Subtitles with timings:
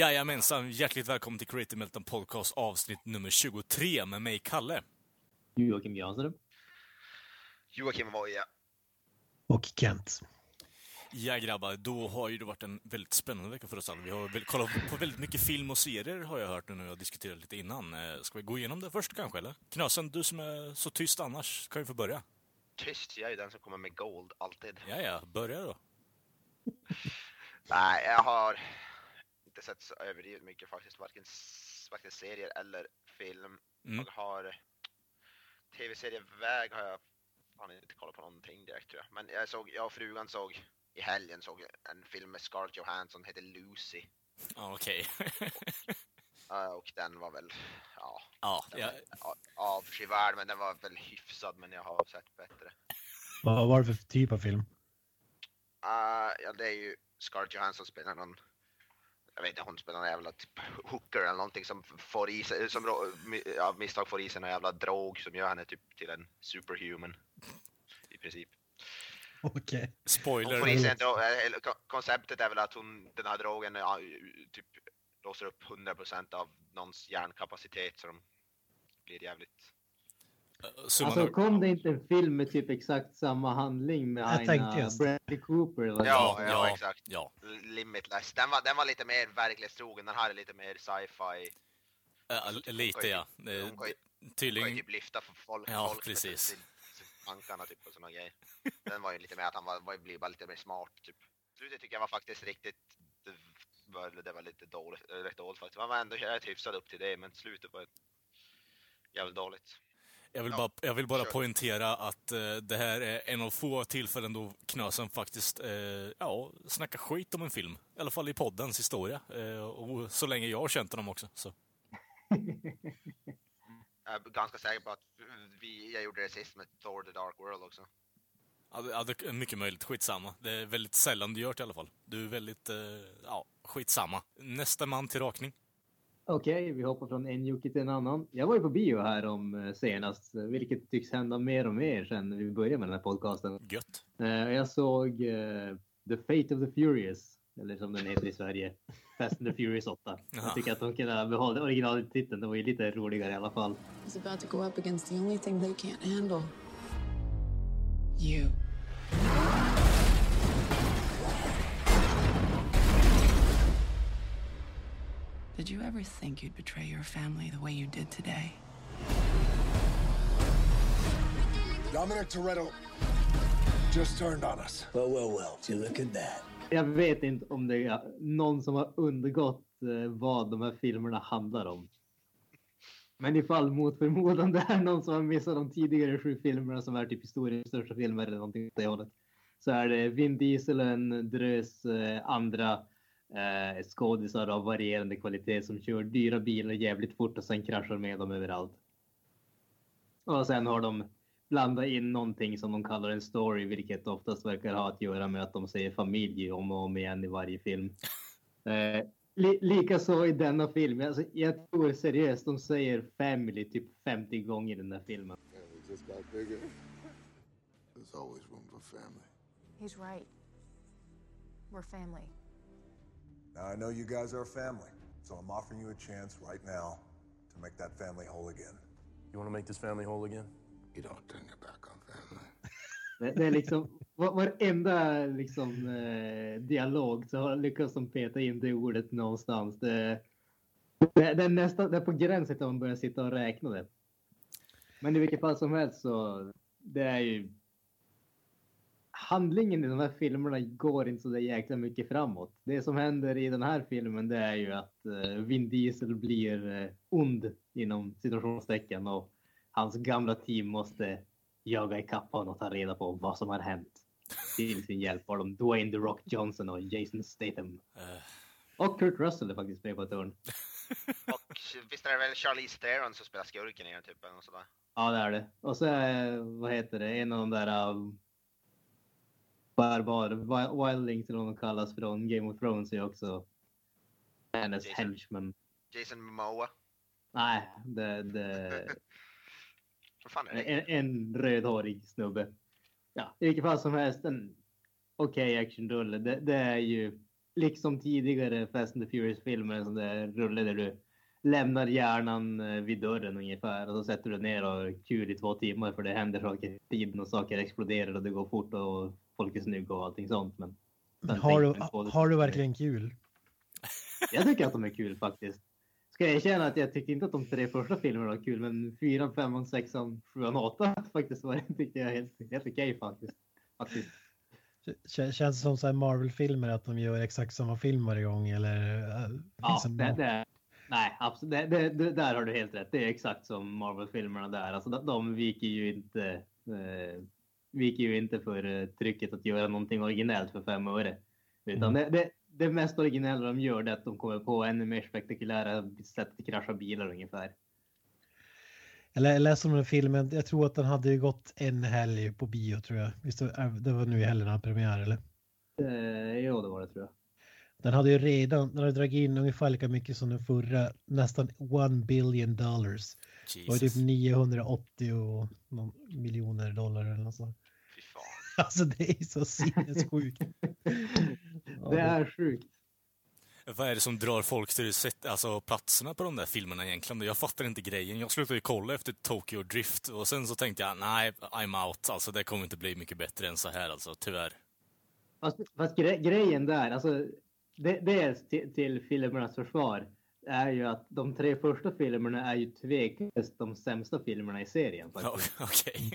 [0.00, 4.82] Jajamensan, hjärtligt välkommen till Creative Meltdown Podcast avsnitt nummer 23 med mig, Kalle.
[5.56, 6.32] Joakim Jansson.
[7.70, 8.44] Joakim Voja.
[9.46, 10.20] Och Kent.
[11.12, 14.00] Ja grabbar, då har ju det varit en väldigt spännande vecka för oss alla.
[14.02, 16.86] Vi har väl kollat på väldigt mycket film och serier har jag hört nu när
[16.86, 17.94] jag diskuterat lite innan.
[17.94, 19.54] Eh, Ska vi gå igenom det först kanske, eller?
[19.70, 22.22] Knasen, du som är så tyst annars, kan ju få börja.
[22.76, 24.80] Tyst, jag är ju den som kommer med gold, alltid.
[24.88, 25.76] Ja, ja, börja då.
[27.68, 28.60] Nej, jag har
[29.50, 31.24] inte sett så överdrivet mycket faktiskt, varken,
[31.90, 32.86] varken serier eller
[33.18, 33.58] film.
[33.84, 34.04] Mm.
[34.06, 34.56] Jag har
[35.76, 37.00] tv-serieväg har jag
[37.56, 39.14] fan inte kollat på någonting direkt tror jag.
[39.14, 43.24] Men jag såg, jag och frugan såg i helgen såg en film med Scarlett Johansson,
[43.24, 44.02] heter Lucy.
[44.54, 45.06] Ja, okej.
[46.52, 47.52] Ja, och den var väl,
[47.96, 52.72] ja, ja, ja, avskyvärd men den var väl hyfsad men jag har sett bättre.
[53.42, 54.58] Vad var det för typ av film?
[55.84, 58.36] Uh, ja, det är ju Scarlett Johansson spelar någon,
[59.40, 62.70] jag vet inte, hon spelar någon jävla typ hooker eller någonting som får i sig,
[62.70, 62.88] som
[63.60, 67.16] av misstag får i sig någon jävla drog som gör henne typ till en superhuman.
[68.10, 68.48] I princip.
[69.42, 69.80] Okej.
[69.80, 70.90] Hon spoiler.
[70.90, 73.98] en drog, eller ko- konceptet är väl att hon, den här drogen ja,
[74.52, 74.66] typ
[75.24, 78.22] låser upp 100% av någons hjärnkapacitet så de
[79.04, 79.74] blir jävligt
[81.04, 84.90] Alltså kom det inte en film med typ exakt samma handling med Jag tänkte Aina.
[84.98, 85.82] Bradley Cooper?
[85.82, 86.46] Eller Ja, var?
[86.46, 87.00] ja, exakt.
[87.04, 87.32] Ja,
[87.62, 88.32] limitless.
[88.32, 91.50] Den var, den var lite mer verklighetstrogen, den här är lite mer sci-fi.
[92.28, 93.26] äh, lite ja.
[93.38, 93.94] Eh, Hon kan ju- kan ju
[94.34, 96.56] Tydligen, typ lyfta för folk, Ja, folk precis.
[97.26, 98.32] tankarna typ och såna grejer.
[98.84, 101.16] Den var ju lite mer att han var, var, blir bara lite mer smart typ.
[101.58, 102.76] Slutet tycker jag var faktiskt riktigt,
[103.24, 103.32] det
[103.86, 105.78] var, det var lite dåligt, eh, rätt dåligt faktiskt.
[105.78, 107.86] Man var ändå rätt hyfsad upp till det men slutet var
[109.14, 109.78] jävligt dåligt.
[110.32, 111.30] Jag vill, Ja, bara, jag vill bara kör.
[111.30, 115.68] poängtera att eh, det här är en av få tillfällen då Knösen faktiskt eh,
[116.18, 117.78] ja, snackar skit om en film.
[117.96, 119.20] I alla fall i poddens historia.
[119.34, 121.28] Eh, och så länge jag har känt honom också.
[121.34, 121.52] Så.
[124.04, 125.00] Jag är ganska säker på att
[125.60, 127.86] vi, jag gjorde det sist med Thor the Dark World också.
[128.72, 129.84] Ja, det- är mycket möjligt.
[129.84, 130.34] Skitsamma.
[130.40, 131.90] Det är väldigt sällan du gör det i alla fall.
[132.04, 132.76] Du är väldigt, eh,
[133.24, 134.22] ja, skitsamma.
[134.38, 135.52] Nästa man till rakning.
[136.32, 138.26] Okej, vi hoppar från en Jocke till en annan.
[138.30, 142.04] Jag var ju på bio här om eh, senast, vilket tycks hända mer och mer
[142.04, 143.58] sedan vi började med den här podcasten.
[143.70, 144.04] Gött.
[144.18, 145.76] Eh, Jag såg eh,
[146.08, 148.72] The Fate of the Furious, eller som den heter i Sverige,
[149.18, 150.00] Fast and the Furious 8.
[150.04, 150.20] Jaha.
[150.44, 153.50] Jag tycker att de kunde ha behållit originaltiteln, det var ju lite roligare i alla
[153.50, 153.74] fall.
[154.06, 156.42] He's about to go up against the only thing they can't handle.
[158.20, 158.46] You.
[165.60, 168.54] Did you ever think you'd betray your family the way you did today?
[171.92, 172.70] Dominic Toretto
[173.92, 174.86] just turned on us.
[174.94, 175.58] Well, well, well.
[175.60, 176.42] See, look at that.
[176.70, 181.18] Jag vet inte om det är någon som har undgått eh, vad de här filmerna
[181.18, 181.88] handlar om.
[183.18, 186.96] Men ifall mot förmodan det är någon som har missat de tidigare sju filmerna som
[186.96, 189.08] är typ historiens största filmer eller någonting åt det hållet.
[189.58, 192.78] Så är det Vin Diesel och en drös eh, andra
[193.34, 198.18] eh, skådisar av varierande kvalitet som kör dyra bilar jävligt fort och sen kraschar med
[198.18, 198.72] dem överallt.
[200.24, 201.04] Och sen har de
[201.48, 205.42] blandat in någonting som de kallar en story, vilket oftast verkar ha att göra med
[205.42, 207.94] att de säger familj om och om igen i varje film.
[208.64, 211.00] Eh, li Likaså i denna film.
[211.00, 215.36] Alltså, jag tror seriöst de säger family typ 50 gånger i den här filmen.
[215.52, 216.58] Family just got bigger.
[217.94, 219.26] There's always room for family.
[219.80, 220.26] He's right.
[221.72, 222.39] We're family.
[223.60, 224.88] Now, I know you guys are a family,
[225.22, 226.98] so I'm offering you a chance right now
[227.52, 228.76] to make that family whole again.
[229.32, 230.46] You want to make this family whole again?
[230.94, 232.44] You don't turn your back on family.
[233.20, 238.72] Det, det är liksom var, varenda liksom, eh, dialog så lyckas de peta in det
[238.72, 239.80] ordet någonstans.
[239.80, 240.20] Det,
[241.14, 243.70] det, det, är nästan, det är på gränsen till att man börjar sitta och räkna
[243.70, 243.86] det.
[245.00, 246.44] Men i vilket fall som helst så
[246.78, 247.48] det är ju
[249.20, 252.52] handlingen i de här filmerna går inte så där jäkla mycket framåt.
[252.64, 256.70] Det som händer i den här filmen det är ju att eh, Vin Diesel blir
[256.82, 259.32] eh, ond inom situationstecken och
[259.70, 261.18] hans gamla team måste
[261.62, 264.00] jaga ikapp honom och ta reda på vad som har hänt.
[264.56, 267.80] Till sin hjälp har de Dwayne The Rock Johnson och Jason Statham.
[267.96, 268.22] Eh,
[268.76, 270.28] Och Kurt Russell är faktiskt med på ett hörn.
[271.32, 271.56] Och
[271.90, 274.24] visst är det väl Charlize Theron som spelar skurken i den typ?
[274.24, 274.64] Eller något sådär.
[274.94, 275.46] Ja, det är det.
[275.60, 278.18] Och så är, vad heter det, en av de där um,
[279.80, 283.44] barbar, wi- wildlings eller vad de kallas från Game of Thrones är också
[284.52, 285.04] hennes Jason.
[285.04, 285.54] henchman.
[285.94, 286.68] Jason Momoa.
[287.32, 288.70] Nej, det, det,
[290.52, 290.60] det?
[290.62, 292.54] en, en rödhårig snubbe.
[293.14, 294.56] Ja, i vilket fall som helst en
[295.16, 296.18] okej actionrulle.
[296.18, 297.18] Det, det är ju
[297.56, 301.00] liksom tidigare Fast and the Furious-filmer, en sån där rulle där du
[301.42, 305.54] lämnar hjärnan eh, vid dörren ungefär och så sätter du ner och kul i två
[305.54, 309.14] timmar för det händer saker i tiden och saker exploderar och det går fort och
[309.40, 310.58] folk är snygga och allting sånt.
[310.58, 310.76] Men
[311.40, 311.74] har, du,
[312.10, 313.14] har du verkligen kul?
[314.32, 315.60] Jag tycker att de är kul faktiskt.
[316.10, 318.96] Ska jag erkänna att jag tyckte inte att de tre första filmerna var kul, men
[319.00, 323.32] fyran, femman, sexan, sjuan, åttan faktiskt var det tyckte jag helt, helt okej faktiskt.
[323.78, 324.08] faktiskt.
[324.86, 324.92] K-
[325.32, 328.98] Känns det som Marvel-filmer att de gör exakt samma film varje gång eller?
[328.98, 330.44] äh, Ja, finns det, det,
[330.90, 331.70] nej, absolut.
[331.70, 332.88] Det, det, det, där har du helt rätt.
[332.92, 334.72] Det är exakt som Marvel-filmerna där.
[334.72, 336.24] Alltså, de, de viker ju inte,
[336.66, 337.22] eh,
[337.72, 341.16] viker ju inte för eh, trycket att göra någonting originellt för fem öre.
[341.66, 345.02] Utan det, det, det mest originella de gör är att de kommer på ännu mer
[345.02, 347.52] spektakulära sätt att krascha bilar ungefär.
[349.14, 352.32] Eller jag läste om den filmen, jag tror att den hade ju gått en helg
[352.32, 353.10] på bio tror jag.
[353.22, 353.38] Visst,
[353.80, 355.18] det var- nu i helgen hade premiär eller?
[355.82, 357.14] Eh, jo, det var det tror jag.
[357.82, 361.48] Den hade ju redan, den hade dragit in ungefär lika mycket som den förra, nästan
[361.58, 363.16] one billion dollars.
[363.54, 363.94] Det var Jesus.
[363.94, 367.56] typ 980 och någon miljoner dollar eller något sånt.
[367.96, 368.22] Fy fan.
[368.64, 370.42] Alltså det är så sinnessjukt.
[371.82, 372.66] Ja, Det är sjukt.
[373.76, 377.22] Vad är det som drar folk till set, alltså platserna på de där filmerna egentligen?
[377.22, 378.18] Jag fattar inte grejen.
[378.18, 382.10] Jag slutade ju kolla efter Tokyo Drift och sen så tänkte jag, nej, I'm out.
[382.10, 384.52] Alltså det kommer inte bli mycket bättre än så här alltså, tyvärr.
[385.40, 387.26] Fast, fast gre grejen där, alltså
[387.76, 390.08] det, dels till, till filmernas försvar,
[390.46, 395.12] är ju att de tre första filmerna är ju tveklöst de sämsta filmerna i serien.
[395.12, 395.52] Faktiskt.
[395.60, 396.12] Okej.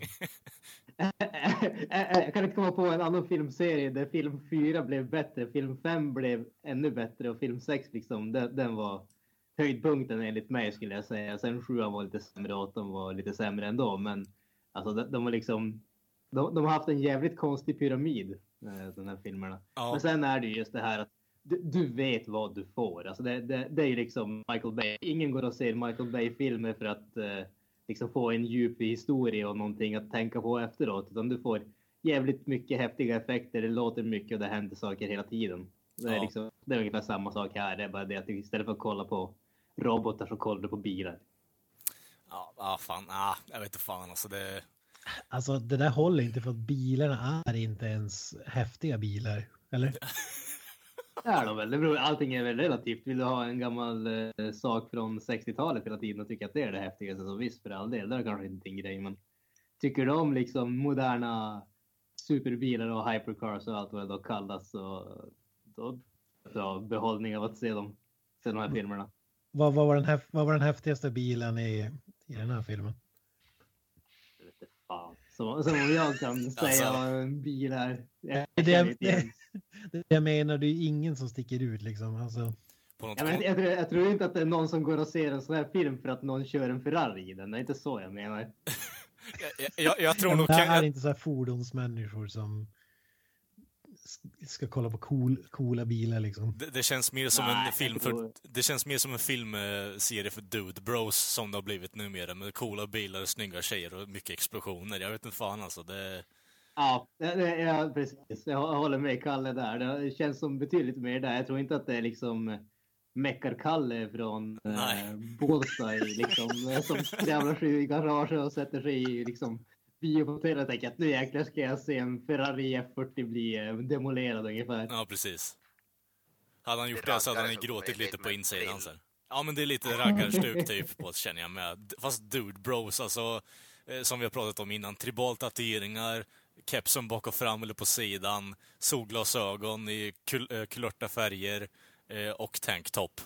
[1.90, 6.14] Jag kan inte komma på en annan filmserie där film 4 blev bättre, film 5
[6.14, 9.08] blev ännu bättre och film 6 liksom, den, den var
[9.58, 11.38] höjdpunkten enligt mig skulle jag säga.
[11.38, 14.26] Sen 7 var lite sämre och 8 var lite sämre ändå, men
[14.72, 15.82] alltså de, de har liksom
[16.32, 18.32] de, de har haft en jävligt konstig pyramid,
[18.66, 19.60] eh, de här filmerna.
[19.76, 19.92] Ja.
[19.92, 21.10] Men sen är det ju just det här att
[21.48, 23.08] du, du vet vad du får.
[23.08, 24.98] Alltså det, det, det är ju liksom Michael Bay.
[25.02, 27.48] Ingen går och ser Michael Bay-filmer för att eh,
[27.88, 31.08] liksom få en djup historia och någonting att tänka på efteråt.
[31.12, 31.62] Utan du får
[32.02, 33.62] jävligt mycket häftiga effekter.
[33.62, 35.72] Det låter mycket och det händer saker hela tiden.
[35.98, 36.22] Det är, Ja.
[36.22, 37.78] liksom, det är ungefär samma sak här.
[37.78, 39.34] Det är bara det att istället för att kolla på
[39.82, 41.20] robotar så kollar du på bilar.
[42.30, 44.62] Ja, ah, fan, ah, jag vet inte fan alltså det...
[45.28, 49.44] Alltså det där håller inte för att bilarna är inte ens häftiga bilar.
[49.72, 49.94] Eller?
[51.24, 51.72] Det är de väl.
[51.72, 53.08] Det beror, allting är väl relativt.
[53.08, 56.62] Vill du ha en gammal eh, sak från 60-talet hela tiden och tycka att det
[56.62, 58.10] är det häftigaste så visst för all del.
[58.10, 59.00] Det är kanske inte din grej.
[59.00, 59.18] Men
[59.82, 61.66] tycker du om liksom moderna
[62.22, 65.16] superbilar och hypercars och allt vad det då kallas så
[65.64, 66.00] då
[66.54, 67.98] jag behållning av att se dem.
[68.44, 69.12] Se de här filmerna.
[69.52, 71.92] Vad, vad, var den häf- vad var den häftigaste bilen i,
[72.28, 72.94] i den här filmen?
[74.38, 75.16] Jag vet inte fan.
[75.36, 77.02] Som om jag kan säga Alltså.
[77.02, 78.06] en bil är.
[78.22, 82.16] Jag Det, det, det, jag menar, det är ju ingen som sticker ut liksom.
[82.16, 82.54] Alltså,
[82.98, 84.98] På något Jag, men, jag, tror, jag tror inte att det är någon som går
[84.98, 87.52] och ser en sån här film för att någon kör en Ferrari i den.
[87.52, 88.40] Det är inte så jag menar.
[89.58, 90.48] jag, jag, jag tror nog...
[90.48, 92.68] det här är inte så här fordonsmänniskor som
[94.48, 96.58] ska kolla på cool, coola bilar liksom.
[96.58, 98.10] det, det känns mer som Nej, en film för...
[98.10, 102.34] tror- Det känns mer som en filmserie för dude bros som det har blivit numera
[102.34, 105.00] med coola bilar, snygga tjejer och mycket explosioner.
[105.00, 105.84] Jag vet inte fan alltså.
[105.84, 106.24] Det...
[106.76, 108.44] Ja, det, ja precis.
[108.46, 110.00] Jag håller med Kalle där.
[110.00, 111.36] Det känns som betydligt mer där.
[111.36, 112.58] Jag tror inte att det är liksom
[113.16, 116.50] Meckar-Kalle från eh, i, liksom,
[116.84, 119.66] som skrämlar sig i garaget och sätter sig i liksom,
[120.02, 124.46] biohotellet och tänker att nu jäklar ska jag se en Ferrari F40 bli eh, demolerad
[124.46, 124.88] ungefär.
[124.90, 125.56] Ja, precis.
[126.62, 129.00] Hade han gjort Det det så hade han gråtit lite på insidan sen.
[129.30, 131.94] Ja, men det är lite raggarstuk typ på känner jag med.
[132.02, 133.42] Fast dude bros, alltså
[133.86, 134.96] eh, som vi har pratat om innan.
[134.96, 136.26] Tribal tatueringar,
[136.66, 141.68] kepsen bak och fram eller på sidan, solglasögon i kul eh, kulörta färger
[142.38, 143.22] och tanktop.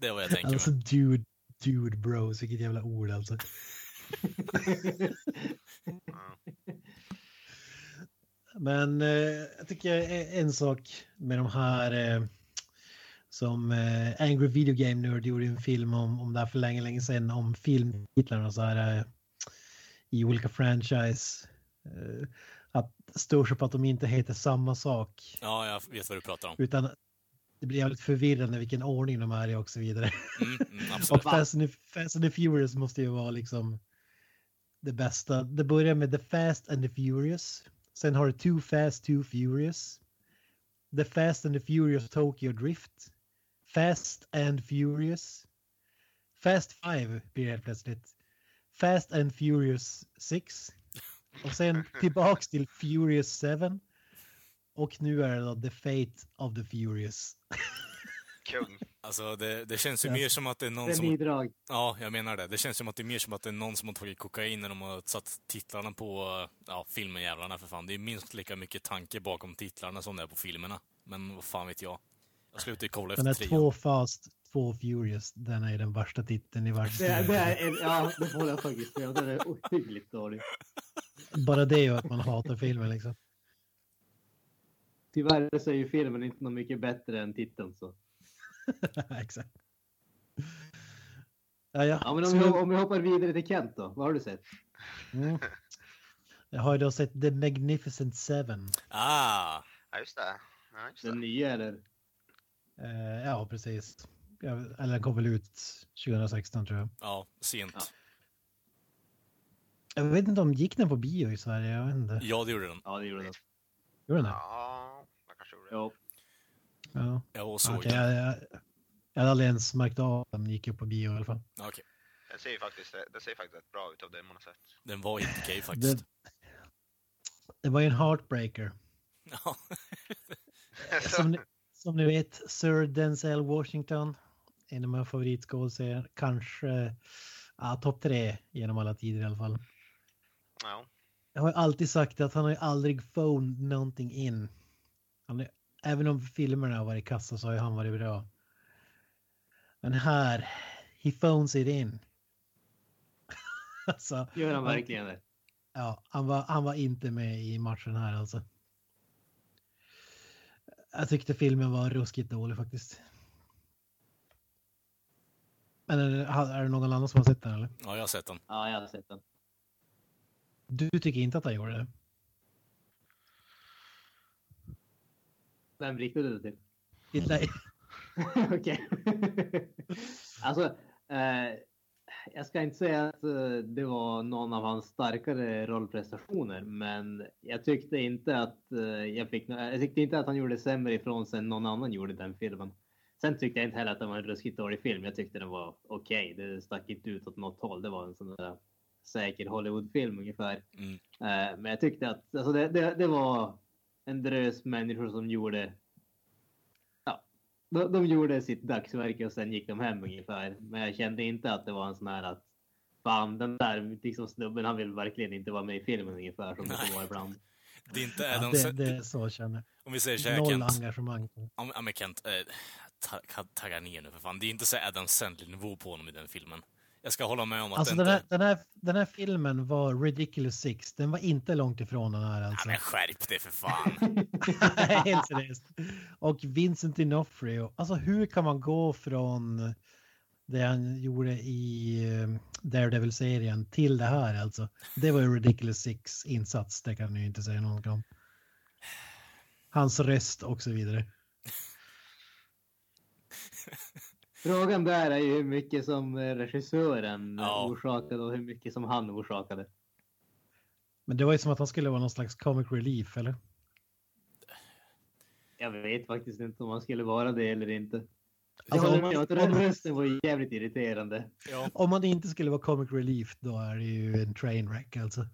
[0.00, 1.24] Det är vad jag tänker Alltså dude,
[1.64, 3.36] dude bros, vilket jävla ord alltså.
[8.58, 9.08] Men eh,
[9.58, 10.00] jag tycker
[10.38, 12.22] en sak med de här eh,
[13.28, 16.82] som eh, Angry Video Game Nerd gjorde en film om, om det här för länge,
[16.82, 19.04] länge sedan om filmtitlarna så här eh,
[20.10, 21.48] i olika franchise.
[21.84, 22.28] Eh,
[22.72, 26.22] att stör sig på att de inte heter samma sak Ja, jag vet vad du
[26.22, 26.54] pratar om.
[26.58, 26.88] utan
[27.60, 30.10] det blir jävligt förvirrande vilken ordning de är i och så vidare.
[30.40, 31.22] Mm, mm, Och.
[31.22, 33.78] Fast and, Fast and the Furious måste ju vara liksom
[34.80, 35.42] det bästa.
[35.42, 37.64] Det börjar med The Fast and the Furious.
[37.94, 40.00] Sen har du Too Fast, Too Furious.
[40.96, 43.12] The Fast and the Furious Tokyo Drift.
[43.74, 45.46] Fast and Furious.
[46.42, 48.16] Fast 5 blir det helt plötsligt.
[48.72, 50.72] Fast and Furious 6.
[51.44, 53.80] Och sen tillbaks till Furious 7.
[54.74, 57.36] Och nu är det då The Fate of the Furious.
[58.44, 58.78] Kung.
[59.06, 60.18] Alltså det, det känns ju Yes.
[60.18, 61.08] mer som att det är någon Det är som...
[61.10, 61.52] bidrag.
[61.68, 62.46] Ja, jag menar det.
[62.46, 64.18] Det känns som att det är mer som att det är någon som har tagit
[64.18, 66.26] kokain när de har satt titlarna på
[66.66, 67.86] ja, filmen jävlarna för fan.
[67.86, 70.80] Det är minst lika mycket tanke bakom titlarna som det är på filmerna.
[71.04, 71.98] Men vad fan vet jag.
[72.52, 73.60] Jag slutar ju kolla Den efter är trean.
[73.60, 75.32] två fast, två furious.
[75.32, 77.26] Den är den värsta titeln i Det, världshistorien.
[77.26, 79.12] det är en, ja, det får jag faktiskt säga.
[79.12, 80.40] Den är ohyggligt dålig.
[81.46, 83.14] Bara det gör att man hatar filmen liksom.
[85.14, 87.74] Tyvärr så är ju filmen inte något mycket bättre än titeln.
[87.74, 87.94] Så.
[89.20, 89.50] Exakt.
[91.72, 92.00] Ja, ja.
[92.04, 93.88] Ja, men om, vi, om vi hoppar vidare till Kent då.
[93.88, 94.42] Vad har du sett?
[95.12, 95.38] mm.
[96.50, 98.68] Jag har ju då sett The Magnificent Seven.
[98.88, 99.62] Ah!
[99.90, 100.40] Ja, just det.
[100.72, 101.08] Ja, just det.
[101.08, 101.74] Den nya eller?
[102.78, 104.08] Eh, ja, precis.
[104.40, 105.50] Jag, eller den kom väl ut
[106.04, 106.88] 2016 tror jag.
[107.00, 107.72] Ja, sent.
[107.74, 107.82] Ja.
[109.94, 111.70] Jag vet inte om gick den på bio i Sverige?
[111.70, 112.20] Jag vet inte.
[112.22, 112.80] Ja, det gjorde den.
[112.84, 113.32] Ja, det gjorde den.
[114.06, 114.30] Gjorde den det?
[114.30, 115.76] Ja, jag kanske gjorde det.
[115.76, 115.90] Ja.
[116.96, 117.22] Ja.
[117.32, 117.94] Jag såg den.
[117.94, 118.34] jag, jag,
[119.12, 121.40] jag hade aldrig ens märkt av att den gick upp på bio i alla fall.
[121.60, 121.84] Okej.
[122.30, 124.56] Den ser ju faktiskt, den ser faktiskt rätt bra ut av det man har sett.
[124.82, 125.98] Den var inte okej faktiskt.
[125.98, 126.04] Det,
[127.62, 128.72] det var ju en heartbreaker.
[129.24, 129.56] Ja.
[131.00, 131.38] Som ni,
[131.72, 134.16] som ni vet, Sir Denzel Washington,
[134.68, 136.94] en av mina favoritskådespelare, kanske
[137.56, 139.58] ja, topp tre genom alla tider i alla fall.
[140.62, 140.86] ja.
[141.32, 144.48] Jag har ju alltid sagt att han har ju aldrig phoned någonting in.
[145.26, 145.50] Han är,
[145.86, 148.24] även om filmerna har varit kassa så har ju han varit bra.
[149.80, 150.48] Men här,
[150.98, 151.98] he phones it in.
[153.86, 155.20] alltså, Gör han verkligen det?
[155.72, 158.42] Ja, han var, han var inte med i matchen här alltså.
[160.92, 163.00] Jag tyckte filmen var ruskigt dålig faktiskt.
[165.86, 167.68] Men är det, är det någon annan som har sett den eller?
[167.84, 168.38] ja, jag har sett den.
[168.46, 169.20] Ja, jag har sett den.
[170.66, 171.86] Du tycker inte att han gjorde det?
[175.78, 176.56] Vem riktade du till?
[177.12, 177.46] Till dig?
[178.52, 178.88] Okej.
[180.42, 180.64] alltså,
[181.08, 181.58] eh,
[182.34, 187.64] jag ska inte säga att eh, det var någon av hans starkare rollprestationer, men jag
[187.64, 189.48] tyckte inte att eh, jag fick.
[189.48, 192.16] nå- Jag tyckte inte att han gjorde sämre ifrån sig än någon annan gjorde i
[192.16, 192.70] den filmen.
[193.20, 195.04] Sen tyckte jag inte heller att det var en ruskigt dålig film.
[195.04, 196.34] Jag tyckte den var okej.
[196.36, 197.82] Det stack inte ut åt något håll.
[197.82, 198.56] Det var en sån där
[199.04, 200.62] säker Hollywoodfilm ungefär.
[200.78, 200.92] Mm.
[201.20, 203.58] Eh, men jag tyckte att alltså det, det, det var
[204.06, 205.72] en drös människor som gjorde
[207.04, 207.22] ja,
[207.70, 210.56] de, de gjorde sitt dagsverke och sen gick de hem ungefär.
[210.60, 212.42] Men jag kände inte att det var en sån här att
[213.02, 216.68] fan den där liksom snubben han vill verkligen inte vara med i filmen ungefär som
[216.68, 217.34] det vara ibland.
[217.94, 219.62] Det är inte Ja, Adam det, Sand- det är så jag känner.
[219.84, 220.76] Om vi säger så här, Noll Kent.
[220.76, 221.28] engagemang.
[221.34, 222.52] Ja, ja, men Kent, eh,
[223.10, 224.38] ta, ta- tagga ner nu för fan.
[224.38, 226.62] Det är inte så Adam Sandler-nivå på honom i den filmen.
[227.06, 228.12] Jag ska hålla med om att Alltså den inte...
[228.12, 230.92] här, den, här, den här filmen var Ridiculous Six.
[230.92, 232.68] Den var inte långt ifrån den här Ja, alltså.
[232.68, 234.26] men skärp dig för fan.
[235.04, 235.64] Helt seriöst.
[236.18, 237.72] Och Vincent D'Onofrio.
[237.76, 239.74] Alltså hur kan man gå från
[240.46, 242.28] det han gjorde i eh,
[242.62, 244.68] Daredevil-serien till det här alltså.
[244.96, 248.02] Det var ju Ridiculous Six insats, det kan ni ju inte säga något om.
[249.70, 251.06] Hans röst och så vidare.
[254.46, 257.66] Frågan där är ju hur mycket som eh, regissören Ja.
[257.70, 259.66] orsakade och hur mycket som han orsakade.
[261.04, 263.34] Men det var ju som att han skulle vara någon slags comic relief, eller?
[265.56, 268.02] Jag vet faktiskt inte om han skulle vara det eller inte.
[268.70, 271.24] Alltså, om man- den rösten var jävligt irriterande.
[271.50, 271.70] Ja.
[271.72, 275.26] Om man inte skulle vara comic relief, då är det ju en train wreck alltså.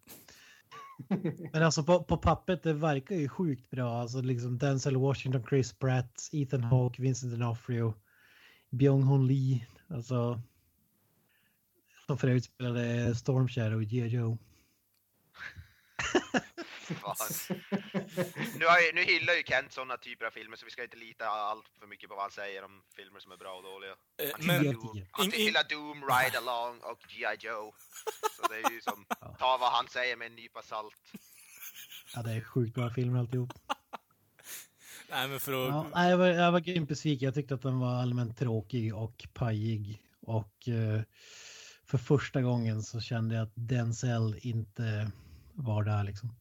[1.52, 3.90] Men alltså på, på pappret, det verkar ju sjukt bra.
[4.00, 7.94] Alltså liksom Denzel Washington, Chris Pratt, Ethan Hawke, Vincent D'Onofrio,
[8.72, 9.66] Byung-Hun Lee.
[9.90, 10.40] Alltså.
[12.06, 14.36] Som för övrigt spelade Storm Shadow i G.I.
[18.58, 20.96] Nu, har ju, nu hyllar ju Kent sådana typer av filmer så vi ska inte
[20.96, 23.90] lita allt för mycket på vad han säger om filmer som är bra och dåliga.
[23.90, 24.72] Eh, Han Men, tio.
[24.72, 25.30] Doom- han
[25.70, 27.46] Doom, Ride Along och G.I.
[27.46, 27.74] Joe.
[28.36, 29.04] Så det är ju som,
[29.38, 30.94] ta vad han säger med en nypa salt.
[32.14, 33.52] Ja, det är sjukt bra filmer alltihop.
[35.12, 35.68] Nej, men för att...
[35.68, 37.26] Ja, nej, jag, var, jag var grymt besviken.
[37.26, 40.02] Jag tyckte att den var allmänt tråkig och pajig.
[40.20, 41.00] Och eh,
[41.84, 45.10] för första gången så kände jag att Denzel inte
[45.52, 46.34] var där liksom.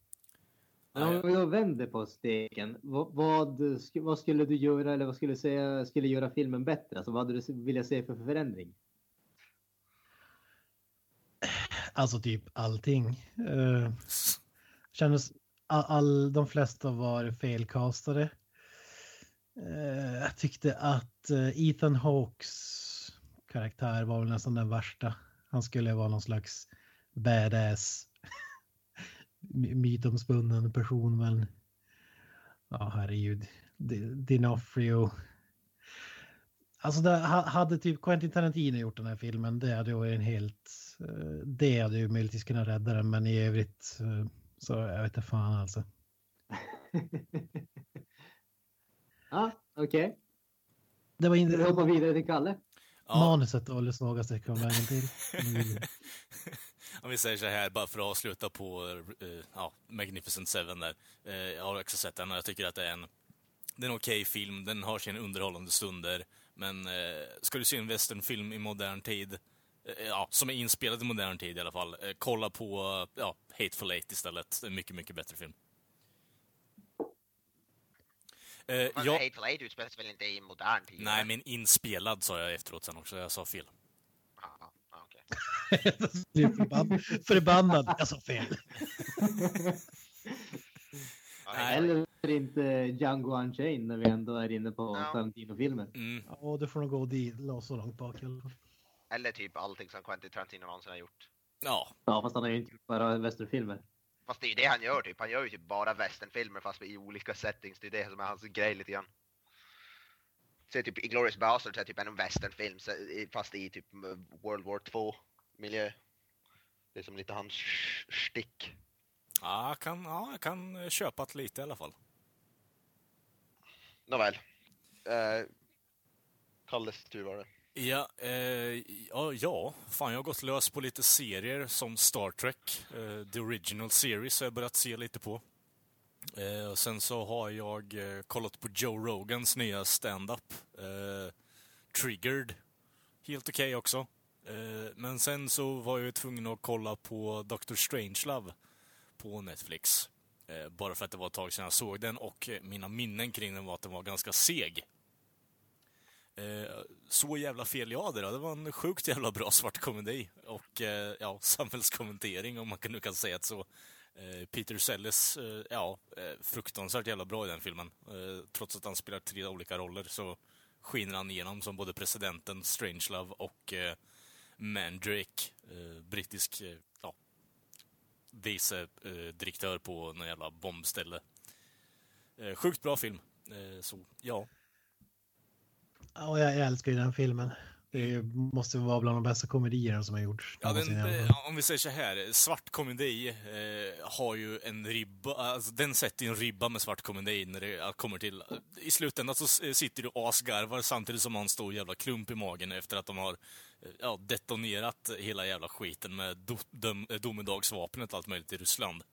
[0.94, 3.62] Vi då vänder på steken, vad, vad,
[3.94, 6.98] vad skulle du göra eller vad skulle du säga skulle göra filmen bättre?
[6.98, 8.74] Alltså vad hade du vilja se för förändring?
[11.94, 13.06] Alltså typ allting.
[13.40, 13.90] Uh,
[14.92, 15.32] kändes
[15.68, 18.30] all, all, de flesta var felkastade.
[19.58, 22.51] Eh, jag tyckte att eh, Ethan Hawks
[23.48, 25.15] karaktär var väl nästan den värsta.
[25.50, 26.67] Han skulle vara någon slags
[27.13, 28.08] badass
[29.75, 31.46] mytomspunnen person men
[32.70, 33.48] ja herregud.
[34.15, 35.12] Dinofrio.
[36.81, 40.98] Alltså det, hade typ Quentin Tarantino gjort den här filmen det hade varit en helt
[41.00, 44.00] eh, det hade ju möjligtvis kunnat rädda den men i övrigt
[44.58, 45.84] så jag vet inte fan alltså.
[49.32, 50.06] ja okej.
[50.06, 50.18] Okay.
[51.18, 51.58] Det var inte...
[51.58, 52.58] Vi hoppar vidare till Kalle.
[53.08, 53.20] Ja.
[53.20, 55.08] Manuset var det svagaste jag kom vägen till.
[57.02, 60.96] Om vi säger så här, bara för att avsluta på uh, ja, Magnificent Seven där.
[61.28, 63.08] Uh, jag har också sett den och jag tycker att det är en,
[63.76, 64.66] det är en okej okay film.
[64.66, 66.24] Den har sina underhållande stunder.
[66.54, 66.94] Men uh,
[67.42, 69.38] ska du se en westernfilm i modern tid,
[70.08, 74.12] ja, som är inspelad i modern tid i alla fall, kolla på ja, Hateful Eight
[74.12, 74.60] istället.
[74.62, 75.54] Det är en mycket, mycket bättre film.
[78.70, 79.13] Uh, men jag...
[79.13, 81.00] Hateful Eight utspelas väl inte i modern tid?
[81.00, 83.18] Nej, men inspelad sa jag efteråt sen också.
[83.18, 83.70] Jag sa fel.
[86.34, 88.46] Förbannad, förbannad, jag sa fel.
[91.56, 92.62] Eller inte
[93.00, 94.96] Django Unchained när vi ändå är inne på.
[95.13, 95.88] Tarantino-filmer.
[95.94, 96.24] Mm.
[96.27, 98.15] Ja, det får nog gå dit, så långt bak.
[99.10, 101.30] Eller typ allting som Quentin Tarantino någonsin har gjort.
[101.60, 101.96] Ja.
[102.06, 103.82] Ja, fast han har ju inte gjort bara westernfilmer.
[104.25, 105.20] Fast det är ju det han gör typ.
[105.20, 107.80] Han gör ju typ bara westernfilmer fast i olika settings.
[107.80, 109.08] Det är det som är hans grej lite grann.
[110.70, 112.80] Så typ i Glorious Bastards är typ en westernfilm
[113.32, 113.86] fast i typ
[114.42, 115.16] World War 2
[115.58, 115.92] miljö.
[116.94, 117.54] Det är som lite hans
[118.10, 118.75] stick.
[119.42, 121.94] Ja, jag kan, ja, jag kan köpa det lite i alla fall.
[124.06, 124.38] Nåväl.
[125.04, 125.46] Eh,
[126.66, 127.46] Kalles tur var det.
[127.74, 132.86] Ja, eh, ja, ja, fan jag har gått lös på lite serier som Star Trek,
[132.95, 135.41] eh, The Original Series har jag börjat se lite på.
[136.38, 141.34] Eh, och sen så har jag eh, kollat på Joe Rogans nya stand-up, eh,
[142.02, 142.54] Triggered.
[143.28, 144.08] Helt okej okay också.
[144.45, 147.76] Eh, men sen så var jag tvungen att kolla på Dr.
[147.76, 148.54] Strangelove
[149.17, 150.10] på Netflix.
[150.48, 152.88] Eh, bara för att det var ett tag sedan jag såg den och eh, mina
[152.88, 154.86] minnen kring den var att den var ganska seg.
[156.36, 158.32] Eh, så jävla fel jag hade det.
[158.32, 160.30] Det var en sjukt jävla bra svart komedi.
[160.46, 163.60] Och eh, ja, samhällskommentering om man nu kan säga det så.
[164.15, 166.00] Eh, Peter Sellers, eh, ja,
[166.41, 167.91] fruktansvärt jävla bra i den filmen.
[168.52, 170.38] Trots att han spelar tre olika roller så
[170.82, 173.74] skiner han igenom som både presidenten, Strangelove och
[174.62, 177.13] Mandrake, eh, brittisk eh, ja,
[178.32, 181.20] vice eh, direktör på någon jävla bombställe.
[182.38, 183.20] Eh, sjukt bra film.
[183.48, 184.48] Eh, så ja.
[186.13, 187.52] Ja, jag älskar ju den filmen.
[187.91, 190.58] Det måste vara bland de bästa komedierna som har gjorts.
[190.62, 195.34] Ja, den, eh, om vi säger så här, svart komedi eh, har ju en ribba,
[195.34, 198.43] alltså den sätter en ribba med svart komedi när det kommer till,
[198.82, 202.97] i slutändan så sitter du asgarvar samtidigt som man står jävla klump i magen efter
[202.97, 203.32] att de har
[203.82, 209.04] eh, ja, detonerat hela jävla skiten med do, dom, domedagsvapnet och allt möjligt i Ryssland.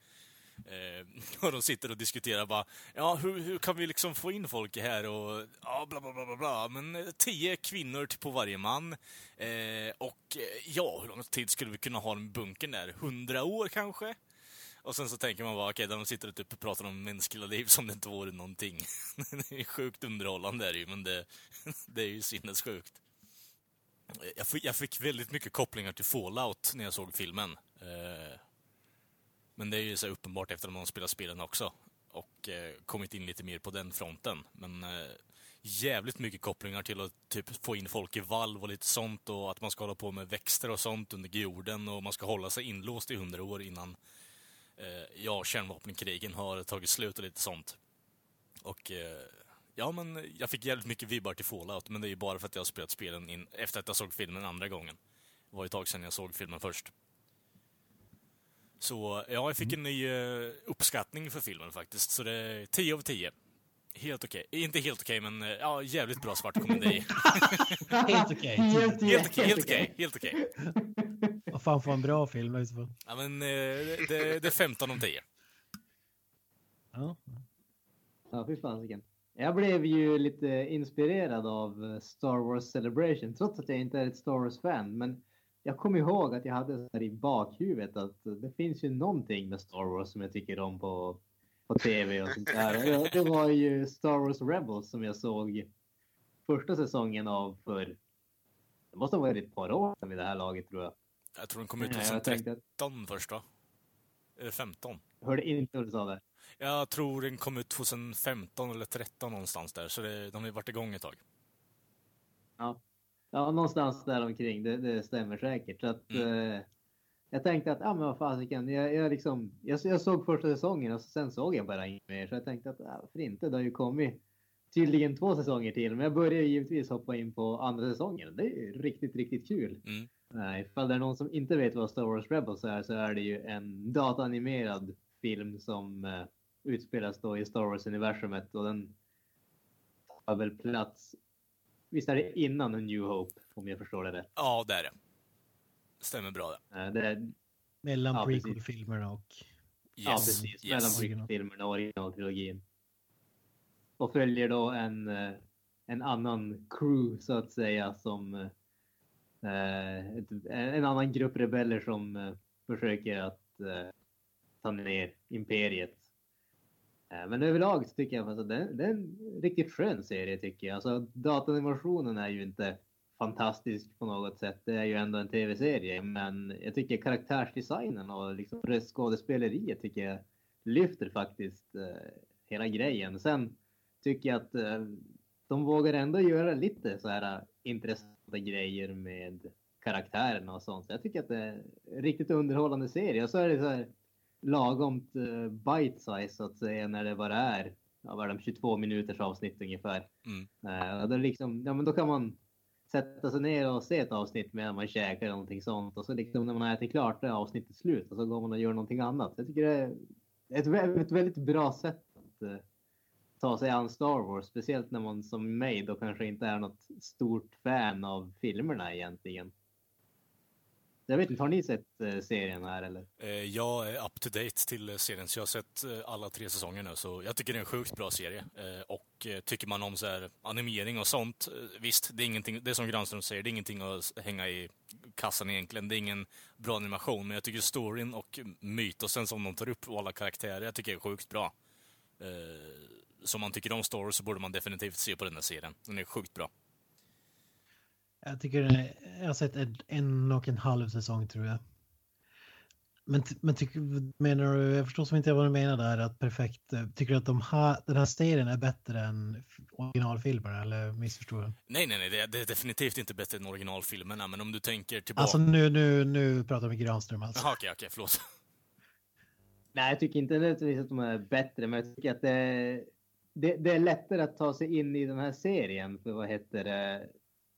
[0.67, 1.07] Eh,
[1.47, 4.77] och de sitter och diskuterar bara, ja hur, hur kan vi liksom få in folk
[4.77, 6.69] här och ja bla bla bla bla bla.
[6.69, 8.93] Men eh, tio kvinnor på varje man.
[9.37, 12.95] Eh, och eh, ja, hur lång tid skulle vi kunna ha den bunkern där?
[12.99, 14.15] Hundra år kanske?
[14.83, 17.47] Och sen så tänker man bara, okej, okay, de sitter och typ pratar om mänskliga
[17.47, 18.79] liv som det inte vore någonting.
[19.49, 21.25] det är sjukt underhållande är det ju, men det,
[21.87, 22.93] det är ju sinnessjukt.
[24.09, 27.57] Eh, jag fick, jag fick väldigt mycket kopplingar till Fallout när jag såg filmen.
[27.81, 28.41] Eh,
[29.59, 31.73] men det är ju så uppenbart efter att man spelat spelen också.
[32.09, 34.45] Och eh, kommit in lite mer på den fronten.
[34.53, 35.11] Men eh,
[35.63, 39.51] jävligt mycket kopplingar till att typ få in folk i valv och lite sånt och
[39.51, 42.51] att man ska hålla på med växter och sånt under jorden och man ska hålla
[42.51, 43.97] sig inlåst i hundra år innan
[44.77, 47.77] eh, ja, kärnvapenkrigen har tagit slut och lite sånt.
[48.63, 49.23] Och eh,
[49.75, 52.47] ja, men jag fick jävligt mycket vibbar till Fallout, men det är ju bara för
[52.47, 54.97] att jag har spelat spelen in, efter att jag såg filmen andra gången.
[55.51, 56.93] Det var ju ett tag sedan jag såg filmen först.
[58.79, 62.11] Så ja, jag fick en ny uh, uppskattning för filmen faktiskt.
[62.11, 63.31] Så det är 10 av 10.
[63.95, 64.45] Helt okej.
[64.49, 64.61] Okay.
[64.61, 66.87] Inte helt okej, okay, men uh, ja, jävligt bra svart komedi.
[67.89, 68.57] helt okej.
[68.57, 69.95] Helt okej, helt okej.
[69.99, 70.49] Helt okej.
[71.53, 72.89] Vad fan får en bra film i så fall?
[73.07, 73.49] Ja, men uh,
[74.09, 75.21] det, det, är 15 av 10.
[76.93, 77.17] Ja.
[78.31, 79.03] Ja, fy fasiken.
[79.35, 84.17] Jag blev ju lite inspirerad av Star Wars Celebration, trots att jag inte är ett
[84.17, 84.99] Star Wars-fan.
[84.99, 85.23] Men
[85.63, 89.49] jag kommer ihåg att jag hade så här i bakhuvudet att det finns ju någonting
[89.49, 91.17] med Star Wars som jag tycker om på,
[91.67, 93.13] på tv och sånt där.
[93.13, 95.69] Det, var ju Star Wars Rebels som jag såg
[96.47, 97.97] första säsongen av för,
[98.91, 100.93] det måste ha varit ett par år sedan vid det här laget tror jag.
[101.37, 103.43] Jag tror den kom ut Ja, jag tänkte 2013 först va?
[104.39, 105.01] Eller 15.
[105.21, 106.21] Hörde inte vad du sa där.
[106.59, 110.53] Jag tror den kom ut 2015 eller 13 någonstans där, så det, de har ju
[110.53, 111.17] varit igång ett tag.
[112.57, 112.77] Ja,
[113.31, 114.63] ja någonstans där omkring.
[114.63, 115.81] Det, det stämmer säkert.
[115.81, 116.61] Så att, eh,
[117.31, 120.93] jag tänkte att, ja men vad fasiken, jag, jag, liksom, jag, jag såg första säsongen
[120.93, 122.27] och sen såg jag bara inget mer.
[122.27, 123.49] Så jag tänkte att, ja, varför inte?
[123.49, 124.23] Det har ju kommit
[124.75, 125.95] tydligen två säsonger till.
[125.95, 128.37] Men jag började givetvis hoppa in på andra säsongen.
[128.37, 129.81] Det är ju riktigt, riktigt kul.
[129.87, 130.09] Mm.
[130.35, 133.15] Nej, ifall det är någon som inte vet vad Star Wars Rebels är så är
[133.15, 136.23] det ju en dataanimerad film som eh,
[136.65, 138.95] utspelas då i Star Wars-universumet och den
[140.25, 141.15] har väl plats,
[141.91, 144.31] visst är det innan A New Hope om jag förstår det rätt?
[144.35, 144.91] Ja, det är det.
[146.01, 146.81] Stämmer bra det.
[146.81, 147.33] Eh, det är,
[147.81, 149.35] Mellan Ja, prequel-filmerna och...
[149.95, 150.27] Ja, Yes.
[150.43, 150.65] precis.
[150.65, 151.01] yes.
[151.09, 152.63] Mellan filmerna och originaltrilogin.
[153.97, 155.33] Och följer då en, eh,
[155.87, 158.35] en annan crew så att säga som
[159.43, 160.07] eh,
[160.51, 163.41] en annan grupp rebeller som försöker att
[164.63, 165.98] ta ner imperiet.
[167.11, 170.75] Eh, men överlag så tycker jag att det, är en riktigt skön serie tycker jag.
[170.75, 172.79] Alltså datanimationen är ju inte
[173.19, 174.63] fantastisk på något sätt.
[174.65, 180.19] Det är ju ändå en tv-serie, men jag tycker karaktärsdesignen och liksom skådespeleriet tycker jag
[180.65, 182.11] lyfter faktiskt eh,
[182.47, 183.21] hela grejen.
[183.21, 183.57] Sen
[184.05, 184.85] tycker jag att eh,
[185.49, 190.87] de vågar ändå göra lite så här eh, intressanta grejer med karaktärerna och sånt.
[190.87, 191.63] Så jag tycker att det är
[191.97, 193.23] en riktigt underhållande serie.
[193.23, 193.89] Och så är det så här
[194.41, 198.39] lagomt eh, bite size så att säga när det bara är, ja, vad är de,
[198.39, 200.09] 22 minuters avsnitt ungefär.
[200.27, 201.03] Mm.
[201.03, 202.37] Och då, liksom, ja, men då kan man
[202.93, 205.97] sätta sig ner och se ett avsnitt medan man käkar eller någonting sånt.
[205.97, 208.53] Och så liksom när man har ätit klart det avsnittet slut och så går man
[208.53, 209.35] och gör någonting annat.
[209.37, 209.75] Jag tycker det
[210.49, 212.57] är ett, ett väldigt bra sätt att eh,
[213.41, 214.47] ta sig an Star Wars.
[214.47, 219.53] Speciellt när man som mig då kanske inte är något stort fan av filmerna egentligen.
[221.11, 223.07] Jag vet inte, har ni sett eh, serien här eller?
[223.19, 226.51] Eh, jag är up to date till eh, serien, så jag har sett alla tre
[226.51, 226.97] säsonger nu.
[226.97, 228.45] Så jag tycker det är en sjukt bra serie.
[228.89, 231.49] Och tycker man om så här animering och sånt,
[231.81, 234.69] visst, det är ingenting, det är som Granström säger, det är ingenting att hänga i
[235.15, 235.89] kassan egentligen.
[235.89, 239.89] Det är ingen bra animation, men jag tycker storyn och mytosen som de tar upp
[239.89, 241.53] och alla karaktärer, jag tycker är sjukt bra.
[243.25, 245.75] Så om man tycker om stories så borde man definitivt se på den här serien.
[245.87, 246.51] Den är sjukt bra.
[248.21, 251.59] Jag tycker jag har sett en, en och en halv säsong tror jag.
[253.11, 253.81] Men, men tycker,
[254.23, 257.19] menar du, jag förstår som inte vad du menar där, att perfekt, eh, tycker du
[257.19, 261.53] att de här, den här serien är bättre än originalfilmerna eller missförstår jag?
[261.67, 264.61] Nej, nej, nej, det är, det är definitivt inte bättre än originalfilmerna, men om du
[264.61, 265.23] tänker tillbaka...
[265.23, 267.45] Alltså nu, nu, nu pratar vi Granström alltså.
[267.45, 268.21] Jaha, okej, okej, förlåt.
[269.73, 272.85] Nej, jag tycker inte nödvändigtvis att de är bättre, men jag tycker att det,
[273.33, 275.99] det, det är lättare att ta sig in i den här serien.
[275.99, 277.07] För vad heter det?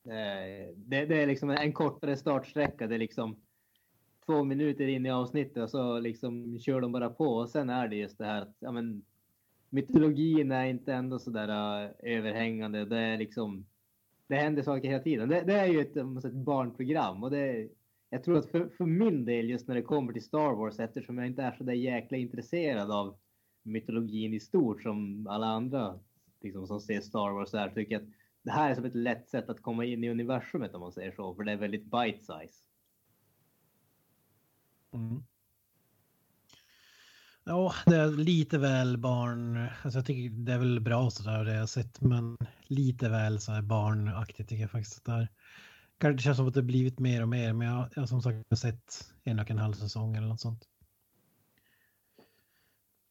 [0.04, 2.86] Eh, det, det är liksom en kortare startsträcka.
[2.86, 3.36] Det är liksom
[4.26, 7.24] två minuter in i avsnittet och så liksom kör de bara på.
[7.24, 9.04] Och sen är det just det här att ja, men,
[9.70, 11.48] mytologin är inte ändå så där
[11.84, 12.84] uh, överhängande.
[12.84, 13.66] Det är liksom
[14.26, 15.28] det händer saker hela tiden.
[15.28, 17.68] Det, det är ju ett, ett barnprogram och det,
[18.10, 21.18] jag tror att för, för min del just när det kommer till Star Wars eftersom
[21.18, 23.16] jag inte är så där jäkla intresserad av
[23.62, 25.98] mytologin i stort som alla andra
[26.40, 28.08] liksom, som ser Star Wars är tycker jag att
[28.42, 31.12] det här är som ett lätt sätt att komma in i universumet om man säger
[31.12, 32.64] så för det är väldigt bite size.
[34.92, 35.22] Mm.
[37.44, 41.54] Ja, det är lite väl barn, alltså jag tycker det är väl bra sådär det
[41.54, 45.28] jag sett, men lite väl så här barnaktigt tycker jag faktiskt att det är.
[45.98, 48.22] Kanske det känns som att det blivit mer och mer, men jag jag har som
[48.22, 50.68] sagt sett en och en halv säsong eller något sånt.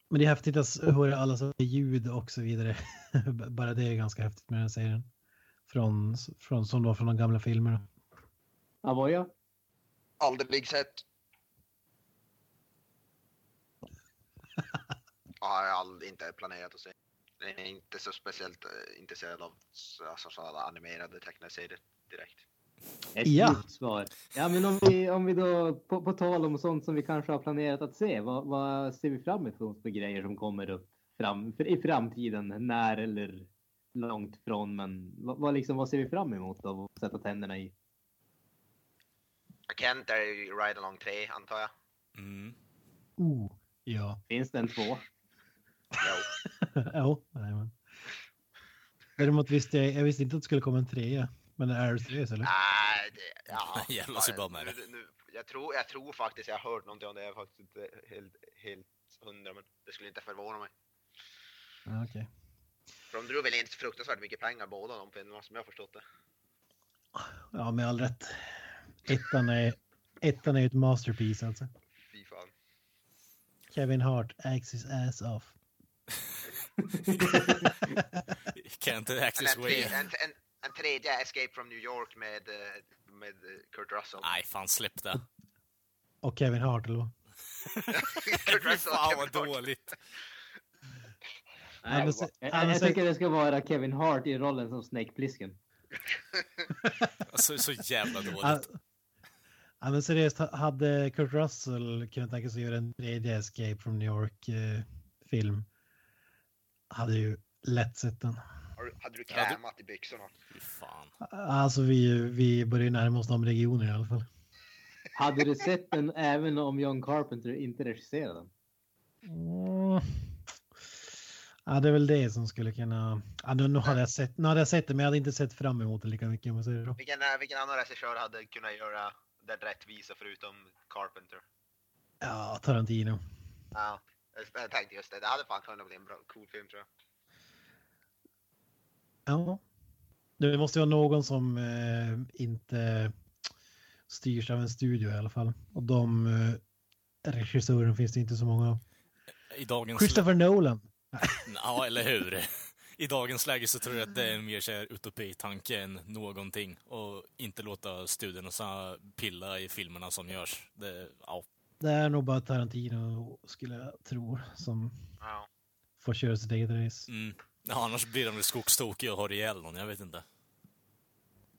[0.09, 2.77] Men det är häftigt att höra alla ljud och så vidare.
[3.49, 5.03] Bara det är ganska häftigt med den serien.
[5.71, 7.79] Från, från, som då från de gamla filmerna.
[8.81, 9.29] Avoya?
[10.17, 10.93] Aldrig sett.
[15.41, 16.89] Ja, jag har aldrig, inte planerat att se.
[17.39, 21.79] Jag är inte så speciellt eh, intresserad av så- alltså, sådana animerade tecknade serier
[22.09, 22.39] direkt.
[23.13, 23.55] Ett Ja.
[23.67, 24.05] svar.
[24.35, 27.31] Ja, men om vi, om vi då, på, på tal om sånt som vi kanske
[27.31, 30.89] har planerat att se, vad, vad ser vi fram emot för grejer som kommer upp
[31.17, 32.47] fram, för, i framtiden?
[32.67, 33.47] När eller
[34.07, 36.85] långt från, men vad, vad, liksom, vad ser vi fram emot då?
[36.95, 37.73] att sätta tänderna i?
[39.77, 41.69] Kent är ju Ride Along 3 antar jag.
[42.17, 42.53] Mm.
[43.15, 43.51] Oh,
[43.83, 44.21] ja.
[44.27, 44.81] Finns det en två?
[45.91, 46.81] Jo.
[46.93, 47.71] ja, nej, men.
[49.17, 51.29] Däremot visste jag, jag visste inte att det skulle komma en trea.
[51.55, 52.43] Men är det seriöst eller?
[52.43, 53.85] Nej, det, ja.
[53.89, 54.73] Jävlar så bra med det.
[54.77, 57.21] Nu- nu- Jag tror, jag tror faktiskt jag har hört någonting om det.
[57.21, 58.87] Jag är faktiskt inte helt, helt
[59.25, 60.69] hundra, men det skulle inte förvåna mig.
[61.85, 62.27] Ja, okej.
[63.09, 65.93] För de drog väl inte fruktansvärt mycket pengar båda de filmerna som jag har förstått
[65.93, 66.01] det.
[67.51, 68.23] Ja, med all rätt.
[69.03, 69.73] Ettan är,
[70.21, 71.67] ettan är ett masterpiece alltså.
[72.11, 72.47] Fy fan.
[73.75, 75.53] Kevin Hart acts his ass off.
[78.79, 79.81] Can't access en, way.
[79.83, 84.19] en, en, en tredje Escape from New York med, eh, med eh, Kurt Russell.
[84.23, 85.21] Nej, fan släpp det.
[86.19, 87.09] Och Kevin Hart eller vad?
[88.45, 89.55] Kurt Russell fan Kevin vad Hart.
[89.55, 89.93] dåligt.
[91.83, 94.69] Nej, men se- jag, ja, men jag tycker det ska vara Kevin Hart i rollen
[94.69, 95.57] som Snake Plissken.
[97.31, 98.69] Alltså, så jävla Ja, dåligt.
[99.79, 103.75] ja, men seriöst, ha- hade Kurt Russell kunnat tänka sig att göra en tredje Escape
[103.77, 105.63] from New York-film
[106.87, 107.37] hade ju
[107.67, 108.33] lätt sett den.
[108.77, 110.23] Har du- Hade du Ja, krämat i byxorna?
[110.61, 111.07] Fan.
[111.31, 114.23] Alltså vi, vi börjar närma oss de regionerna i alla fall.
[115.13, 118.49] Hade du sett den även om John Carpenter inte regisserade den?
[119.31, 120.01] Mm.
[121.69, 123.21] Ja, det är väl det som skulle kunna...
[123.43, 125.31] Ja, nu, nu, hade jag sett, nu hade jag sett det, men jag hade inte
[125.31, 126.93] sett fram emot det lika mycket om jag säger så.
[126.93, 129.13] Vilken, eh, vilken annan regissör hade kunnat göra
[129.47, 130.55] den rättvisa förutom
[130.89, 131.39] Carpenter?
[132.19, 133.19] Ja, Tarantino.
[133.73, 134.01] Ja,
[134.53, 135.19] jag- tänkte just det.
[135.19, 136.87] Det hade fan kunnat bli en bra, cool film tror jag.
[139.25, 139.59] Ja.
[140.37, 143.11] Det måste vara någon som eh, inte
[144.07, 145.53] styrs av en studio i alla fall.
[145.73, 148.77] Och de eh, regissörer finns det inte så många av.
[149.57, 149.99] I dagens...
[149.99, 150.81] Christopher Nolan.
[151.55, 152.39] Ja, eller hur?
[152.97, 155.99] I dagens läge så tror jag att det är en mer så här utopi-tanke än
[156.05, 156.77] någonting.
[156.85, 160.69] Och inte låta studierna så pilla i filmerna som görs.
[160.73, 161.43] Det, ja.
[161.79, 165.47] Det är nog bara Tarantino skulle jag tro som Ja.
[166.01, 167.11] får köra sitt eget race.
[167.11, 167.35] Mm.
[167.63, 170.23] Ja, annars blir de väl skogstokiga och har ihjäl någon, jag vet inte.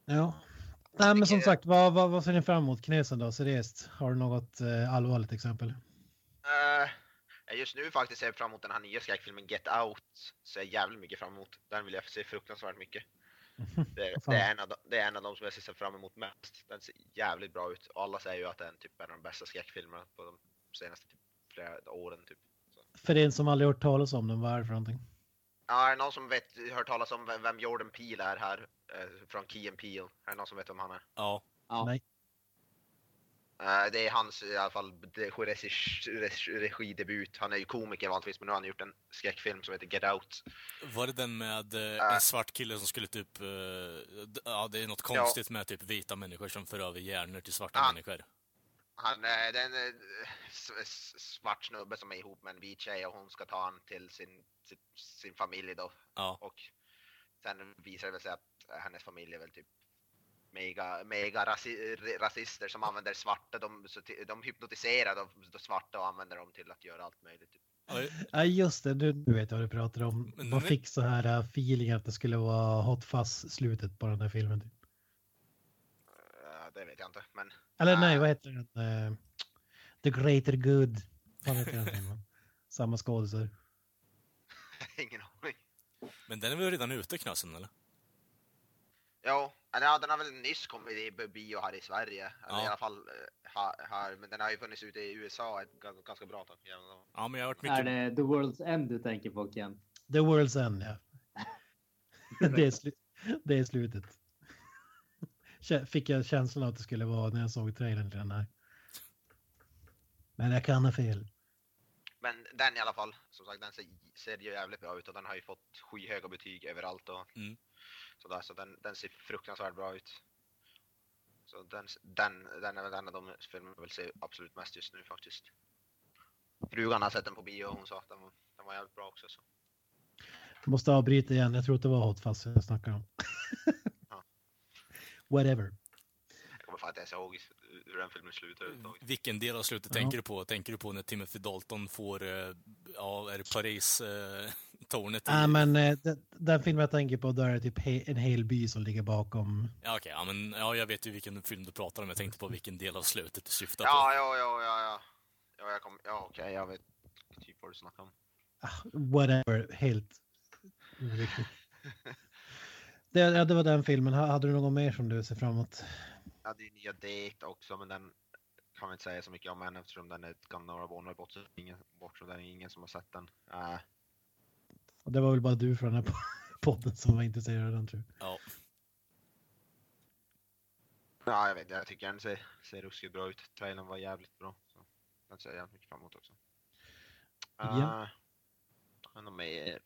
[0.04, 0.32] Ja.
[0.98, 2.82] Nej men som sagt, vad, vad, vad ser ni fram emot?
[2.82, 3.88] Knesen då, seriöst?
[3.92, 5.68] Har du något eh, allvarligt exempel?
[5.68, 6.90] Eh,
[7.56, 10.34] just nu faktiskt ser jag fram emot den här nya skräckfilmen Get Out.
[10.44, 11.48] Ser jag jävligt mycket fram emot.
[11.68, 13.04] Den vill jag se fruktansvärt mycket.
[13.96, 15.94] Det, det, är en av de, det är en av de som jag ser fram
[15.94, 16.64] emot mest.
[16.68, 17.86] Den ser jävligt bra ut.
[17.86, 20.38] Och alla säger ju att det är en, typ, av de bästa skräckfilmerna på de
[20.78, 21.20] senaste typ,
[21.54, 22.18] flera åren.
[22.26, 22.38] Typ.
[22.94, 24.98] För en som aldrig hört talas om den, vad är det för någonting?
[25.66, 28.66] Ja, är det någon som vet, hört talas om vem, vem Jordan Peele är här?
[28.94, 30.08] Eh, från Key and Peele.
[30.24, 31.02] Är det någon som vet vem han är?
[31.14, 31.42] Ja.
[31.68, 31.84] Ja.
[31.84, 32.02] Nej.
[33.60, 35.68] Eh, det är hans i alla fall de- regi,
[36.06, 37.36] regi, regidebut.
[37.36, 40.04] Han är ju komiker vanligtvis men nu har han gjort en skräckfilm som heter Get
[40.04, 40.44] Out.
[40.94, 43.40] Var det den med eh, en svart kille som skulle typ...
[43.40, 43.46] Eh,
[44.44, 47.78] ja, det är något konstigt med typ vita människor som för över hjärnor till svarta
[47.78, 47.92] Ja.
[47.92, 48.24] människor.
[48.94, 50.84] Han, eh, det är en eh,
[51.16, 54.10] svart snubbe som är ihop med en vit tjej och hon ska ta han till
[54.10, 55.92] sin, sin, sin familj då.
[56.14, 56.38] Ja.
[56.40, 56.60] Och
[57.42, 59.66] sen visar det sig att hennes familj är väl typ
[60.52, 63.58] mega, mega rasi, rasister som använder svarta.
[63.58, 63.86] De,
[64.26, 67.50] de hypnotiserar de, de svarta och använder dem till att göra allt möjligt.
[67.50, 67.62] Typ.
[68.32, 70.32] Ja, just det, du, du vet vad du pratar om.
[70.36, 74.06] Man nu- fick så här uh, feeling att det skulle vara hot fuzz slutet på
[74.06, 74.60] den här filmen.
[74.60, 74.72] Typ.
[76.74, 77.22] Det vet jag inte.
[77.32, 78.20] Men Eller nej, Ah.
[78.20, 78.84] vad heter den?
[79.08, 79.16] Eh,
[80.02, 80.96] The Greater Good.
[81.46, 82.18] Vad heter den filmen?
[82.68, 83.48] Samma skådisar.
[84.98, 85.54] ingen aning.
[86.28, 87.68] Men den är väl redan ute, Knasen, eller?
[89.22, 92.24] Ja, ja, den har väl nyss kommit i b- bio här i Sverige.
[92.26, 92.64] Eller Ja.
[92.64, 94.16] i alla fall eh, här.
[94.16, 96.56] Men den har ju funnits ute i USA ett ganska bra tag.
[97.14, 98.16] Ja, men jag har hört Är mycket...
[98.16, 99.80] det The World's End du tänker på Ken?
[100.12, 100.96] The World's End, ja.
[102.48, 104.04] det, är slu- det är slutet.
[105.86, 108.46] Fick jag känslan att det skulle vara när jag såg trailern till den här.
[110.36, 111.26] Men jag kan ha fel.
[112.22, 115.14] Men den i alla fall, som sagt, den ser, ser ju jävligt bra ut och
[115.14, 117.56] den har ju fått skyhöga betyg överallt och Mm.
[118.18, 120.22] sådär, så den, den ser fruktansvärt bra ut.
[121.46, 124.76] Så den, den, den är väl en av de filmer jag vill se absolut mest
[124.76, 125.44] just nu faktiskt.
[126.70, 128.94] Frugan har sett den på bio och hon sa att den var, den var jävligt
[128.94, 129.26] bra också.
[129.28, 129.40] Så.
[130.66, 131.54] Måste avbryta igen.
[131.54, 133.04] Jag tror att det var Hot Fuzz jag snackade om.
[134.10, 134.24] Ja.
[135.28, 135.74] Whatever.
[136.50, 137.38] Jag kommer fan inte ens ihåg
[137.92, 139.02] hur den filmen slutar överhuvudtaget.
[139.02, 140.00] Vilken del av slutet Ja.
[140.00, 140.44] tänker du på?
[140.44, 142.28] Tänker du på när Timothy Dalton får, eh,
[142.94, 144.50] ja, är det Paris, eh,
[144.88, 145.30] tornet i...
[145.30, 148.44] Nej, men eh, den, den filmen jag tänker på, då är det typ en hel
[148.44, 149.68] by som ligger bakom.
[149.82, 152.08] Ja, okej, ja, men ja, jag vet ju vilken film du pratar om.
[152.08, 154.14] Jag tänkte på vilken del av slutet du syftar Ja, på.
[154.16, 155.02] ja, ja, ja, ja.
[155.58, 156.80] Ja, jag kom, ja okej, jag vet
[157.46, 158.10] typ vad du snackar om.
[158.60, 160.10] Ah, whatever, helt.
[163.12, 164.14] Det, ja, det var den filmen.
[164.14, 165.84] Ha- Hade du någon mer som du ser fram emot?
[166.42, 168.12] Hade ju nya Date också, men den
[168.74, 171.32] kan vi inte säga så mycket om än eftersom den är ett några månader bort,
[171.32, 173.30] så ingen, bort, så det är ingen som har sett den.
[173.54, 173.78] Uh,
[175.02, 176.14] Och det var väl bara du från den här
[176.60, 178.28] podden som var intresserad av den tror jag.
[178.28, 178.38] Ja.
[181.24, 183.54] ja, jag vet jag tycker den ser, ser ruskigt bra ut.
[183.58, 184.54] Trailern var jävligt bra.
[184.66, 184.84] Så
[185.28, 186.32] den ser jag jävligt mycket fram emot också.
[186.32, 186.38] Uh,
[187.80, 188.08] Ja.
[189.14, 189.80] Jag något mer?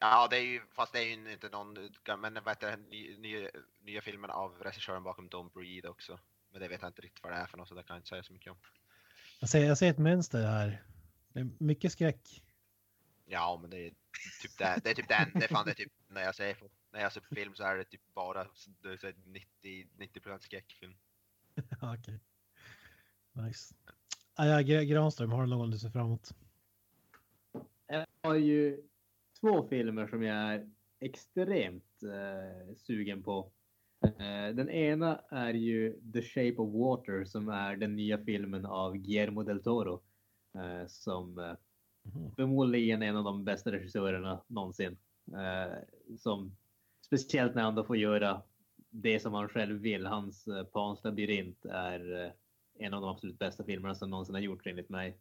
[0.00, 1.74] Ja, det är ju, fast det är ju inte någon,
[2.18, 6.20] men vad heter det, ny, nya, nya filmen av regissören bakom Don't Breathe också.
[6.50, 7.98] Men det vet jag inte riktigt vad det är för något, så det kan jag
[7.98, 8.58] inte säga så mycket om.
[9.40, 10.82] Jag ser, jag ser ett mönster här.
[11.32, 12.42] Det är mycket skräck.
[13.26, 13.90] Ja, men det är
[14.42, 16.54] typ det, det är typ den, det är fan det är typ när jag ser
[16.54, 18.46] på, när jag ser på film så är det typ bara
[18.82, 20.94] det är så här 90, 90 skräckfilm.
[21.82, 22.20] Okej.
[23.32, 23.74] Nice.
[24.34, 26.34] Ah, ja, Gra- Granström, har du någon du ser fram emot?
[27.86, 28.82] Jag har ju
[29.40, 30.68] två filmer som jag är
[31.00, 33.52] extremt eh, sugen på.
[34.04, 38.96] Eh, den ena är ju The Shape of Water som är den nya filmen av
[38.96, 40.02] Guillermo del Toro.
[40.54, 41.52] Eh, som eh,
[42.36, 44.96] förmodligen är en av de bästa regissörerna någonsin.
[46.18, 46.56] Som,
[47.06, 48.42] speciellt när han då får göra
[48.90, 50.06] det som han själv vill.
[50.06, 52.32] Hans eh, Pans labyrint är
[52.78, 55.18] en av de absolut bästa filmerna som någonsin har gjorts enligt mig.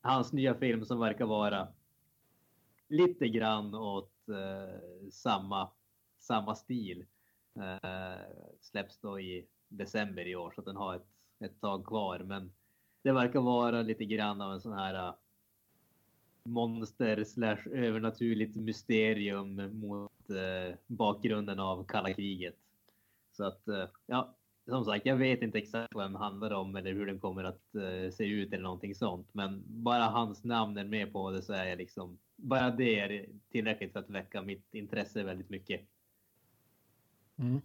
[0.00, 1.68] Hans nya film som verkar vara
[2.94, 5.70] lite grann åt eh, samma,
[6.18, 7.04] samma stil
[7.54, 8.20] eh,
[8.60, 11.06] släpps då i december i år så att den har ett,
[11.40, 12.18] ett tag kvar.
[12.18, 12.52] Men
[13.02, 15.14] det verkar vara lite grann av en sån här eh,
[16.42, 22.56] monster slash övernaturligt mysterium mot eh, bakgrunden av kalla kriget.
[23.32, 24.34] Så att eh, ja,
[24.68, 27.74] som sagt, jag vet inte exakt vad den handlar om eller hur den kommer att
[27.74, 29.28] eh, se ut eller någonting sånt.
[29.32, 33.26] Men bara hans namn är med på det så är jag liksom, bara det är
[33.50, 35.80] tillräckligt för att väcka mitt intresse väldigt mycket.
[37.36, 37.60] Mm.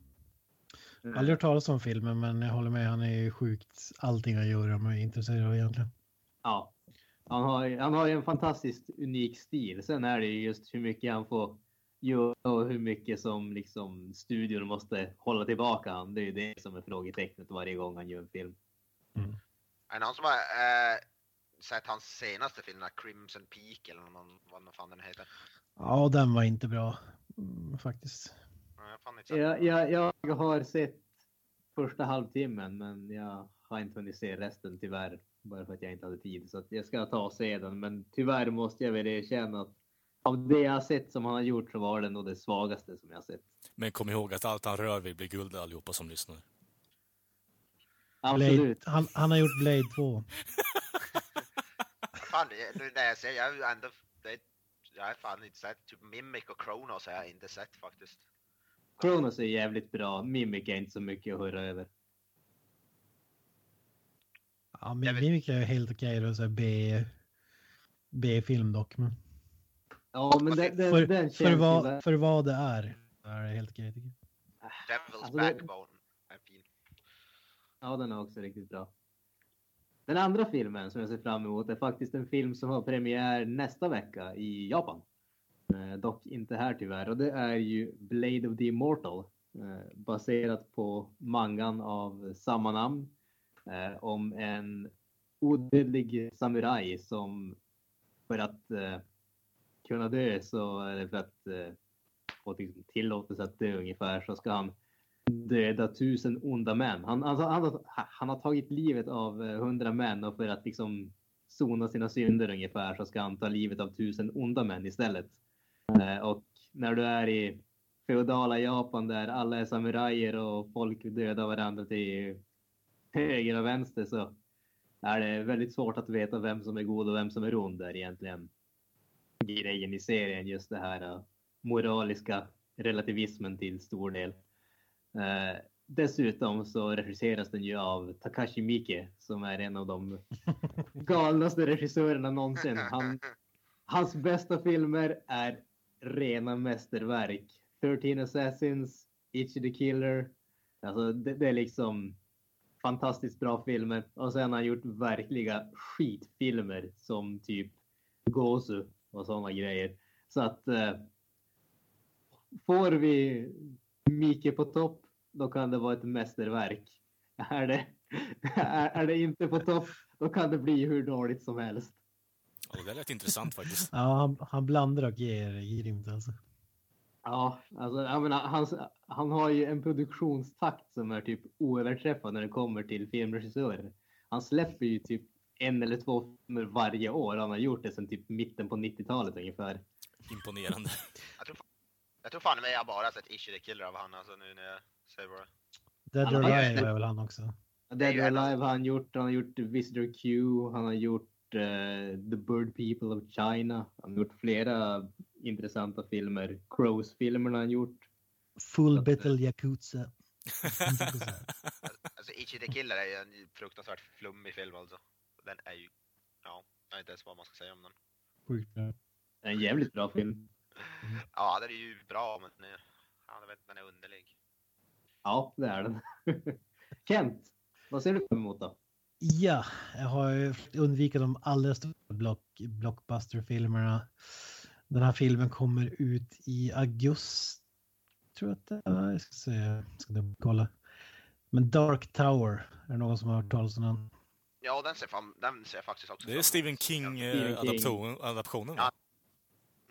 [1.03, 2.87] Aldrig hört talas om filmen, men jag håller med.
[2.87, 5.89] Han är ju sjukt allting han gör om jag är intresserad av egentligen.
[6.43, 6.73] Ja,
[7.25, 9.83] han har, han har en fantastiskt unik stil.
[9.83, 11.57] Sen är det ju just hur mycket han får
[11.99, 16.13] göra och hur mycket som liksom studion måste hålla tillbaka han.
[16.13, 18.55] Det är ju det som är frågetecknet varje gång han gör en film.
[19.89, 20.97] Är det någon som har eh,
[21.59, 25.27] sett hans senaste film, Crimson Peak eller någon, vad fan den heter?
[25.75, 26.97] Ja, den var inte bra
[27.37, 28.33] mm, faktiskt.
[28.77, 30.95] Ja, Jag Jag, jag, jag har sett
[31.75, 35.19] första halvtimmen men jag har inte hunnit se resten tyvärr.
[35.41, 36.49] Bara för att jag inte hade tid.
[36.49, 37.79] Så att jag ska ta och se den.
[37.79, 39.78] Men tyvärr måste jag väl erkänna att
[40.23, 42.97] av det jag har sett som han har gjort så var det nog det svagaste
[42.97, 43.41] som jag har sett.
[43.75, 46.41] Men kom ihåg att allt han rör vid blir guld allihopa som lyssnar.
[48.21, 48.83] Blade, Absolut.
[48.85, 50.23] han, han har gjort Blade 2.
[52.31, 53.87] Fan, det- nu när jag ser, jag har ju ändå,
[54.23, 54.37] det,
[54.95, 58.19] jag har fan inte sett, typ Mimic och Kronos har jag inte sett faktiskt.
[59.01, 60.23] Kronos är jävligt bra.
[60.23, 61.87] Mimic är inte så mycket att höra över.
[64.81, 66.29] Ja, men Mimic är helt okej.
[66.29, 67.03] Okay, B,
[68.09, 68.97] B-film dock.
[68.97, 69.15] Men
[70.19, 73.69] Ja, men den, den, för, den för, vad, för vad det är, är det helt
[73.69, 73.93] okej jag.
[73.93, 75.87] Devil's Alltså, det- Backbone
[76.29, 76.61] är fin.
[77.79, 78.87] Ja, den är också riktigt bra.
[80.05, 83.45] Den andra filmen som jag ser fram emot är faktiskt en film som har premiär
[83.45, 85.01] nästa vecka i Japan.
[85.73, 87.09] Eh, dock inte här tyvärr.
[87.09, 89.25] Och det är ju Blade of the Immortal.
[89.55, 93.09] Eh, baserat på mangan av samma namn.
[93.65, 94.89] Eh, om en
[95.39, 97.55] odödlig samuraj som
[98.27, 98.97] för att eh,
[99.89, 101.73] kunna dö så, är det för att eh,
[102.43, 104.71] få liksom tillåtelse att dö ungefär, så ska han
[105.31, 107.03] döda tusen onda män.
[107.05, 110.65] Han, alltså, han, har- han har tagit livet av eh, hundra män och för att
[110.65, 111.13] liksom
[111.47, 115.25] sona sina synder ungefär så ska han ta livet av tusen onda män istället.
[116.01, 117.59] Eh, och när du är i
[118.07, 122.39] feodala Japan där alla är samurajer och folk dödar varandra till
[123.11, 124.35] höger och vänster så
[125.01, 127.79] är det väldigt svårt att veta vem som är god och vem som är ond
[127.79, 128.49] där egentligen.
[129.45, 131.21] Grejen i serien, just det här eh,
[131.61, 132.47] moraliska
[132.77, 134.29] relativismen till stor del.
[135.13, 140.19] Eh, dessutom så regisseras den ju av Takashi Miike som är en av de
[140.93, 142.77] galnaste regissörerna någonsin.
[142.77, 143.19] Han,
[143.85, 145.63] hans bästa filmer är
[146.01, 147.45] rena mästerverk.
[147.81, 150.29] 13 Assassins, Itchy the Killer.
[150.81, 152.15] Alltså det, det är liksom
[152.81, 154.03] fantastiskt bra filmer.
[154.13, 157.71] Och sen har han gjort verkliga skitfilmer som typ
[158.29, 159.97] Gozu och sådana grejer.
[160.27, 160.91] Så att eh,
[162.65, 163.45] får vi
[164.09, 165.01] Mike på topp,
[165.31, 167.01] då kan det vara ett mästerverk.
[167.37, 167.87] Är det,
[168.55, 169.87] är, är det inte på topp,
[170.19, 171.93] då kan det bli hur dåligt som helst.
[172.71, 173.89] Ja, det där lät intressant faktiskt.
[173.91, 176.31] Ja, han, han blandar och ger grymt alltså.
[177.23, 178.67] Ja, alltså, jag menar, han,
[179.07, 183.93] han har ju en produktionstakt som är typ oöverträffad när det kommer till filmregissörer.
[184.29, 185.21] Han släpper ju typ
[185.59, 187.37] en eller två filmer varje år.
[187.37, 189.79] Han har gjort det sedan typ mitten på 90-talet ungefär.
[190.31, 190.89] Imponerande.
[191.37, 191.57] Jag tror,
[192.23, 194.63] jag tror fan med jag bara sett Issue the Killer av han alltså nu när
[194.63, 194.79] jag
[195.15, 195.45] säger bara.
[196.03, 197.53] Dead or Alive är väl han också.
[197.95, 200.43] Dead or Alive har han gjort, han har gjort Visitor Q,
[200.73, 203.85] han har gjort eh, The Bird People of China.
[204.01, 205.07] Han har gjort flera
[205.43, 206.59] intressanta filmer.
[206.69, 207.97] Crows-filmerna har han gjort.
[208.75, 210.05] Full Battle Yakuza.
[212.15, 214.97] Alltså Ichi the Killer är ju en fruktansvärt flummig film alltså.
[215.49, 215.89] Den är ju,
[216.43, 217.91] ja, jag vet inte ens vad man ska säga om den.
[218.47, 218.93] Sjukt bra.
[219.41, 220.49] Det är en jävligt bra film.
[221.35, 222.79] Ja, den är ju bra men den är,
[223.27, 224.25] ja, jag vet, inte, den är underlig.
[225.23, 226.01] Ja, det är den.
[227.07, 227.51] Kent,
[227.89, 228.77] vad ser du fram emot då?
[229.19, 234.07] Ja, jag har ju undvikit de allra största block, blockbuster-filmerna.
[234.87, 237.63] Den här filmen kommer ut i augusti.
[238.39, 239.11] Tror jag att det är.
[239.11, 239.51] Jag ska se.
[239.51, 240.67] Jag ska kolla.
[241.49, 242.69] Men Dark Tower.
[242.87, 244.18] Är det någon som har hört talas om den?
[244.61, 246.81] Ja, den ser, fan, den ser jag faktiskt också Det är fram Stephen emot.
[246.81, 247.33] King Ja.
[247.33, 248.91] eh, adaptionen va?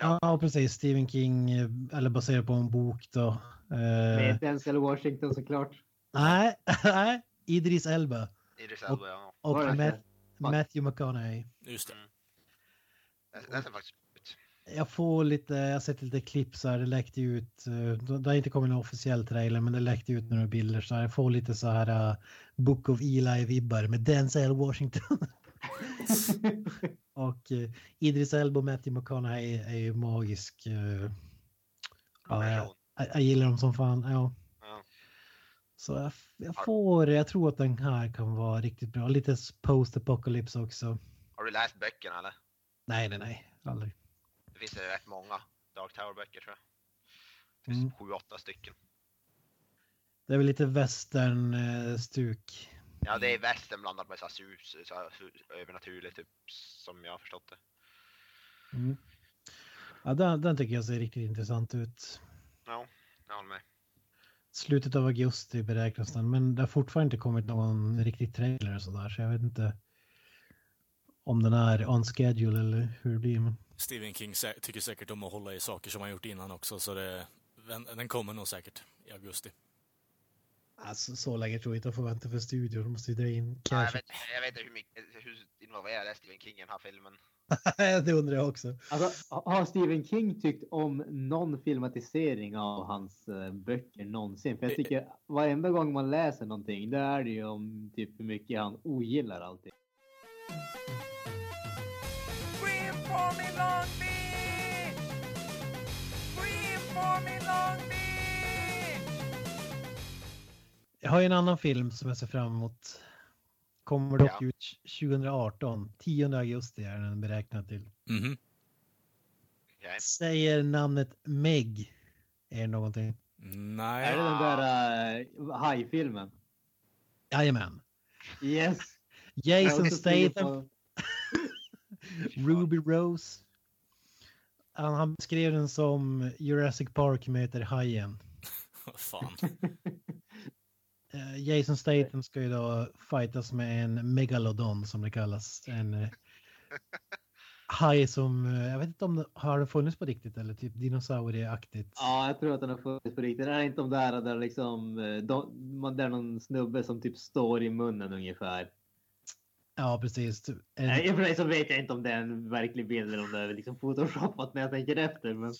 [0.00, 0.18] Ja.
[0.22, 0.72] Ja, precis.
[0.72, 3.28] Stephen King, eh, eller baserat på en bok då.
[3.70, 3.76] Eh,
[4.16, 5.72] Med Denzel Washington såklart.
[6.12, 6.54] nej,
[6.84, 7.22] nej.
[7.46, 9.32] Idris Elba Idris Elba, ja.
[9.40, 10.52] och Var det Matt?
[10.52, 11.44] Matthew McConaughey.
[11.60, 11.94] Just det.
[13.32, 14.36] Den, den ser faktiskt ut.
[14.76, 17.64] Jag får lite, jag har sett lite klipp så här, det läckte ut,
[18.22, 21.02] det har inte kommit någon officiell trailer men det läckte ut några bilder så här,
[21.02, 22.16] jag får lite så här uh,
[22.58, 25.18] Book of Eli-vibbar med Denzel Washington.
[27.12, 30.66] och uh, Idris Elba och Matthew McConaughey är ju magisk.
[30.66, 31.10] Uh,
[32.28, 34.34] ja, jag, jag, gillar dem som fan, ja.
[34.60, 34.82] Ja.
[35.76, 39.08] Så jag, jag får, jag tror att den här kan vara riktigt bra.
[39.08, 40.98] Lite post-apocalypse också.
[41.34, 42.34] Har du läst böckerna eller?
[42.86, 43.92] Nej, nej, nej, aldrig.
[44.52, 45.40] Det finns rätt många
[45.74, 46.58] Dark Tower-böcker tror jag.
[47.64, 47.80] Det Mm.
[47.80, 48.74] finns sju, åtta stycken.
[50.28, 52.70] Det är väl lite western-stuk.
[53.00, 55.10] Ja, det är västern blandat med så här sus, så här,
[55.60, 57.56] övernaturligt typ, som jag har förstått det.
[58.76, 58.96] Mm.
[60.04, 62.20] Ja, den, den tycker jag ser riktigt intressant ut.
[62.66, 62.86] Ja,
[63.28, 63.60] jag håller med.
[64.52, 68.82] Slutet av augusti beräknas den, men det har fortfarande inte kommit någon riktig trailer och
[68.82, 69.76] sådär, så jag vet inte
[71.24, 73.40] om den är on schedule eller hur det blir.
[73.40, 73.56] Men...
[73.76, 76.80] Stephen King sä- tycker säkert om att hålla i saker som han gjort innan också,
[76.80, 77.26] så det,
[77.68, 79.50] den, den kommer nog säkert i augusti.
[80.80, 83.28] Alltså, så länge tror jag inte jag får vänta för studion, de måste ju dra
[83.28, 83.94] in Ja, jag, cash.
[83.96, 84.04] vet,
[84.34, 87.12] jag vet inte hur, mycket, hur involverad är Stephen King i den här filmen.
[88.06, 88.68] det undrar jag också.
[88.90, 94.58] Alltså, har Stephen King tyckt om någon filmatisering av hans eh, böcker någonsin?
[94.58, 98.24] För jag tycker varenda gång man läser någonting, då är det ju om typ hur
[98.24, 99.72] mycket han ogillar allting.
[102.60, 104.98] Scream for me Long Beach!
[106.36, 108.07] Scream for me Long Beach!
[111.00, 113.00] Jag har ju en annan film som jag ser fram emot.
[113.84, 114.46] Kommer dock Ja.
[114.46, 115.92] ut 2018.
[115.98, 117.90] 10 augusti är den beräknad till.
[118.04, 118.36] Mhm.
[119.78, 120.00] Okej.
[120.00, 121.92] Säger namnet Meg.
[122.48, 123.16] Är det någonting?
[123.76, 124.06] Nej.
[124.12, 126.30] Är det den där uh, hajfilmen?
[127.30, 127.80] Jajamän.
[128.42, 128.78] Yes!
[129.34, 130.68] Jason Statham,
[132.36, 133.40] Ruby Rose.
[134.72, 138.18] Han, han beskrev den som Jurassic Park möter hajen.
[138.96, 139.32] Fan.
[141.12, 145.64] Eh, Jason Statham ska ju då fightas med en megalodon som det kallas.
[145.68, 146.08] En eh,
[147.66, 151.92] haj som, eh, jag vet inte om det har funnits på riktigt eller typ dinosaurieaktigt.
[151.96, 153.46] Ja, jag tror att den har funnits på riktigt.
[153.46, 157.62] Det är inte de där där liksom, de, man, där någon snubbe som typ står
[157.62, 158.70] i munnen ungefär.
[159.76, 160.42] Ja, precis.
[160.42, 163.14] Typ En, Nej, för sig så vet jag inte om det är en verklig bild
[163.14, 165.34] eller om det är liksom photoshopat när jag tänker efter.
[165.34, 165.54] Men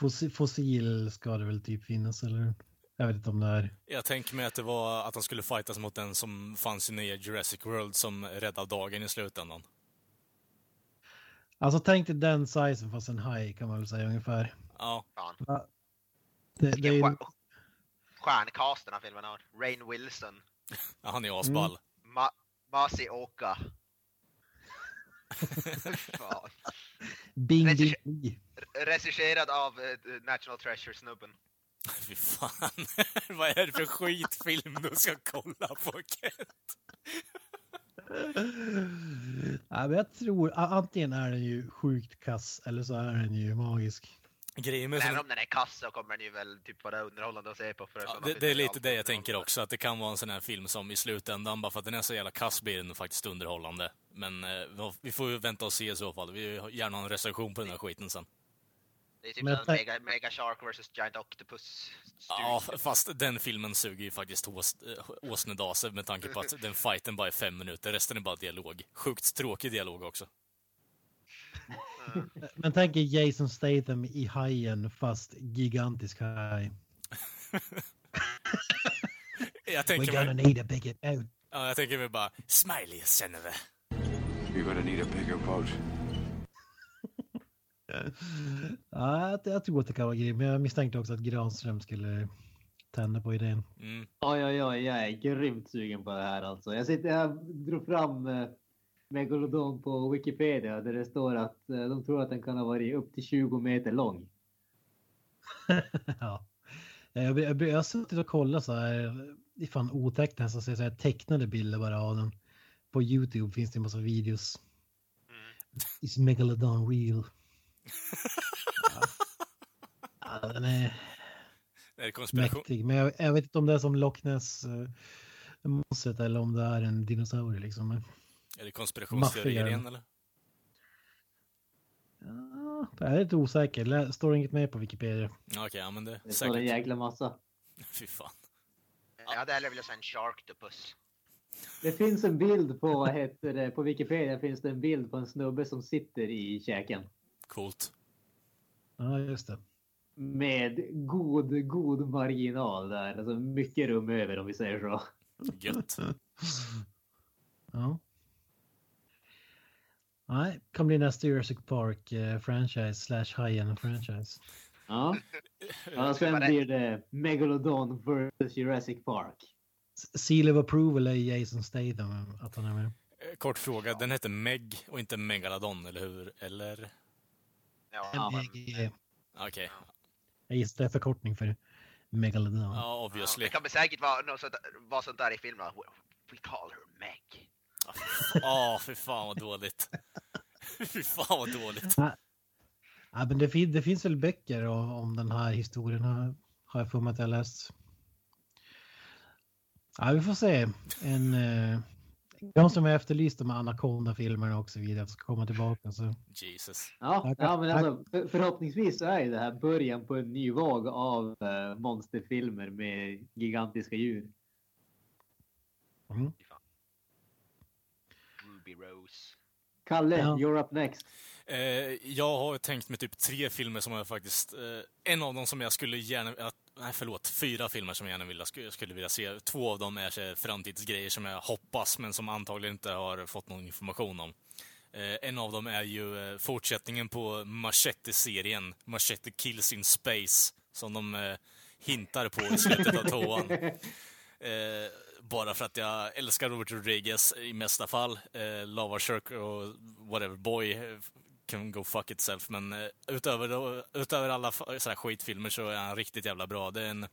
[0.00, 2.54] fossil, fossil ska det väl typ finnas eller?
[3.02, 3.74] Jag vet inte om det är.
[3.86, 6.92] Jag tänker mig att det var att han skulle fightas mot den som fanns i
[6.92, 9.62] nya Jurassic World som räddade dagen i slutändan.
[11.58, 14.54] Alltså tänk dig den sizen fast en haj kan man väl säga ungefär.
[14.78, 15.04] Ja.
[15.14, 15.34] Fan.
[16.58, 17.16] Det, det är ju,
[18.20, 19.40] stjärncast den här filmen har.
[19.60, 20.42] Rain Wilson,
[21.00, 21.78] Ja, Han är asball.
[22.02, 22.30] Ma
[22.72, 23.58] Masi Oka.
[26.18, 26.50] Fan.
[27.34, 28.40] Bing Bing Bing.
[28.86, 31.30] Regisserad av eh, National Treasure-snubben.
[32.00, 32.50] Fy fan.
[33.28, 36.78] Vad är det för skitfilm du ska kolla på, Kent?
[39.68, 43.54] Ja, men jag tror antingen är den ju sjukt kass eller så är den ju
[43.54, 44.18] magisk.
[44.56, 47.56] Grejen även om den är kass så kommer den ju väl typ vara underhållande att
[47.56, 47.86] se på.
[47.86, 50.16] För ja, det, det är lite det jag tänker också, att det kan vara en
[50.16, 52.76] sån här film som i slutändan, bara för att den är så jävla kass, blir
[52.76, 53.92] den faktiskt underhållande.
[54.14, 56.32] Men eh, vi får ju vänta och se i så fall.
[56.32, 58.26] Vi vill gärna en recension på den här skiten sen.
[59.22, 61.90] Det är typ Men som jag Mega, Mega Shark vs Giant Octopus.
[62.28, 66.74] Ja, fast den filmen suger ju faktiskt ås, äh, åsnedase med tanke på att den
[66.74, 68.82] fighten bara är fem minuter, resten är bara dialog.
[68.94, 70.26] Sjukt tråkig dialog också.
[72.54, 76.70] Men tänk er Jason Statham i hajen fast gigantisk haj.
[79.64, 81.26] Jag We're tänker gonna mig, need a bigger boat.
[81.50, 83.52] ja, jag tänker mig bara, smiley senare.
[84.54, 85.66] You're gonna need a bigger boat.
[88.90, 90.38] Ja, jag, jag tror att det kan vara grym.
[90.38, 92.28] Men jag misstänkte också att Granström skulle
[92.90, 93.62] tända på idén.
[93.80, 94.06] Mm.
[94.20, 96.74] Oj, oj, oj, jag är grymt sugen på det här alltså.
[96.74, 98.48] Jag, sitter, jag drog fram eh,
[99.08, 102.94] Megalodon på Wikipedia där det står att eh, de tror att den kan ha varit
[102.94, 104.28] upp till 20 meter lång.
[106.20, 106.46] ja.
[107.12, 110.76] Jag, jag, jag har suttit och kollat så här, det är fan otäckt nästan, så
[110.76, 112.32] så här, tecknade bilder bara av den.
[112.90, 114.60] På Youtube finns det en massa videos.
[116.00, 117.24] Is Megalodon real?
[120.20, 120.38] Ja.
[120.42, 120.96] ja, den är
[121.96, 122.58] Är det konspiration?
[122.58, 122.84] mäktig.
[122.84, 124.88] Men jag, jag vet inte om det är som Loch Ness uh,
[125.62, 128.02] monstret eller om det är en dinosaurie liksom.
[128.58, 130.02] Är det konspirationsteorier igen eller?
[132.24, 133.84] ja, jag är lite osäker.
[133.84, 135.30] Lä- Står inget med på Wikipedia.
[135.44, 137.38] Ja, Okej, ja men det är Det står en jäkla massa.
[137.92, 138.30] Fy fan.
[139.26, 140.96] Jag hade hellre velat se en Sharktopus.
[141.82, 145.16] Det finns en bild på, vad heter det, på Wikipedia finns det en bild på
[145.16, 147.02] en snubbe som sitter i käken.
[147.52, 147.92] Coolt.
[148.96, 149.58] Ja, just det.
[150.14, 153.18] Med god, god marginal där.
[153.18, 155.02] Alltså mycket rum över om vi säger så.
[155.60, 155.96] Gött.
[157.74, 157.98] Ja.
[160.26, 164.40] Nej, kan bli nästa Jurassic Park eh, franchise slash Hajen franchise.
[164.88, 165.16] Ja.
[165.94, 168.02] ja sen blir det Megalodon
[168.38, 169.54] vs Jurassic Park.
[170.14, 172.84] Seal of approval är Jason Statham att han är med.
[172.84, 176.32] Eh, Kort fråga, den heter Meg och inte Megalodon, eller hur?
[176.38, 176.92] Eller?
[177.92, 178.42] Ja.
[179.38, 179.70] Okej.
[180.46, 181.56] Jag gissar det är förkortning för
[182.10, 182.60] Megalodon.
[182.60, 183.44] Ja, ja, obviously.
[183.44, 184.54] det kan säkert vara något sånt,
[184.88, 185.66] vara sånt där i filmen.
[186.30, 187.50] We call her Meg.
[188.34, 189.90] Ja, fy fan vad dåligt.
[190.86, 191.94] Fy fan vad dåligt.
[191.96, 192.16] Ja,
[193.12, 196.34] ja, men det, fin det finns väl böcker om, om den här historien har,
[196.64, 197.70] har jag för mig att jag läst.
[199.98, 200.68] Ja, vi får se.
[201.02, 201.80] En, eh,
[202.54, 205.92] de som jag efterlyste med Anaconda-filmerna och så vidare ska komma tillbaka.
[205.92, 206.14] Så.
[206.34, 206.88] Jesus.
[207.00, 210.88] Ja, ja men alltså, för, förhoppningsvis så är det här början på en ny våg
[210.88, 214.28] av eh, monsterfilmer med gigantiska djur.
[216.10, 216.32] Mm.
[218.44, 219.36] Ruby Rose.
[219.84, 220.36] Kalle, Ja.
[220.36, 221.06] you're up next.
[221.46, 221.58] Eh,
[222.16, 224.54] jag har tänkt mig typ tre filmer som jag faktiskt...
[224.54, 226.30] Eh, en av dem som jag skulle gärna...
[226.30, 227.28] Att, nej, förlåt.
[227.28, 229.40] Fyra filmer som jag gärna vill, skulle, vilja se.
[229.40, 233.48] Två av dem är här framtidsgrejer som jag hoppas, men som antagligen inte har fått
[233.48, 234.34] någon information om.
[234.92, 240.92] Eh, en av dem är ju eh, fortsättningen på Machete-serien, Machete Kills in Space, som
[240.92, 241.36] de eh,
[241.78, 243.48] hintar på i slutet av tvåan.
[244.42, 248.18] Eh, bara för att jag älskar Robert Rodriguez i mesta fall.
[248.32, 249.74] Eh, Lava Shark och
[250.10, 250.78] whatever, Boy
[251.52, 252.48] eh, can go fuck itself.
[252.48, 256.70] Men eh, utöver, då- utöver alla så här skitfilmer så är han riktigt jävla bra.
[256.70, 257.04] Det är en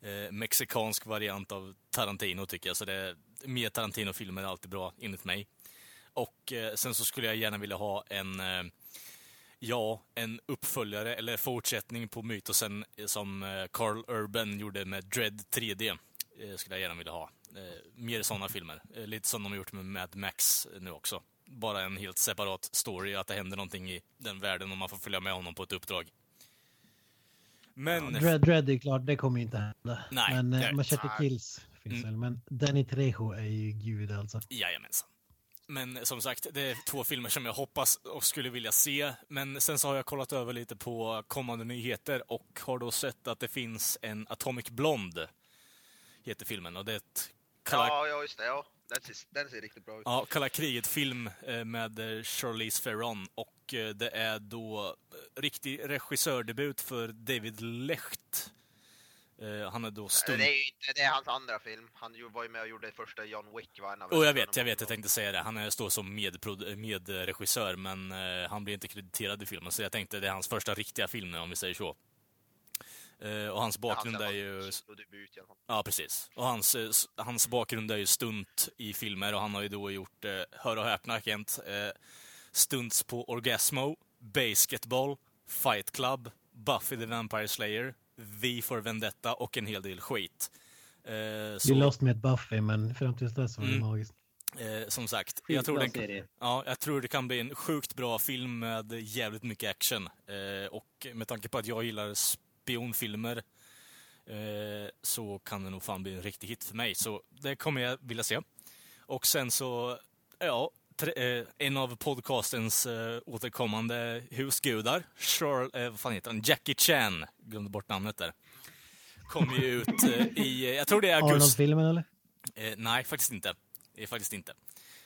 [0.00, 2.76] eh, mexikansk variant av Tarantino tycker jag.
[2.76, 5.46] Så det är, mer Tarantino-filmer är alltid bra, enligt mig.
[6.12, 8.62] Och eh, sen så skulle jag gärna vilja ha en eh,
[9.60, 15.40] Ja, en uppföljare eller fortsättning på mytosen eh, som eh, Carl Urban gjorde med Dread
[15.50, 15.98] 3D.
[16.40, 17.30] Eh, skulle jag gärna vilja ha.
[17.94, 18.82] Mer sådana filmer.
[18.94, 21.22] Lite som de har gjort med Mad Max nu också.
[21.50, 24.96] Bara en helt separat story, att det händer någonting i den världen och man får
[24.96, 26.10] följa med honom på ett uppdrag.
[27.74, 28.12] Men...
[28.12, 30.04] Dread, Dread är klart, det kommer ju inte hända.
[30.10, 31.10] Nej, men det eh, är- Machete.
[31.18, 32.04] Kills finns Mm.
[32.04, 32.16] väl.
[32.16, 34.40] Men Danny Trejo är ju gud alltså.
[34.48, 35.08] Jajamensan.
[35.66, 39.12] Men som sagt, det är två filmer som jag hoppas och skulle vilja se.
[39.28, 43.28] Men sen så har jag kollat över lite på kommande nyheter och har då sett
[43.28, 45.28] att det finns en Atomic Blonde,
[46.24, 46.76] heter filmen.
[46.76, 47.30] Och det är ett
[47.70, 48.44] Ja, ja, just det.
[48.44, 48.66] Ja.
[49.30, 50.02] Den ser, riktigt bra ut.
[50.04, 53.26] ja, kalla kriget-film eh, med eh, Charlize Theron.
[53.34, 54.96] Och eh, det är då
[55.36, 58.52] riktig regissördebut för David Lecht.
[59.72, 60.38] Han är då stund...
[60.38, 61.88] Det är inte, det är hans andra film.
[61.94, 63.80] Han var ju med och gjorde första John Wick.
[63.80, 63.96] Va?
[64.10, 65.38] Och jag vet, jag vet, jag tänkte säga det.
[65.38, 66.14] Han står som
[66.76, 69.72] medregissör, men eh, han blir inte krediterad i filmen.
[69.72, 71.96] Så jag tänkte det är hans första riktiga film nu, om vi säger så.
[73.22, 74.60] Eh, och hans bakgrund Ja, han är ju...
[74.96, 75.56] debut i alla fall.
[75.66, 76.30] Ja, precis.
[76.34, 76.76] Och hans,
[77.16, 80.76] hans bakgrund är ju stunt i filmer och han har ju då gjort, eh, hör
[80.76, 82.00] och häpna Kent, eh,
[82.52, 85.16] stunts på Orgasmo, Basketball,
[85.48, 90.50] Fight Club, Buffy the Vampire Slayer, V for Vendetta och en hel del skit.
[91.04, 93.86] Eh, Vi så, lost med ett Buffy, men fram tills dess var det Mm.
[93.88, 94.14] magiskt.
[94.58, 98.18] eh, som sagt, jag tror, den, ja, jag tror det kan bli en sjukt bra
[98.18, 100.06] film med jävligt mycket action.
[100.06, 102.14] Eh, och med tanke på att jag gillar
[102.68, 103.36] spionfilmer
[104.26, 106.94] eh, så kan det nog fan bli en riktig hit för mig.
[106.94, 108.40] Så det kommer jag vilja se.
[109.00, 109.98] Och sen så,
[110.38, 116.42] ja, tre, eh, en av podcastens eh, återkommande husgudar, Charles, eh, vad fan heter han?
[116.44, 118.32] Jackie Chan, glömde bort namnet där.
[119.28, 121.34] Kom ju ut eh, i, jag tror det är augusti.
[121.34, 122.04] Arnold-filmen eller?
[122.54, 123.54] Eh, nej, faktiskt inte.
[123.94, 124.52] Eh, faktiskt inte.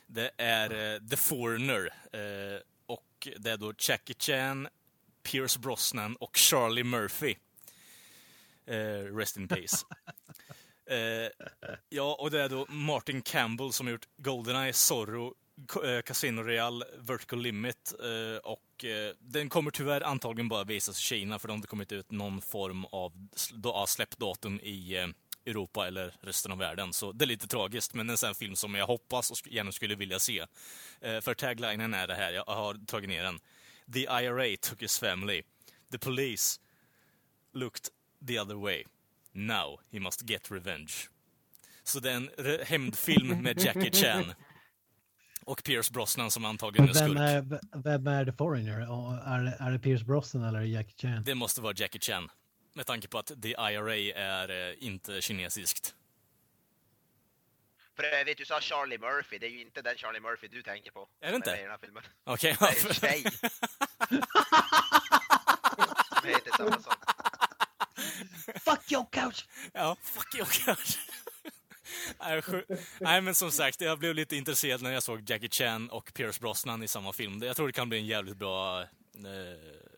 [0.06, 1.92] Det är eh, The Foreigner.
[2.86, 4.68] Och det är då Jackie Chan,
[5.22, 7.34] Pierce Brosnan och Charlie Murphy.
[8.66, 9.76] Eh, rest in peace.
[10.86, 11.30] Eh,
[11.88, 15.34] ja, och det är då Martin Campbell som har gjort Goldeneye, Zorro,
[15.84, 21.02] eh, Casino Real, Vertical Limit eh, och eh, den kommer tyvärr antagligen bara visas i
[21.02, 23.12] Kina för de har inte kommit ut någon form av
[23.86, 25.06] släppdatum i eh,
[25.46, 26.92] Europa eller resten av världen.
[26.92, 29.94] Så det är lite tragiskt, men en sån film som jag hoppas och gärna skulle
[29.94, 30.46] vilja se.
[31.00, 33.40] Eh, för taglinen är det här, jag har tagit ner den.
[33.92, 35.42] The IRA took his family.
[35.90, 36.60] The police
[37.52, 37.88] looked
[38.26, 38.84] the other way.
[39.32, 40.92] Now he must get revenge.
[41.84, 44.34] Så det är en re- hämndfilm med Jackie Chan.
[45.44, 47.18] Och Pierce Brosnan som antagligen är skurk.
[47.18, 48.90] är, vem är The Foreigner?
[48.90, 51.24] Och är, det- är det Pierce Brosnan eller Jackie Chan?
[51.24, 52.30] Det måste vara Jackie Chan.
[52.74, 55.94] Med tanke på att The IRA är eh, inte kinesiskt.
[57.96, 59.38] För övrigt, du sa Charlie Murphy.
[59.38, 61.08] Det är ju inte den Charlie Murphy du tänker på.
[61.20, 61.50] Är det inte?
[61.50, 62.02] I den här filmen.
[62.24, 62.56] Okej.
[62.60, 63.24] Det är en tjej.
[66.20, 66.98] Som heter samma sak.
[68.60, 69.46] Fuck your couch!
[69.72, 70.98] Ja, fuck you kanske.
[73.00, 76.40] Nej, men som sagt, jag blev lite intresserad när jag såg Jackie Chan och Pierce
[76.40, 77.42] Brosnan i samma film.
[77.42, 78.86] Jag tror det kan bli en jävligt bra eh,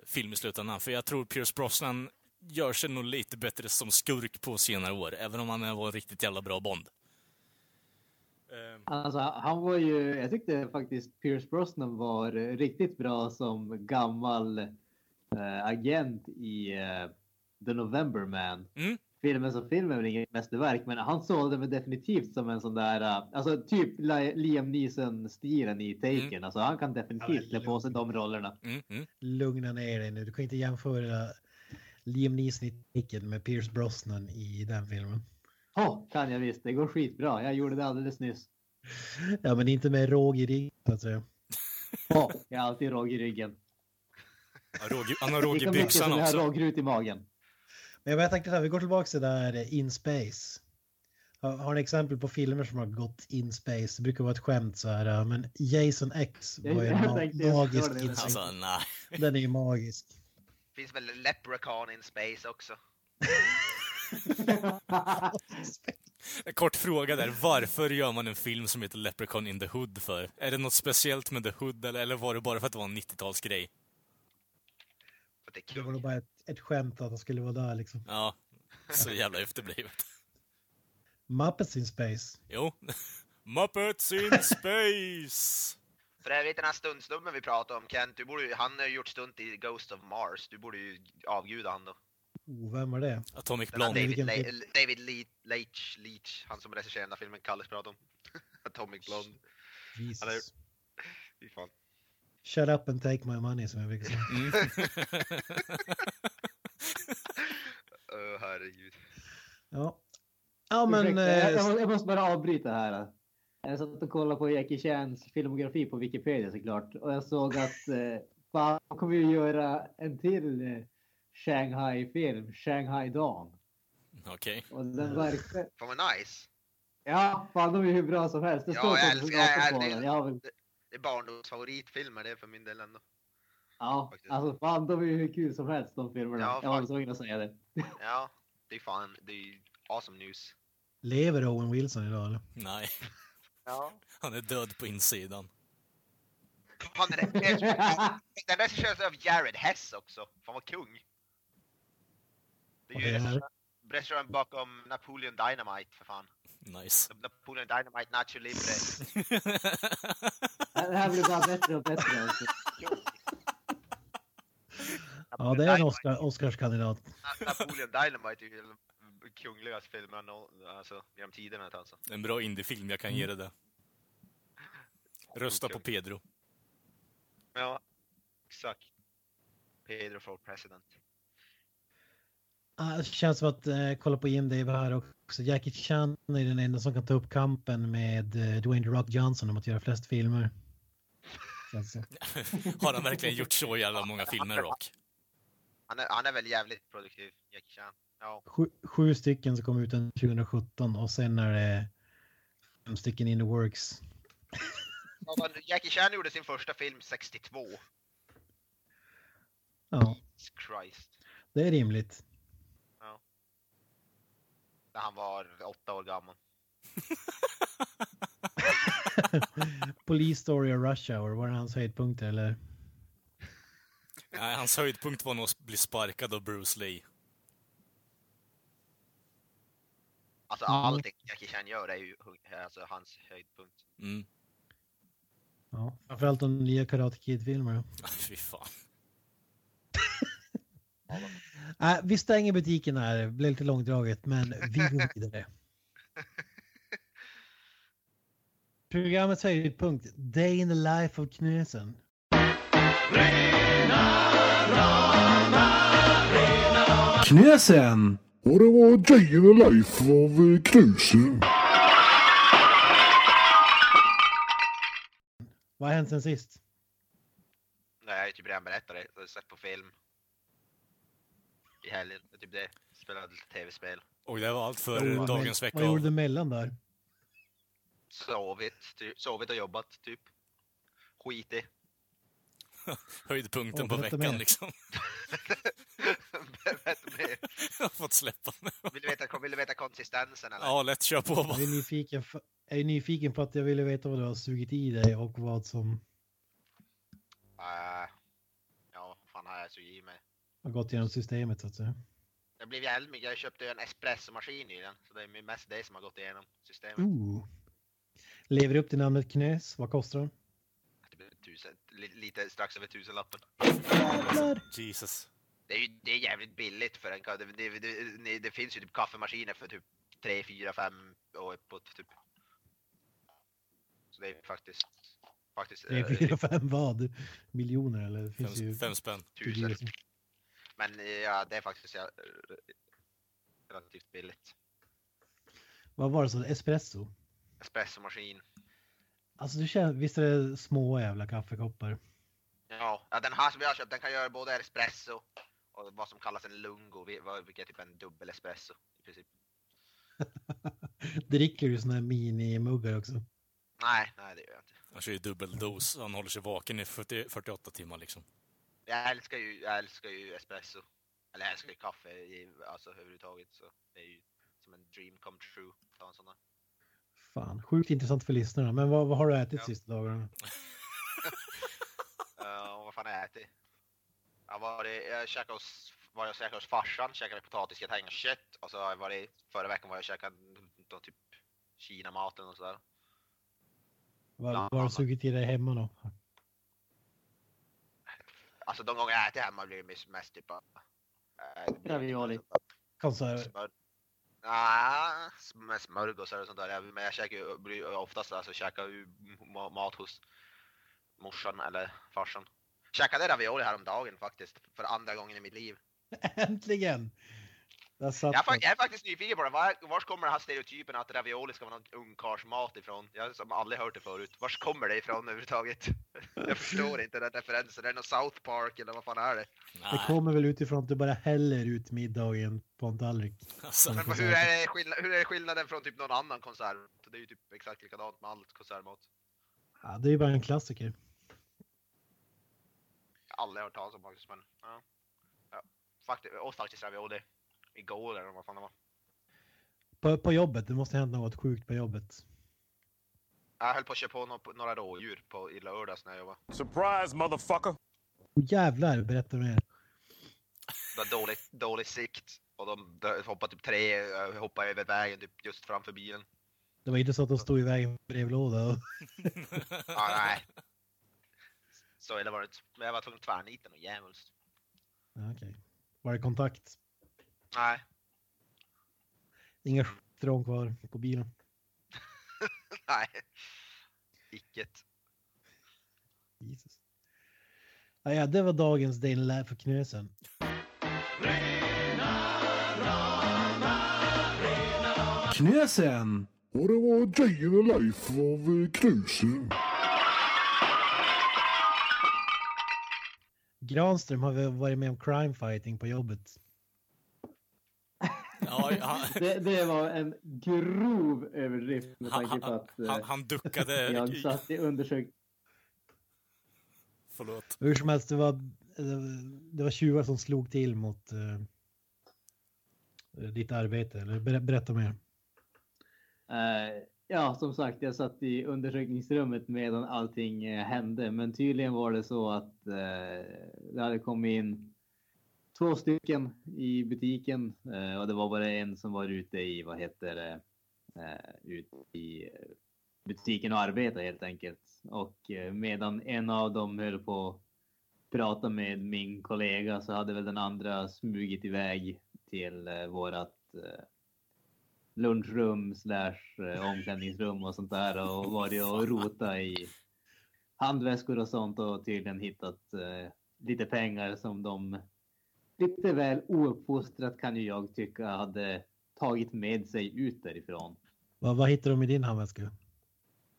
[0.07, 0.81] film i slutändan.
[0.81, 2.09] För jag tror Pierce Brosnan
[2.41, 5.93] gör sig nog lite bättre som skurk på senare år, även om han var en
[5.93, 6.89] riktigt jävla bra Bond.
[8.51, 14.59] Eh, Alltså, han var ju, jag tyckte faktiskt Pierce Brosnan var riktigt bra som gammal
[14.59, 17.07] eh, agent i eh,
[17.65, 18.67] The November Man.
[18.75, 18.99] Mm.
[19.23, 22.75] Filmen som film är väl inget mästerverk, men han sålde mig definitivt som en sån
[22.75, 26.29] där, eh, alltså typ Li- Liam Neeson-stilen i Taken.
[26.29, 26.45] Mm.
[26.45, 28.57] Alltså han kan definitivt klä på sig de rollerna.
[28.65, 29.07] Mm, mm.
[29.21, 30.25] Lugna ner dig nu.
[30.25, 31.27] Du kan inte jämföra
[32.05, 35.21] Liam Neeson i Taken med Pierce Brosnan i den filmen.
[35.75, 36.63] Ja, kan jag visst.
[36.63, 37.43] Det går skitbra.
[37.43, 38.45] Jag gjorde det alldeles nyss.
[39.43, 41.23] Ja, men inte med råg i ryggen, så att säga.
[42.09, 43.57] Ja, jag har alltid råg i ryggen.
[44.91, 46.47] Råg- Han har råg i Lika mycket byxan som jag har också.
[46.47, 47.27] rågrut i magen.
[48.05, 50.61] Men jag tänkte så här, vi går tillbaka till det där In Space.
[51.41, 53.95] Har, ni exempel på filmer som har gått in space?
[53.97, 58.01] Det brukar vara ett skämt så här, men Jason X var ju ma- magisk det.
[58.01, 58.39] in space.
[58.39, 58.81] Alltså, nej.
[59.19, 60.07] Den är ju magisk.
[60.77, 62.73] Finns väl Leprechaun in Space också.
[66.45, 67.29] En kort fråga där.
[67.43, 70.31] Varför gör man en film som heter Leprechaun in the Hood för?
[70.37, 72.79] Är det något speciellt med The Hood eller, eller var det bara för att det
[72.79, 73.69] var en 90-talsgrej?
[75.55, 75.93] För det är Det var kung.
[75.93, 78.05] nog bara ett, ett skämt att han skulle vara där liksom.
[78.07, 78.35] Ja,
[78.91, 80.07] så jävla efterblivet.
[81.27, 82.39] Muppets in Space.
[82.49, 82.73] Jo.
[83.43, 85.79] Muppets in Space!
[86.23, 89.09] För övrigt den här stundsnubben vi pratade om, Kent, du borde han har ju gjort
[89.09, 90.49] stunt i Ghost of Mars.
[90.49, 91.97] Du borde ju avguda han då.
[92.47, 93.23] Oh, vem var det?
[93.35, 94.01] Atomic Blonde.
[94.01, 97.97] David, Le David Le Leach, Leach, han som regisserar den här filmen Kalles pratade om.
[98.63, 99.39] Atomic Blonde.
[99.99, 100.53] Jesus.
[101.41, 101.69] Fy fan.
[102.47, 104.19] Shut up and take my money som jag brukar säga.
[104.31, 104.53] Mm.
[108.13, 108.93] Öh, herregud.
[109.69, 109.99] Ja.
[110.71, 111.01] Ja men...
[111.07, 113.07] Ursäkta, jag, eh, jag, må- jag måste bara avbryta här.
[113.63, 116.95] Jag satt och kollade på Jackie Chans filmografi på Wikipedia såklart.
[116.95, 118.23] Och jag såg att eh,
[118.53, 120.79] fan, kommer ju göra en till eh,
[121.45, 123.57] Shanghai-film, Shanghai Dawn.
[124.27, 124.65] Okej.
[124.71, 125.69] Och den verkar...
[125.79, 126.49] Fan vad nice.
[127.05, 128.67] Ja, fan de är hur bra som helst.
[128.67, 130.03] Det Ja, står jag jag- datorn på det- den.
[130.05, 130.41] Jag har väl...
[130.95, 132.99] Det är barndomsfavoritfilmer det för min del ändå.
[133.79, 134.33] Ja, faktiskt.
[134.33, 136.43] alltså fan de är ju hur kul som helst de filmerna.
[136.43, 136.87] Ja, jag var fan.
[136.87, 137.57] tvungen att säga det.
[138.01, 138.31] Ja,
[138.69, 140.55] det är fan, det är awesome news.
[141.01, 142.41] Lever Owen Wilson idag eller?
[142.55, 142.89] Nej,
[143.65, 143.93] Ja.
[144.21, 145.49] han är död på insidan.
[146.95, 150.29] Han är regisserad- den regisseras av Jared Hess också.
[150.43, 150.99] Fan vad kung.
[152.87, 153.49] Det är ju är- regissören-
[153.91, 156.27] regissören bakom Napoleon Dynamite för fan.
[156.59, 157.15] Nice.
[157.15, 158.61] Napoleon Dynamite Nacho Libre.
[160.75, 162.23] Det här blir bara bättre och bättre.
[162.23, 162.45] Alltså.
[165.39, 167.03] Ja, det är en Oscar, Oscarskandidat.
[167.05, 168.77] Na- Napoleon Dynamite är ju den
[169.35, 170.25] kungligaste filmen
[170.79, 171.97] alltså, genom tiderna alltså.
[172.11, 173.51] En bra indiefilm, jag kan ge dig det.
[175.37, 176.21] Rösta på Pedro.
[177.55, 177.81] Ja,
[178.49, 178.83] exakt.
[179.87, 180.85] Pedro for president.
[182.77, 184.93] Ah, Det känns som att eh, kolla på Dave här
[185.27, 185.43] också.
[185.43, 189.07] Jackie Chan är den enda som kan ta upp kampen med eh, Dwayne The Rock
[189.11, 190.51] Johnson om att göra flest filmer.
[191.73, 192.05] Det.
[192.81, 194.93] Har han verkligen gjort så jävla många filmer, Rock?
[195.87, 197.93] Han är, han är väl jävligt produktiv, Jackie Chan.
[198.21, 201.87] Ja, Sju, sju stycken som kom ut 2017 och sen är det
[202.87, 204.01] fem stycken in the works.
[205.27, 207.67] Ja, Jackie Chan gjorde sin första film 62.
[209.89, 211.11] Ja, Jesus Christ.
[211.53, 212.25] det är rimligt.
[214.95, 216.35] När han var åtta år gammal.
[220.07, 222.57] Police Story och Rush Hour, var det hans höjdpunkter eller?
[224.31, 227.03] Nej, hans höjdpunkt var nog att bli sparkad av Bruce Lee.
[230.47, 230.77] Alltså Mm.
[230.77, 232.17] allting Jackie Chan gör är ju
[232.65, 233.75] alltså, hans höjdpunkt.
[233.99, 234.25] Mm.
[235.71, 237.85] Ja, framförallt de nya Karate Kid-filmerna.
[238.09, 238.69] Fy fan.
[241.81, 245.47] Äh, vi stänger butiken här, det blev lite långdraget, men vi går vidare.
[248.95, 251.97] Programmets höjdpunkt, Day in the Life of Knösen.
[257.27, 258.19] Knösen!
[258.43, 261.41] Och det var Day in the Life av eh, Knusen.
[265.77, 266.61] Vad har hänt sen sist?
[268.07, 269.07] Nej, jag har ju typ redan berättat det.
[269.15, 269.87] Jag har sett på film.
[271.83, 272.21] I helgen.
[272.41, 272.69] Typ det.
[273.03, 274.01] Spelade lite tv-spel.
[274.27, 275.79] Och det var allt för Oh, dagens vecka.
[275.79, 276.71] Vad gjorde du av emellan där?
[278.15, 280.21] Sovit, ty- sovit och jobbat, typ.
[281.25, 281.67] Skitig.
[283.29, 284.39] Höjdpunkten Åh, på veckan mer.
[284.39, 284.73] liksom.
[286.65, 287.37] Berätta mer.
[287.79, 288.71] Jag har fått släppa nu.
[288.93, 290.67] Vill du veta, vill du veta konsistensen eller?
[290.67, 291.47] Ja, lätt kör på bara.
[291.49, 294.35] Jag är, nyfiken för, jag är nyfiken på att jag ville veta vad du har
[294.35, 296.01] sugit i dig och vad som
[297.59, 298.09] Äh,
[298.93, 300.21] ja, vad fan har jag så i mig?
[300.63, 301.95] har gått genom systemet så att säga.
[302.59, 303.29] Det blev jävligt mycket.
[303.29, 304.95] Jag köpte en espressomaskin nyligen.
[305.09, 306.99] Så det är mest det som har gått igenom systemet.
[306.99, 307.49] Ooh.
[308.49, 310.31] Lever upp till namnet Knös, vad kostar den?
[311.11, 313.41] Det blir tusen, li, lite strax över tusenlappen.
[314.77, 315.29] Jesus.
[315.67, 317.69] Det är ju det är jävligt billigt för en ka- det,
[318.25, 319.83] det, det, finns ju typ kaffemaskiner för typ
[320.23, 322.07] 3, 4, 5 och uppåt typ.
[324.11, 324.83] Så det är faktiskt
[325.55, 327.13] faktiskt Det är eh, fyra, fem vad?
[327.51, 328.31] Miljoner eller?
[328.31, 329.23] Finns ju Fem, fem spänn.
[329.45, 329.89] tusen.
[330.77, 332.11] Men eh, ja, det är faktiskt ja,
[333.69, 334.55] relativt billigt.
[335.95, 336.45] Vad var det så?
[336.45, 337.09] Espresso?
[337.65, 338.41] Espressomaskin.
[339.37, 341.99] Alltså du känner, visst är det små jävla kaffekoppar?
[342.69, 345.23] Ja, den här som vi har köpt den kan göra både espresso
[345.73, 349.27] och vad som kallas en lungo, vilket är typ en dubbel espresso i princip.
[351.29, 353.13] Dricker du såna här minimuggar också?
[353.83, 354.75] Nej, nej det gör jag inte.
[354.93, 355.97] Han kör ju dubbeldos.
[355.99, 358.25] Han håller sig vaken i 40, 48 timmar liksom.
[358.85, 360.83] Jag älskar ju, jag älskar ju espresso.
[361.33, 364.21] Eller jag älskar ju kaffe i, alltså överhuvudtaget så det är ju
[364.61, 365.71] som en dream come true.
[365.71, 366.35] att Ta en sån där.
[367.35, 368.73] Fan, sjukt intressant för lyssnarna.
[368.73, 369.67] Men vad, vad har du ätit Ja.
[369.67, 370.29] sista dagarna?
[372.79, 373.49] Och vad fan har jag ätit?
[374.47, 378.57] Jag var i, jag käkade hos, var jag käkade hos farsan, käkade potatisgratäng och kött.
[378.61, 380.37] Och så har jag varit, förra veckan var jag och käkade
[380.89, 381.15] då, typ
[381.79, 382.79] Kina-maten och sådär.
[384.37, 385.89] Vad, har du sugit i dig hemma då?
[388.67, 390.63] Alltså de gånger jag äter hemma blir det mest, typ av...
[391.83, 392.39] det Ravioli.
[393.01, 393.71] Konserver?
[394.43, 395.14] Nej,
[395.55, 396.81] med smörgåsar och sånt där.
[396.81, 399.07] Men jag käkar ju oftast alltså käkar ju
[399.71, 400.21] mat hos
[401.21, 402.45] morsan eller farsan.
[402.93, 405.77] Käkade ravioli häromdagen faktiskt, för andra gången i mitt liv.
[406.37, 407.11] Äntligen!
[408.05, 409.51] Jag fak- jag är faktiskt nyfiken på det.
[409.51, 413.09] Var, vars kommer den här stereotypen att ravioli ska vara någon ungkarlsmat ifrån?
[413.13, 414.31] Jag har som aldrig hört det förut.
[414.39, 415.87] Vars kommer det ifrån överhuvudtaget?
[416.35, 417.85] Jag förstår inte den referensen.
[417.85, 419.47] Är det någon South Park eller vad fan är det?
[419.73, 423.33] Det kommer väl utifrån att du bara häller ut middagen på en tallrik.
[423.63, 426.79] Alltså, Men hur är, hur är skillnaden från typ någon annan konserv?
[427.11, 428.99] Det är ju typ exakt likadant med allt konservmat.
[429.83, 430.93] Ja, det är ju bara en klassiker.
[433.29, 434.83] Jag har aldrig hört talas om faktiskt, men ja.
[435.51, 435.63] ja.
[436.07, 437.21] Faktiskt, åt faktiskt ravioli
[437.75, 438.73] igår eller vad fan det var.
[440.01, 442.27] På, på jobbet, det måste ha hänt något sjukt på jobbet.
[443.59, 446.39] Jag höll på att köpa på nå- några rådjur på, i lördags när jag jobbade.
[446.53, 447.71] Surprise, motherfucker!
[448.35, 449.55] Oh, jävlar, berätta mer.
[449.57, 455.21] Det var dålig, dålig sikt och de, de hoppade typ tre, eh, hoppade över vägen
[455.21, 456.25] typ just framför bilen.
[456.85, 458.67] Det var inte så att de stod i vägen för brevlåda.
[458.67, 458.77] Och...
[459.87, 460.43] Ja, nej.
[461.99, 462.49] Så illa var det.
[462.79, 464.33] Men jag var tvungen att tvärnita och djävulskt.
[465.13, 465.55] Ja, okej.
[466.03, 466.79] Var det kontakt?
[467.57, 467.81] Nej,
[469.63, 469.87] Inga
[470.17, 471.31] strån kvar på bilen?
[472.89, 473.07] nej.
[474.31, 474.71] Icket.
[476.39, 476.79] Jesus.
[478.03, 480.09] Ja, ja, det var dagens Life för Knösen.
[485.35, 486.27] Knösen!
[486.53, 487.27] Och det var the
[487.79, 489.51] Life av eh, Knusen.
[493.61, 496.44] Granström har varit med om crime fighting på jobbet.
[498.47, 502.87] Ja, han, Det, det var en grov överdrift med han, tanke på han, att eh,
[502.87, 503.93] han, han duckade.
[503.93, 505.09] jag satt i undersök...
[507.17, 507.57] Förlåt.
[507.61, 508.33] Hur som helst, det var,
[509.53, 511.41] det var tjuvar som slog till mot uh,
[513.31, 514.01] ditt arbete.
[514.01, 514.95] Eller ber, berätta mer.
[516.31, 521.11] Eh, ja, som sagt, jag satt i undersökningsrummet medan allting eh, hände.
[521.11, 524.74] Men tydligen var det så att det hade kommit in
[525.59, 529.79] två stycken i butiken eh, och det var bara en som var ute i, vad
[529.79, 530.41] heter det,
[531.01, 532.31] eh, ute i eh,
[533.05, 534.61] butiken och arbetade helt enkelt.
[534.85, 537.41] Och eh, medan en av dem höll på att
[538.11, 541.99] prata med min kollega så hade väl den andra smugit iväg
[542.31, 543.85] till eh, vårat eh,
[544.95, 549.57] lunchrum slash eh, omklädningsrum och sånt där och varit och rota i
[550.57, 554.79] handväskor och sånt och tydligen hittat eh, lite pengar som de
[555.59, 558.63] lite väl ouppfostrat kan ju jag tycka hade
[559.01, 560.77] tagit med sig ut därifrån.
[561.19, 562.43] Vad, vad hittar de i din handväska?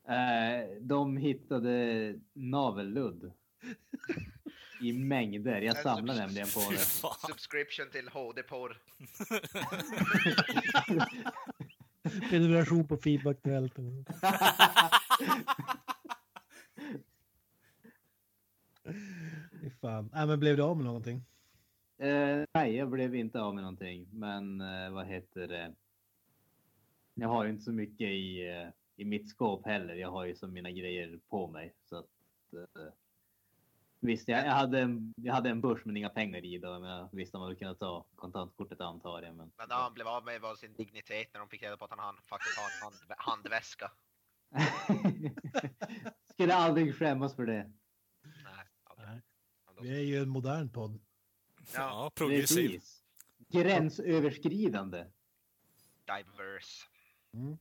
[0.08, 3.32] Eh, de hittade navelludd.
[4.82, 5.60] I mängder.
[5.60, 6.76] Jag samlar nämligen på det.
[7.28, 8.78] Subscription till HD-porr.
[12.30, 13.74] Prenumeration på Feedback-aktuellt.
[19.60, 20.10] Fy fan.
[20.14, 21.24] Nej, men blev du av med någonting?
[21.98, 24.08] Eh, nej, jag blev inte av med någonting.
[24.12, 25.74] Men eh, vad heter det?
[27.14, 29.94] Jag har ju inte så mycket i, eh, i mitt skåp heller.
[29.94, 31.74] Jag har ju som mina grejer på mig.
[31.84, 32.06] Så att,
[32.52, 32.92] eh,
[34.00, 36.78] visst, jag, jag, hade en, jag hade en börs men inga pengar i då.
[36.78, 39.34] Men jag visste man hade kunnat ta kontantkortet antar jag.
[39.34, 41.90] Men, Men han blev av med var sin dignitet när de fick reda på att
[41.90, 43.92] han han faktiskt har en hand, handväska.
[46.32, 47.72] Skulle aldrig skämmas för det.
[48.24, 48.66] Nej,
[48.98, 49.22] Nej.
[49.80, 51.05] Vi är ju en modern podd.
[51.74, 52.68] Ja, progressiv.
[52.68, 53.02] Precis.
[53.48, 55.04] Gränsöverskridande.
[56.06, 56.86] diverse.
[57.34, 57.58] Mm.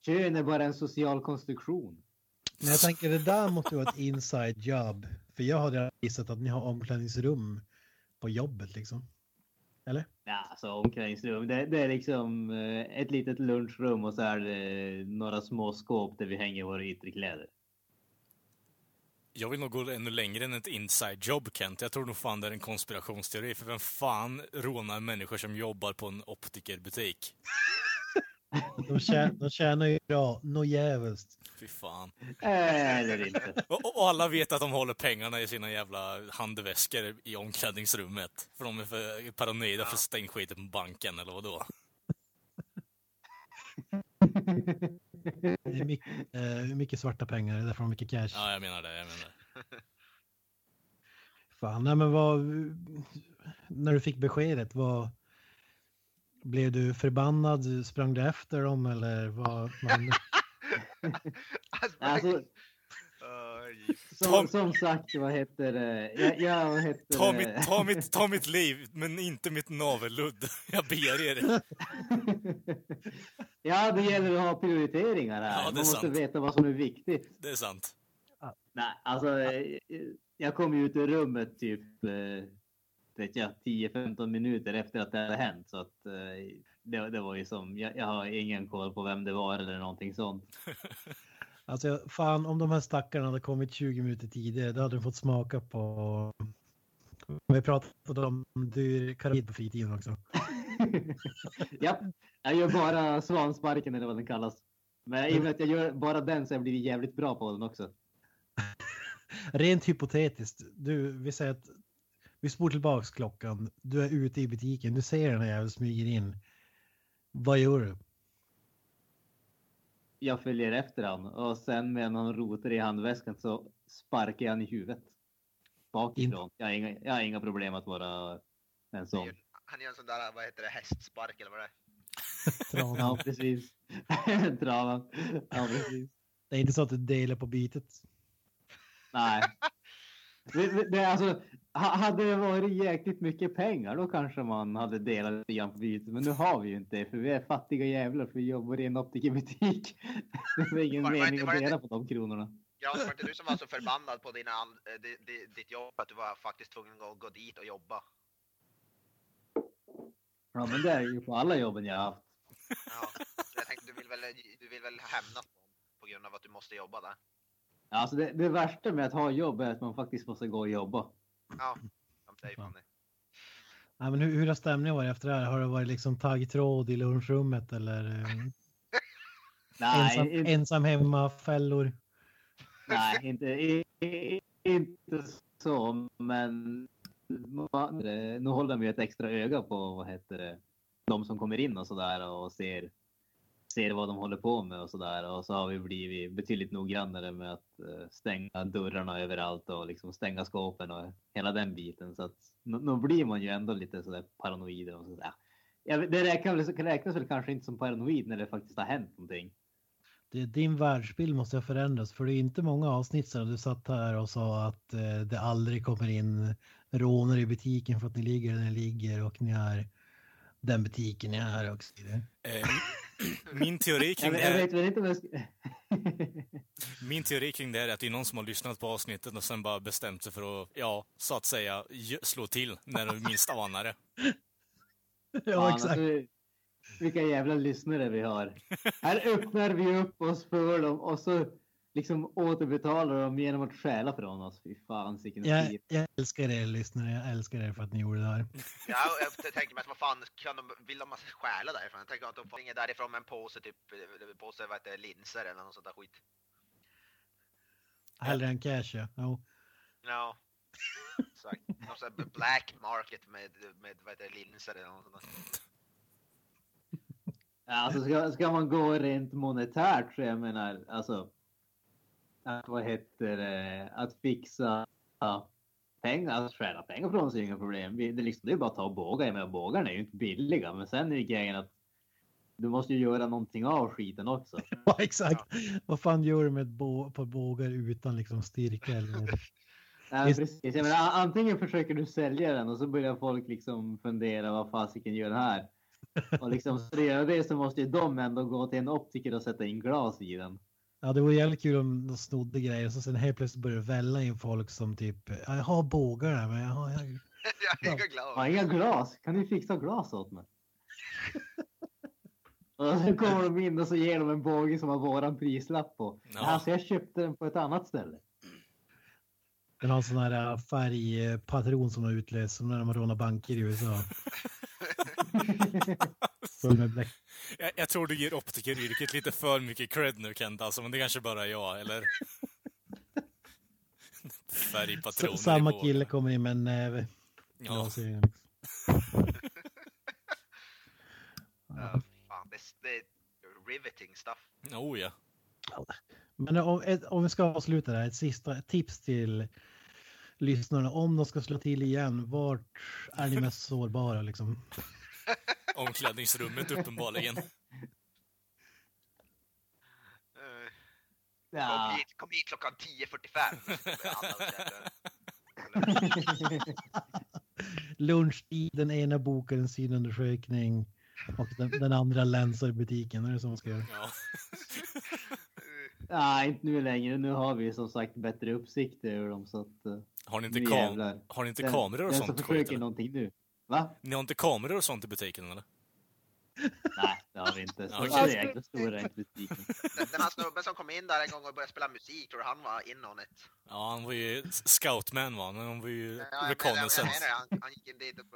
[0.00, 2.02] Kön är bara en social konstruktion.
[2.58, 5.06] Men jag tänker det där måste vara ett inside job.
[5.36, 7.60] För jag hade gissat att ni har omklädningsrum
[8.20, 9.06] på jobbet liksom.
[9.86, 10.04] Eller?
[10.24, 11.48] Ja, alltså omklädningsrum.
[11.48, 16.18] Det, det är liksom eh, ett litet lunchrum och så är det några små skåp
[16.18, 17.46] där vi hänger våra yttre kläder.
[19.40, 21.82] Jag vill nog gå ännu längre än ett inside job, Kent.
[21.82, 23.54] Jag tror nog fan det är en konspirationsteori.
[23.54, 27.34] För vem fan rånar människor som jobbar på en optikerbutik?
[28.88, 31.38] De, tjä, de tjänar ju bra, nå jävligt.
[31.60, 32.10] Fy fan.
[32.42, 33.64] Eller inte.
[33.68, 38.48] Och, och alla vet att de håller pengarna i sina jävla handväskor i omklädningsrummet.
[38.56, 41.62] För de är för paranoida för stäng skiten på banken, eller vadå?
[45.40, 48.28] Det är mycket, eh, mycket svarta pengar, det är därför de har mycket cash.
[48.34, 48.98] Ja, jag menar det.
[48.98, 49.24] Jag menar
[49.70, 49.76] det.
[51.60, 52.40] Fan, nej men vad...
[53.68, 55.10] När du fick beskedet, vad...
[56.42, 57.86] Blev du förbannad?
[57.86, 59.70] Sprang du efter dem eller vad?
[59.82, 60.12] vad hände?
[62.00, 62.42] Alltså,
[64.14, 66.12] Som, som sagt, vad heter det?
[66.12, 67.38] Jag, jag vad heter Ta det?
[67.38, 70.44] mitt, ta, mitt, ta mitt liv, men inte mitt navelludd.
[70.72, 71.60] Jag ber er.
[73.62, 75.58] ja, det gäller att ha prioriteringar här.
[75.58, 76.16] Ja, Man måste sant.
[76.16, 77.30] veta vad som är viktigt.
[77.38, 77.94] Det är sant.
[78.72, 79.78] Nej, alltså, eh,
[80.36, 82.48] jag kom ju ut ur rummet typ eh,
[83.16, 85.68] vet jag, 10-15 minuter efter att det hade hänt.
[85.68, 89.24] Så att eh, det, det var ju som, jag, jag har ingen koll på vem
[89.24, 90.58] det var eller någonting sånt.
[91.68, 95.16] Alltså fan, om de här stackarna hade kommit 20 minuter tidigare, då hade de fått
[95.16, 96.32] smaka på...
[97.46, 98.44] Vi pratade om
[98.74, 100.16] dyr karbid på fritiden också.
[101.80, 101.98] ja,
[102.42, 104.56] jag gör bara svansparken eller vad den kallas.
[105.04, 107.52] Men i och med att jag gör bara den så jag blivit jävligt bra på
[107.52, 107.90] den också.
[109.52, 111.68] Rent hypotetiskt, du, vi säger att
[112.40, 116.06] vi spår tillbaks klockan, du är ute i butiken, du ser den här jäveln smyger
[116.06, 116.36] in.
[117.32, 117.96] Vad gör du?
[120.18, 124.62] Jag följer efter han och sen med någon roter i handväskan så sparkar jag han
[124.62, 124.98] i huvudet.
[125.92, 126.50] Bakifrån.
[126.56, 128.40] Jag har inga, jag har inga problem att vara
[128.90, 129.28] en sån.
[129.64, 131.70] Han gör en sån där, vad heter det, hästspark eller vad det är.
[132.98, 133.70] Ja, precis.
[134.60, 135.08] Travan.
[135.50, 136.10] Ja, precis.
[136.48, 138.02] Det är inte så att du delar på bytet.
[139.12, 139.42] Nej.
[140.52, 141.40] Det, det, alltså, ha-
[141.78, 146.08] hade det varit jäkligt mycket pengar då kanske man hade delat lite grann på bytet.
[146.08, 148.80] Men nu har vi ju inte det för vi är fattiga jävlar för vi jobbar
[148.80, 149.96] i en optikerbutik.
[150.72, 152.52] Det är ingen Var- mening att var det dela på de kronorna.
[152.80, 155.92] Ja, var det du som var så förbannad på dina, eh, di- di- ditt jobb
[155.96, 158.02] att du var faktiskt tvungen att gå, dit och jobba?
[160.52, 162.22] Ja, men det är ju på alla jobben jag har haft.
[162.68, 163.08] Ja,
[163.56, 164.20] jag tänkte du vill väl,
[164.60, 165.46] du vill väl hämnas
[166.00, 167.14] på grund av att du måste jobba där?
[167.88, 170.68] Alltså det, det värsta med att ha jobb är att man faktiskt måste gå och
[170.68, 171.10] jobba.
[171.58, 171.76] Ja,
[172.40, 172.80] det är ju fan det.
[174.00, 175.44] Nej, men hur, hur har stämningen varit efter det här?
[175.44, 178.28] Har det varit liksom taggtråd i lunchrummet eller eh,
[179.80, 181.92] Nej, ensam, inte, ensam hemma, fällor?
[182.86, 185.24] nej inte, i- inte
[185.62, 186.88] så, men
[187.72, 187.98] man,
[188.40, 190.58] nu håller de ju ett extra öga på vad heter det,
[191.06, 192.90] de som kommer in och sådär och ser
[193.72, 195.30] ser vad de håller på med och sådär.
[195.30, 200.12] Och så har vi blivit betydligt noggrannare med att eh, stänga dörrarna överallt och liksom
[200.12, 202.14] stänga skåpen och hela den biten.
[202.14, 204.94] Så att nu, blir man ju ändå lite sådär paranoid.
[204.94, 205.32] Och sådär.
[205.84, 209.18] Ja, det räknas, väl- räknas väl kanske inte som paranoid när det faktiskt har hänt
[209.18, 209.50] någonting.
[210.30, 213.88] Det, din världsbild måste ha förändrats för det är inte många avsnitt sedan du satt
[213.88, 216.54] här och sa att eh, det aldrig kommer in
[216.90, 219.88] rånare i butiken för att ni ligger där ni ligger och ni är
[220.60, 222.22] den butiken ni är och så vidare.
[222.42, 222.68] Eh,
[223.52, 224.58] min, teori kring det jag här,
[227.08, 229.44] min teori kring det är att det är någon som har lyssnat på avsnittet och
[229.44, 231.84] sen bara bestämt sig för att, ja, så att säga,
[232.22, 233.94] slå till när de minst anar det.
[235.44, 235.98] Ja, Fan, exakt.
[235.98, 236.26] alltså,
[237.00, 238.54] vilka jävla lyssnare vi har.
[239.02, 241.46] Här öppnar vi upp oss för dem och så
[241.98, 244.62] liksom återbetalar dem genom att stjäla från oss.
[244.62, 248.20] Fy fan vilken Jag, jag älskar er lyssnare, jag älskar er för att ni gjorde
[248.20, 248.46] det här.
[248.88, 249.04] Ja,
[249.44, 251.08] jag tänker mig att vad fan kan de, vill de
[251.40, 251.98] stjäla därifrån?
[252.00, 253.76] Jag tänker att de får inget därifrån med en påse typ,
[254.38, 256.16] påse vad heter linser eller något sånt där skit.
[258.20, 259.08] Hellre än cash ja.
[259.16, 259.42] Jo.
[260.02, 260.36] Ja.
[261.32, 261.68] Exakt.
[261.68, 263.50] Någon sån här black market med,
[263.82, 265.68] med vad heter linser eller något sånt där.
[267.66, 271.30] Ja, Alltså ska, ska man gå rent monetärt så jag menar alltså.
[272.48, 274.86] Att, vad heter det, att fixa
[275.20, 275.48] ja,
[276.02, 277.96] pengar, att stjäla pengar från sig är inga problem.
[277.96, 279.26] Det, är liksom, det är bara att ta och båga.
[279.26, 281.70] Jag menar bågarna är ju inte billiga men sen är det grejen att
[282.56, 284.56] du måste ju göra någonting av skiten också.
[284.86, 285.44] Ja, exakt.
[285.86, 289.30] Vad fan gör du med ett bå på bågar utan liksom styrka eller?
[290.10, 290.40] Ja, Visst.
[290.40, 290.74] precis.
[290.74, 295.14] Jag menar, antingen försöker du sälja den och så börjar folk liksom fundera vad fasiken
[295.14, 295.66] gör den här.
[296.40, 299.34] Och liksom för att göra det så måste ju de ändå gå till en optiker
[299.34, 300.58] och sätta in glas i den.
[301.00, 303.80] Ja, det vore jävligt kul om de snodde grejer och så sen helt plötsligt börjar
[303.80, 307.00] välla in folk som typ, "Ja, jag har bågar där men jag har, jag...
[307.82, 308.22] Jag är inga.
[308.34, 309.18] Har inga glas?
[309.22, 310.44] Kan du fixa glas åt mig?
[312.76, 315.96] och så kommer de in och så ger de en båge som har våran prislapp
[315.96, 316.20] på.
[316.34, 316.40] Ja.
[316.40, 318.18] Alltså jag köpte den på ett annat ställe.
[319.80, 323.54] Den har en sån här äh, färgpatron som har utlöst som när de rånar banker
[323.54, 323.98] i USA.
[326.60, 327.08] Full med bläck.
[327.58, 330.98] Jag, jag tror du ger optikeryrket lite för mycket cred nu Kent, alltså, men det
[330.98, 332.04] kanske bara är jag, eller?
[334.52, 337.06] Färgpatroner S- Samma i kille kommer in med en näve.
[337.58, 337.72] Ja.
[337.74, 339.02] glasögon, liksom.
[341.68, 343.02] Ja, fan, det, det är
[343.68, 344.38] riveting stuff.
[344.72, 345.12] Oh ja.
[346.38, 349.48] Men om, om vi ska avsluta det här, ett sista tips till
[350.38, 350.90] lyssnarna.
[350.90, 352.78] Om de ska slå till igen, vart
[353.12, 354.64] är ni mest sårbara liksom?
[355.76, 357.38] Omklädningsrummet uppenbarligen.
[357.38, 357.44] Eh,
[361.50, 361.94] Kom, Ja.
[361.98, 363.78] hit, kom hit klockan 10.45.
[364.14, 364.90] Alla jävlar.
[367.96, 370.86] Lunchtid, den ena bokar en synundersökning
[371.38, 373.24] och den, den andra länsar i butiken.
[373.24, 373.86] Är det så man ska göra?
[373.92, 374.10] Ja.
[376.08, 377.18] Nej, inte nu längre.
[377.18, 379.86] Nu har vi som sagt bättre uppsikt över dem så att...
[379.86, 381.20] eh, Har ni inte, kam jävlar.
[381.28, 382.40] har ni inte Den- kameror och den som sånt?
[382.40, 383.30] försöker skit, någonting nu.
[383.66, 383.96] Va?
[384.02, 385.62] Ni har inte kameror och sånt i butiken eller?
[386.96, 387.88] Nej, det har vi inte.
[387.88, 388.34] Så Ja, så okej.
[388.34, 389.56] jäkla stora är inte butiken.
[389.96, 392.42] Den, den här snubben som kom in där en gång och började spela musik, tror
[392.42, 393.38] han var in on it?
[393.68, 397.24] Ja, han var ju scoutman va, han var ju Ja, reconnaissance.
[397.30, 398.26] han, han gick in dit och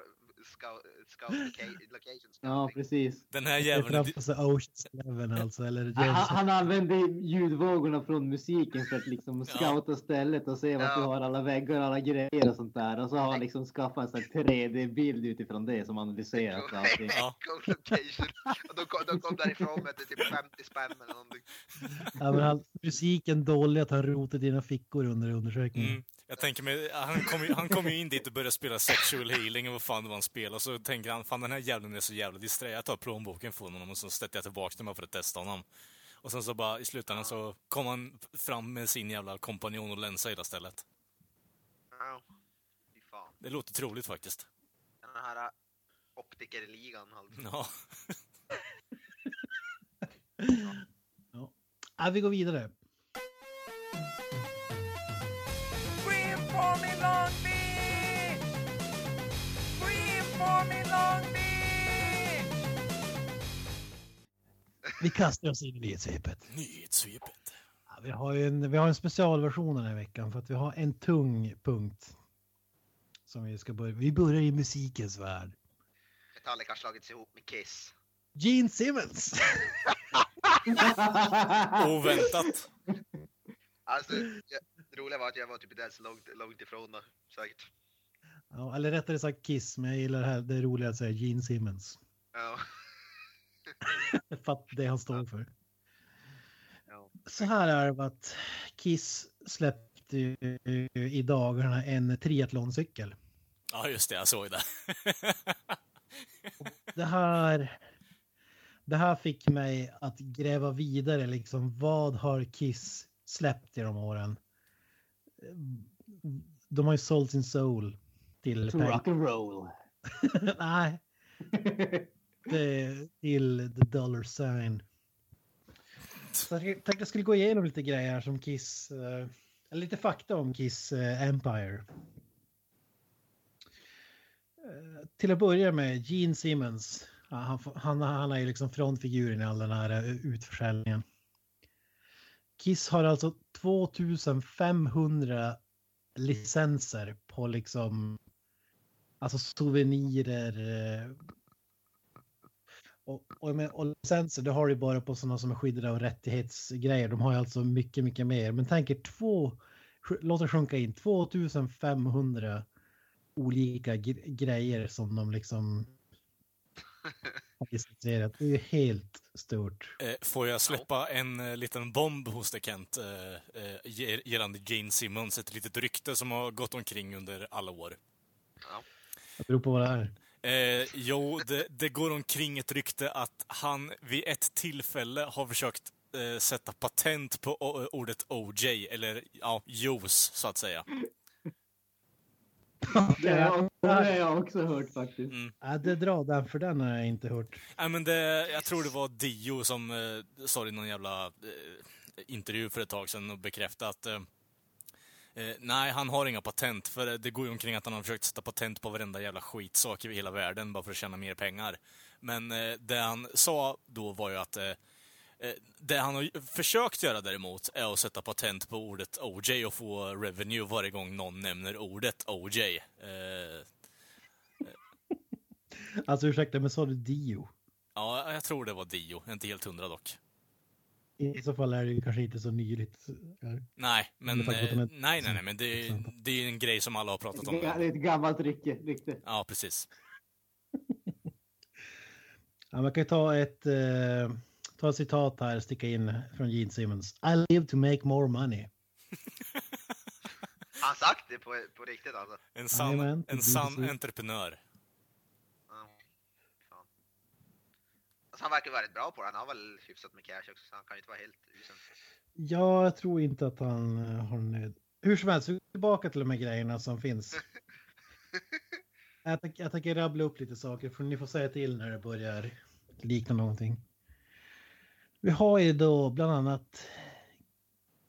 [0.45, 3.24] scout, scout loca- location Ja, precis.
[3.30, 3.88] Den här Det är jäveln...
[3.93, 9.07] framför sig Oceans Eleven alltså, eller Han, James han använde ljudvågorna från musiken för att
[9.07, 9.45] liksom Ja.
[9.45, 13.01] scouta stället och se vart du har alla väggar och alla grejer och sånt där.
[13.01, 17.09] Och så har han liksom skaffat en sån här 3D-bild utifrån det som analyserat allting.
[17.18, 17.34] Ja.
[17.66, 18.26] Location.
[18.68, 21.43] Och de kom, de kom därifrån med typ 50 spänn eller någonting.
[22.20, 25.90] Ja, men han, musiken dålig att han rotat i dina fickor under undersökningen.
[25.90, 26.03] Mm.
[26.33, 29.30] Jag tänker mig, han kom, ju, han kom ju in dit och började spela sexual
[29.30, 30.55] healing och vad fan det var han spelade.
[30.55, 32.70] Och så tänker han, fan den här jäveln är så jävla disträ.
[32.70, 35.41] Jag tar plånboken från honom och så sätter jag tillbaka den bara för att testa
[35.41, 35.64] honom.
[36.14, 39.99] Och sen så bara i slutändan så kom han fram med sin jävla kompanjon och
[39.99, 40.87] länsa hela stället.
[41.99, 42.20] Ja,
[42.95, 43.33] fy fan.
[43.39, 44.47] Det låter troligt faktiskt.
[45.01, 45.51] Den här äh,
[46.14, 47.07] optikerligan.
[47.14, 47.41] alltså.
[51.33, 51.51] Ja.
[51.97, 52.70] Ja, vi går vidare.
[56.53, 58.43] For me Long Beach!
[59.79, 61.43] Scream for me Long Beach!
[65.03, 66.39] Vi kastar oss in i nyhetssvepet.
[66.57, 67.55] Nyhetssvepet.
[67.89, 70.73] Ja, vi, har en, vi har en specialversion den här veckan för att vi har
[70.77, 72.17] en tung punkt.
[73.25, 73.95] Som vi ska börja.
[73.95, 75.53] Vi börjar i musikens värld.
[76.35, 77.95] Metallica har slagits ihop med Kiss.
[78.35, 79.35] Gene Simmons!
[81.87, 82.71] Oväntat.
[83.85, 84.61] Alltså, jag,
[84.93, 87.01] det roliga var att jag var typ där så långt, långt ifrån då,
[87.34, 87.70] säkert.
[88.49, 90.40] Ja, eller rättare sagt Kiss, men jag gillar det här.
[90.40, 91.99] Det är roligt att säga Gene Simmons.
[92.32, 92.59] Ja.
[94.45, 95.47] För att det han står för.
[96.88, 97.11] Ja.
[97.26, 98.36] Så här är det att
[98.76, 100.36] Kiss släppte ju
[100.95, 103.14] i dagarna en triathloncykel.
[103.72, 104.62] Ja, just det, jag såg det.
[106.95, 107.80] Det här,
[108.84, 114.38] det här fick mig att gräva vidare, liksom vad har Kiss släppt genom åren?
[116.68, 117.97] De har ju sålt sin soul
[118.43, 119.68] till To rock and roll.
[120.59, 121.01] Nej,
[123.20, 124.82] till the dollar sign.
[126.32, 130.55] Så jag tänkte jag skulle gå igenom lite grejer som Kiss, eller lite fakta om
[130.55, 131.74] Kiss eh, Empire.
[134.57, 137.09] Eh, Till att börja med Gene Simmons.
[137.28, 141.03] Han, han, han är ju liksom frontfiguren i all den här utförsäljningen.
[142.63, 145.57] Kiss har alltså 2500
[146.15, 148.19] licenser på liksom
[149.19, 150.53] alltså souvenirer.
[150.59, 151.11] Eh,
[153.05, 157.09] och, och, och licenser, det har du bara på sådana som är skyddade av rättighetsgrejer.
[157.09, 158.53] De har ju alltså mycket, mycket mer.
[158.53, 159.53] Men tänk er två,
[160.21, 162.65] låt det sjunka in, 2500
[163.35, 165.87] olika grejer som de liksom.
[168.39, 169.97] Det är ju helt stort.
[170.01, 172.97] Eh, Får jag släppa en eh, liten bomb hos dig Kent,
[173.55, 177.97] eh, gällande Gene Simmons, ett litet rykte som har gått omkring under alla år.
[179.39, 180.11] Det beror på vad det är.
[180.45, 185.83] Eh, jo, det, det går omkring ett rykte att han vid ett tillfälle har försökt
[186.15, 187.57] eh, sätta patent på
[187.93, 190.85] ordet OJ, eller ja, juice, så att säga.
[193.22, 195.33] Det har jag, det har jag också hört faktiskt.
[195.61, 197.59] Ja, det drar den, för den har jag inte hört.
[197.78, 201.30] Nej, men det, jag tror det var Dio som eh, sa i någon jävla eh,
[202.26, 204.14] intervju för ett tag sedan och bekräftade att eh,
[205.35, 206.89] eh, nej, han har inga patent.
[206.89, 210.05] För det går ju omkring att han har försökt sätta patent på varenda jävla skitsak
[210.05, 211.76] i hela världen bara för att tjäna mer pengar.
[212.20, 214.70] Men eh, det han sa då var ju att eh,
[215.78, 220.14] det han har försökt göra däremot är att sätta patent på ordet OJ och få
[220.14, 222.61] revenue varje gång någon nämner ordet OJ.
[222.76, 223.66] Eh,
[226.07, 227.49] Alltså ursäkta, men sa du Dio?
[227.95, 229.16] ja, jag tror det var Dio.
[229.24, 230.18] Jag är inte helt hundra dock.
[231.18, 233.07] I så fall är det kanske inte så nyligt.
[233.74, 237.11] Nej, men, eh, nej, nej, nej, men det, är- det är en grej som alla
[237.12, 237.55] har pratat om.
[237.55, 238.70] Det är ett gammalt rykte.
[238.70, 239.16] rykte.
[239.24, 239.88] Ja, precis.
[242.70, 244.30] Ja, man kan ju ta ett, eh,
[244.83, 247.14] ta ett citat här, sticka in från Gene Simmons.
[247.14, 248.68] I live to make more money.
[250.80, 252.39] Han sagt det på, på riktigt alltså?
[252.55, 254.61] En sann, det en sann entreprenör.
[258.30, 259.26] Alltså, han verkar väldigt bra på det.
[259.26, 261.76] Han har väl hyfsat med cash också, så han kan ju inte vara helt usel.
[262.35, 264.74] Ja, jag tror inte att han eh, har nöd.
[265.01, 267.41] Hur som helst, tillbaka till de här grejerna som finns.
[269.24, 272.51] Jag, jag tänker rabbla upp lite saker, för ni får säga till när det börjar
[273.03, 273.76] likna någonting.
[275.25, 276.87] Vi har ju då bland annat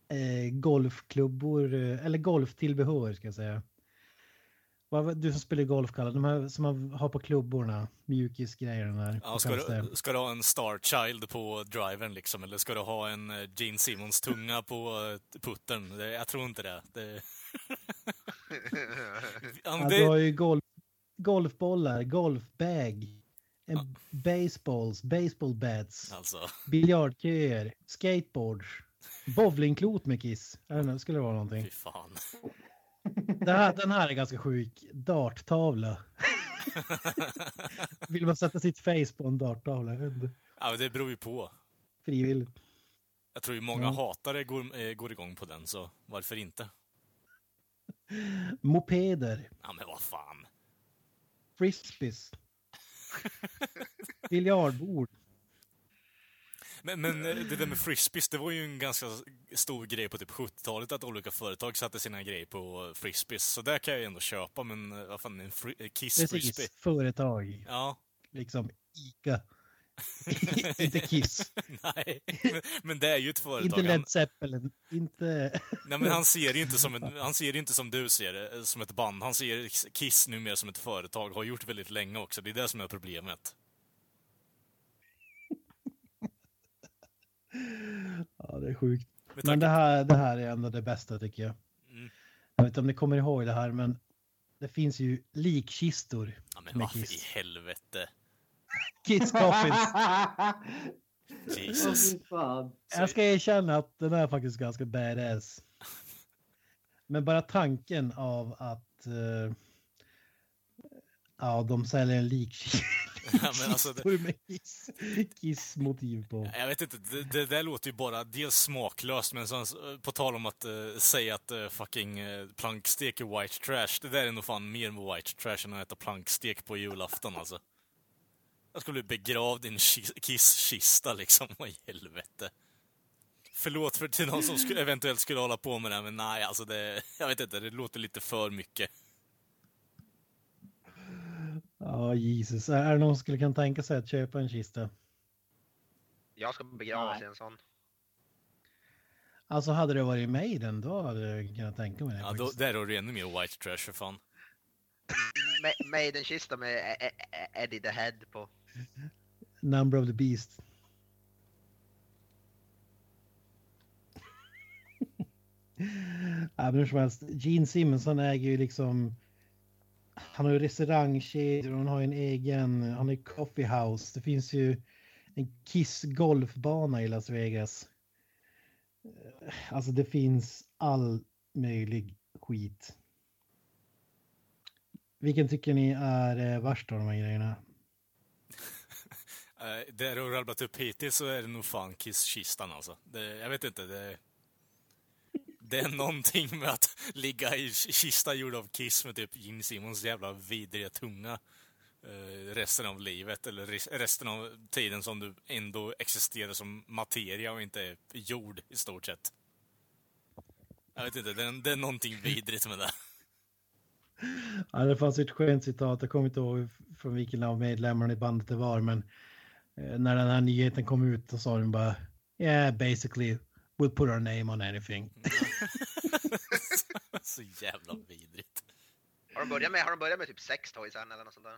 [0.08, 3.62] eh, golfklubbor, eh, eller golftillbehör ska jag säga.
[4.90, 9.22] Vad- Du som spelar golf, Kalle, de här som man har på klubborna, mjukisgrejerna där.
[9.24, 12.80] Ja, ska, du, ska du ha en Star Child på drivern liksom, eller ska du
[12.80, 15.98] ha en eh, Gene Simmons tunga på eh, puttern?
[15.98, 16.82] Det, jag tror inte det.
[16.94, 17.22] det...
[19.64, 20.64] ja, du har ju golf,
[21.18, 23.23] golfbollar, golfbag,
[23.66, 26.38] en baseballs, baseball bats, alltså,
[26.72, 28.68] biljardköer, skateboards,
[29.36, 30.60] bowlingklot med kiss.
[30.68, 31.64] Jag vet inte, skulle det vara någonting.
[31.64, 32.16] fy fan.
[33.40, 34.84] Det här, den här är ganska sjuk.
[34.94, 35.98] Darttavla.
[38.10, 39.94] Vill man sätta sitt face på en darttavla?
[39.94, 41.52] Ja, men det beror ju på.
[42.06, 42.60] Frivilligt.
[43.34, 43.92] Jag tror ju många Ja.
[43.92, 46.70] hatare går, eh, går igång på den, så varför inte?
[48.62, 50.46] Mopeder, Ja, men vad fan.
[51.58, 52.32] frisbees,
[54.30, 55.10] biljardbord.
[56.86, 59.06] Men, men eh, det där med frisbees, det var ju en ganska
[59.56, 63.44] stor grej på typ 70-talet att olika företag satte sina grejer på frisbees.
[63.44, 66.16] Så där kan jag ju ändå köpa, men eh, vad fan, en fri, eh, Kiss
[66.16, 66.40] frisbee?
[66.40, 67.66] Precis, företag.
[67.68, 67.98] Ja.
[68.32, 69.42] Liksom Ica.
[70.78, 71.52] inte Kiss.
[71.84, 73.80] Nej, men, men det är ju ett företag.
[73.80, 74.72] Inte Led Zeppelin.
[74.92, 75.60] Inte...
[75.88, 78.66] nej, men han ser ju inte som en, han ser inte som du ser det,
[78.66, 79.24] som ett band.
[79.24, 82.42] Han ser Kiss nu mer som ett företag, har gjort väldigt länge också.
[82.42, 83.56] Det är det som är problemet.
[88.38, 89.08] Ja, det är sjukt.
[89.44, 91.56] Men det här, det här är ändå det bästa tycker jag.
[91.90, 92.10] Mm.
[92.56, 94.00] Jag vet inte om ni kommer ihåg det här, men
[94.60, 98.10] det finns ju likkistor Ja, men varför i helvete?
[99.08, 99.88] Kiss Coffins.
[101.58, 102.16] Jesus.
[102.96, 105.64] Jag ska erkänna att den är faktiskt ganska badass.
[107.08, 109.56] Men bara tanken av att eh,
[111.40, 112.56] ja, de säljer en lik
[113.32, 114.90] Ja, men alltså, det, med Kiss,
[115.42, 116.52] Kiss-motiv på.
[116.58, 119.66] jag vet inte, det, det där låter ju bara dels smaklöst, men sen,
[120.02, 124.10] på tal om att uh, säga att uh, fucking uh, plankstek är white trash, det
[124.10, 127.60] där är nog fan mer med white trash än att äta plankstek på julafton alltså.
[128.74, 132.50] Jag skulle bli begravd i en ki- Kiss-kista liksom, vad i helvete.
[133.54, 136.44] Förlåt för till någon som skulle, eventuellt skulle hålla på med det, här, men nej
[136.44, 138.90] alltså det, jag vet inte, det låter lite för mycket.
[141.78, 142.70] Ja, Jesus.
[142.70, 144.90] Är det någon som skulle kunna tänka sig att köpa en kista?
[146.36, 147.58] Jag ska begravas i en sån.
[149.48, 152.22] Alltså hade det varit Maiden, då hade jag kunnat tänka mig det.
[152.22, 154.20] Ja, då, där har du ännu mer white trash för fan.
[155.64, 158.50] Ma- Maiden-kista med E- E- Eddie the Head på.
[159.62, 160.62] Number of the Beast.
[166.56, 169.16] ja, men hur som helst, Gene Simmons han äger ju liksom
[170.14, 174.20] han har ju restaurangkedjor, han har ju en egen, han har ju coffee house.
[174.20, 174.82] Det finns ju
[175.36, 177.90] en Kiss golfbana i Las Vegas.
[179.70, 181.24] Alltså det finns all
[181.54, 182.98] möjlig skit.
[185.20, 187.56] Vilken tycker ni är eh, värst av de här grejerna?
[189.64, 192.98] Eh, det du har rabblat upp hittills så är det nog fan Kiss-kistan alltså.
[193.04, 194.18] Det, jag vet inte, det...
[195.66, 200.04] Det är någonting med att ligga i kista gjord av Kiss med typ Gene Simmons
[200.04, 201.40] jävla vidriga tunga
[202.04, 203.66] eh, resten av livet, eller
[203.98, 209.06] resten av tiden som du ändå existerar som materia och inte är jord i stort
[209.06, 209.34] sett.
[210.96, 212.92] Jag vet inte, det är, det är någonting vidrigt med det.
[214.72, 216.68] Ja, det fanns ett skönt citat, jag kommer inte ihåg
[216.98, 219.04] från vilken av medlemmarna i bandet det var, men
[219.76, 221.96] när den här nyheten kom ut så sa de bara
[222.38, 223.38] Yeah, basically,
[223.78, 225.10] we'll put our name on anything.
[227.22, 228.64] Så jävla vidrigt.
[229.34, 231.46] Har de börjat med, har de börjat med typ sex toys än eller något sånt
[231.46, 231.58] där?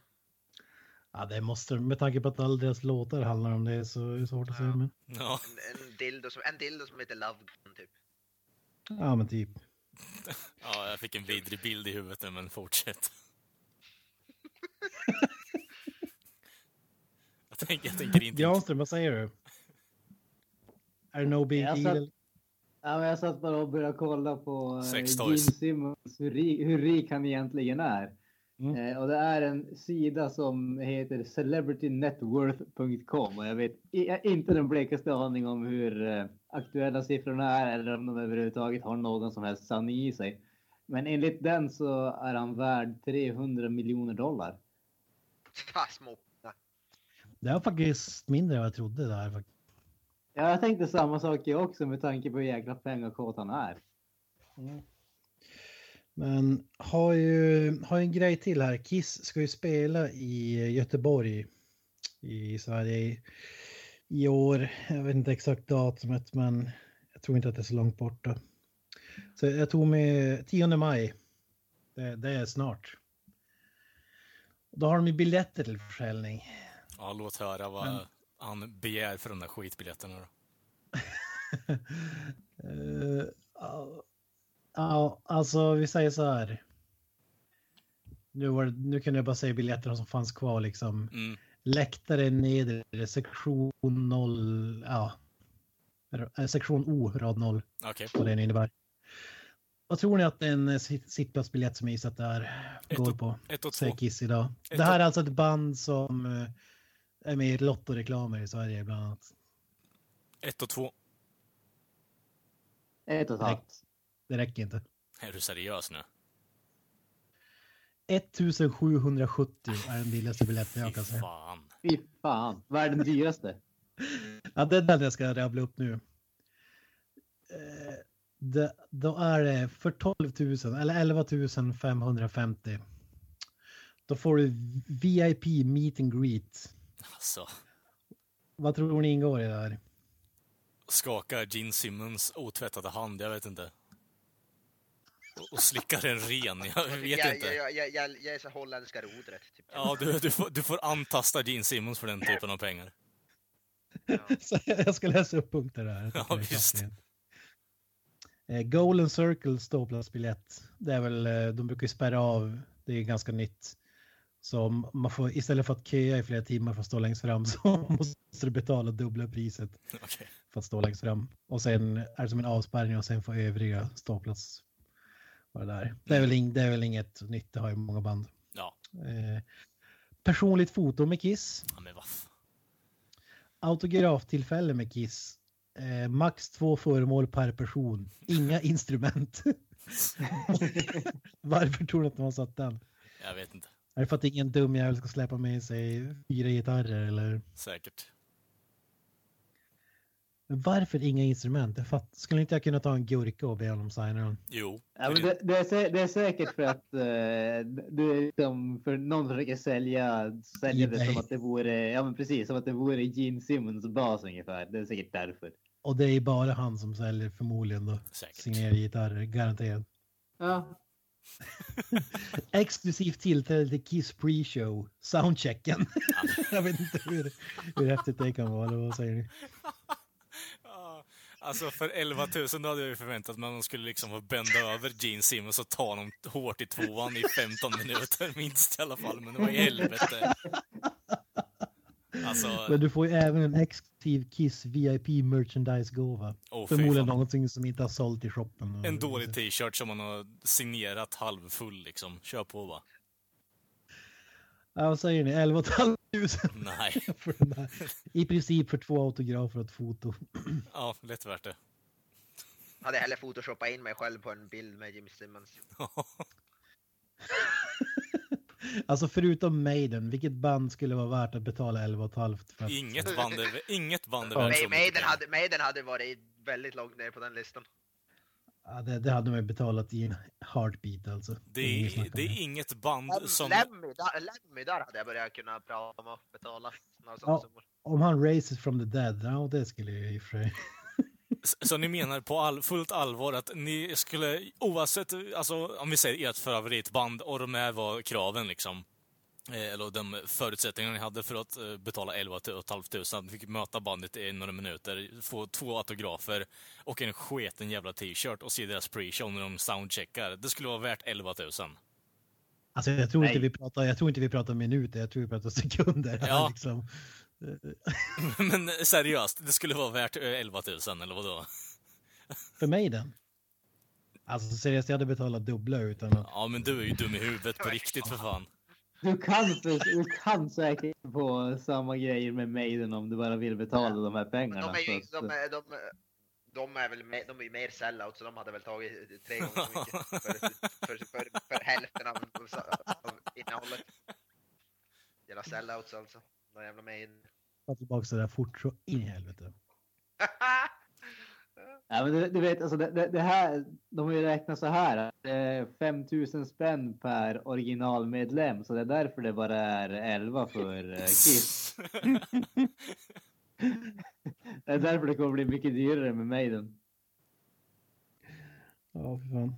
[1.12, 4.20] Ja, det måste med tanke på att alla deras låtar handlar om det så är
[4.20, 4.76] det svårt att säga.
[4.76, 5.40] Men, Ja,
[5.74, 7.90] En, en, dildo som, en dildo som heter Love Gun typ.
[8.90, 9.50] ja, men typ.
[10.64, 13.12] ja, jag fick en vidrig bild i huvudet men fortsätt.
[17.60, 18.42] jag, tänker, jag tänker inte...
[18.42, 19.30] Granström, vad säger du?
[21.12, 22.06] Är det no big Jag deal?
[22.06, 22.10] satt-
[22.82, 25.58] Ja, men jag satt bara och började kolla på eh, toys.
[25.60, 28.12] Simmons, hur, ri, hur rik han egentligen är.
[28.60, 28.76] Mm.
[28.76, 33.76] Eh, och det är en sida som heter celebritynetworth.com och jag vet
[34.24, 38.98] inte den blekaste aning om hur eh, aktuella siffrorna är eller om de överhuvudtaget har
[38.98, 40.42] någon som helst sanning i sig.
[40.86, 44.58] Men enligt den så är han värd 300 miljoner dollar.
[45.74, 46.18] Ha, små.
[47.46, 49.44] Det var faktiskt mindre än vad jag trodde där.
[50.34, 53.80] Ja, jag tänkte samma sak jag också med tanke på hur jäkla pengakåt han är.
[56.14, 58.78] Men har ju, har ju en grej till här.
[58.78, 61.46] Kiss ska ju spela i Göteborg
[62.22, 63.22] i Sverige i,
[64.08, 64.70] i år.
[64.90, 66.70] Jag vet inte exakt datumet men
[67.14, 68.36] jag tror inte att det är så långt borta.
[69.36, 71.14] Så jag tog med 10 maj.
[71.96, 72.98] Det, det är snart.
[74.72, 76.42] Då har de ju biljetter till försäljning.
[76.98, 78.00] Ja, låt höra vad Men-
[78.38, 80.26] han begär för de där skitbiljetterna då.
[82.64, 83.26] Eh,
[84.76, 86.64] ja, alltså vi säger så här.
[88.32, 91.10] Nu, var nu kunde jag bara säga biljetterna som fanns kvar liksom.
[91.14, 91.38] Mm.
[91.64, 93.72] Läktare nedre, sektion
[94.10, 95.12] 0, ja.
[96.38, 98.08] Eh, Sektion O, rad 0, Okej.
[98.14, 98.70] vad det innebär.
[99.88, 102.42] Vad tror ni att en sitt- sittplatsbiljett som jag gissat där
[102.90, 103.40] Ett går och- på?
[103.48, 103.78] Ett och två.
[103.78, 104.46] Säger Kiss idag.
[104.72, 106.50] Ett Det här är alltså ett band som eh,
[107.26, 109.34] är med i Lotto-reklamer i Sverige bland annat.
[110.42, 110.92] Ett och två.
[113.06, 113.84] Ett och ett halvt.
[114.28, 114.82] Det räcker inte.
[115.22, 115.98] Är du seriös nu?
[118.08, 121.22] 1770 är den billigaste biljetten jag kan säga.
[121.22, 121.60] fan.
[121.82, 123.56] Fy fan, vad är den dyraste?
[124.54, 125.94] Ja, det är den jag ska rabbla upp nu.
[125.94, 126.00] Eh,
[128.38, 130.16] Det, då är det för 12
[130.66, 131.26] 000 eller 11
[131.82, 132.80] 550.
[134.06, 134.54] Då får du
[134.88, 136.75] VIP meet and greet.
[137.14, 137.48] Alltså,
[138.56, 139.80] Vad tror ni ingår i det här?
[140.88, 143.72] skaka Gene Simmons otvättade hand, jag vet inte.
[145.40, 147.48] Och, och slicka den ren, jag vet jag, inte.
[147.48, 149.42] Jag, jag, jag, jag är så holländska rodret.
[149.56, 149.66] Typ.
[149.74, 152.94] Ja, du, du, får, du får antasta Gene Simmons för den typen av pengar.
[154.40, 156.12] Så jag ska läsa upp punkter där.
[156.14, 156.84] Ja, visst.
[158.48, 160.64] Eh, Golden Circle ståplatsbiljett.
[160.78, 163.78] Det är väl, eh, de brukar ju spärra av, det är ganska nytt.
[164.46, 167.46] Så man får, istället för att köa i flera timmar för att stå längst fram
[167.46, 169.70] så måste du betala dubbla priset
[170.04, 170.28] Okej.
[170.54, 171.30] för att stå längst fram.
[171.48, 174.64] Och sen är det som en avspärrning och sen får övriga ståplats
[175.52, 175.96] vara där.
[176.04, 178.28] Det är väl, ing, det är väl inget nytt, det har ju många band.
[178.54, 178.76] Ja.
[178.94, 179.44] Eh,
[180.24, 181.66] Personligt foto med Kiss.
[181.76, 182.26] Ja, men vad f-
[183.60, 185.40] Autograftillfälle med Kiss.
[185.78, 188.10] Eh, max två föremål per person.
[188.28, 189.44] Inga instrument.
[191.42, 192.80] Varför tror du att de har satt den?
[193.24, 193.68] Jag vet inte.
[193.96, 197.42] Är det för att ingen dum jävel ska släppa med sig fyra gitarrer eller?
[197.56, 198.06] Säkert.
[200.48, 201.78] Men varför inga instrument?
[201.78, 204.38] Jag fatt, skulle inte jag kunna ta en gurka och be honom signa den?
[204.50, 204.82] Jo.
[205.00, 208.82] Ja, men det, det, är, sä- det är säkert för att eh, du är liksom,
[208.84, 212.66] för någon försöker sälja, sälja det som att det vore, ja men precis, som att
[212.66, 214.66] det vore Gene Simmons bas ungefär.
[214.66, 215.52] Det är säkert därför.
[215.82, 218.00] Och det är bara han som säljer förmodligen då.
[218.12, 218.36] Säkert.
[218.36, 219.84] Signerade gitarrer, garanterat.
[220.38, 220.80] Ja.
[222.52, 224.90] Exklusivt tillträde till Kiss pre-show.
[225.02, 225.86] Soundchecken.
[226.52, 227.32] jag vet inte hur,
[227.76, 228.68] hur häftigt det kan vara.
[228.68, 229.30] Eller vad säger ni?
[231.46, 234.22] Alltså för 11 000 då hade jag ju förväntat mig att de skulle liksom få
[234.22, 238.82] bända över Gene Simmons och ta honom hårt i tvåan i 15 minuter minst i
[238.82, 239.22] alla fall.
[239.22, 240.34] Men det var i helvete.
[242.26, 246.34] Alltså, Men du får ju även en exklusiv Kiss VIP merchandise-gåva.
[246.34, 247.08] Fy Förmodligen fan.
[247.08, 248.86] någonting som inte har sålt i shoppen.
[248.86, 252.20] en dålig t-shirt som man har signerat halvfull liksom.
[252.24, 252.84] Kör på va?
[254.74, 255.32] Ja, vad säger ni?
[255.32, 255.98] 11 500
[256.56, 256.92] Nej.
[257.18, 257.70] för den där.
[258.14, 260.14] I princip för två autografer och ett foto.
[260.74, 261.56] Ja, lätt värt det.
[262.82, 265.50] Hade hellre photoshoppat in mig själv på en bild med Jim Simmons.
[268.86, 272.66] Alltså förutom Maiden, vilket band skulle vara värt att betala 11 500 för?
[272.66, 274.48] att- Inget band är, inget band är Ja.
[274.48, 277.64] värt Maiden hade, Maiden hade varit väldigt långt ner på den listan.
[278.68, 280.16] Ja, det, det hade man ju betalat i en
[280.54, 281.36] heartbeat alltså.
[281.46, 283.50] Det är, det är inget band som...
[283.50, 286.74] Lemmy, där, Lemmy, där hade jag börjat kunna prata om att betala.
[287.22, 287.46] Ja,
[287.84, 290.54] om han raises from the dead, ja det skulle jag i och för sig.
[291.46, 296.30] Så ni menar på all, fullt allvar att ni skulle, oavsett, alltså om vi säger
[296.30, 298.84] ert favoritband och de här var kraven liksom,
[299.52, 303.80] eh, eller de förutsättningarna ni hade för att eh, betala 11 500, ni fick möta
[303.80, 306.46] bandet i några minuter, få två autografer
[306.84, 310.36] och en sketen jävla t-shirt och se deras pre-show när de soundcheckar.
[310.36, 311.52] Det skulle vara värt 11 000.
[312.76, 313.50] Alltså jag tror, inte Nej.
[313.50, 316.18] vi pratar, jag tror inte vi pratar minuter, jag tror vi pratar sekunder.
[316.18, 316.48] här, Ja.
[316.50, 316.88] Liksom.
[318.38, 321.46] Men seriöst, det skulle vara värt eh, 11 000 eller vadå?
[322.60, 323.14] För mig den.
[324.26, 326.28] Alltså seriöst, jag hade betalat dubbla utan att...
[326.32, 328.46] Ja men du är ju dum i huvudet på riktigt för fan.
[329.02, 333.96] Du kan, du kan säkert få samma grejer med Maiden om du bara vill betala
[333.96, 334.74] de här pengarna.
[334.74, 335.64] de är ju, de är, de,
[336.54, 339.40] de är väl mer, de är ju mer sellout så de hade väl tagit tre
[339.40, 340.34] gånger så mycket för,
[340.88, 342.18] för, för, för hälften av,
[342.86, 343.84] av innehållet.
[345.28, 346.22] Jävla sellouts alltså.
[346.56, 347.22] De jävla Maiden.
[347.66, 349.54] Ta tillbaka det där fort så in i helvete.
[351.88, 354.66] Ja, men du, du vet, alltså det, det, det här, de har ju räknat så
[354.66, 354.98] här.
[354.98, 360.48] att Det är 5000 spänn per originalmedlem, så det är därför det bara är 11
[360.48, 361.76] för eh, Kiss.
[364.66, 366.80] det är därför det kommer bli mycket dyrare med Maiden.
[368.92, 369.56] Ja, för fan.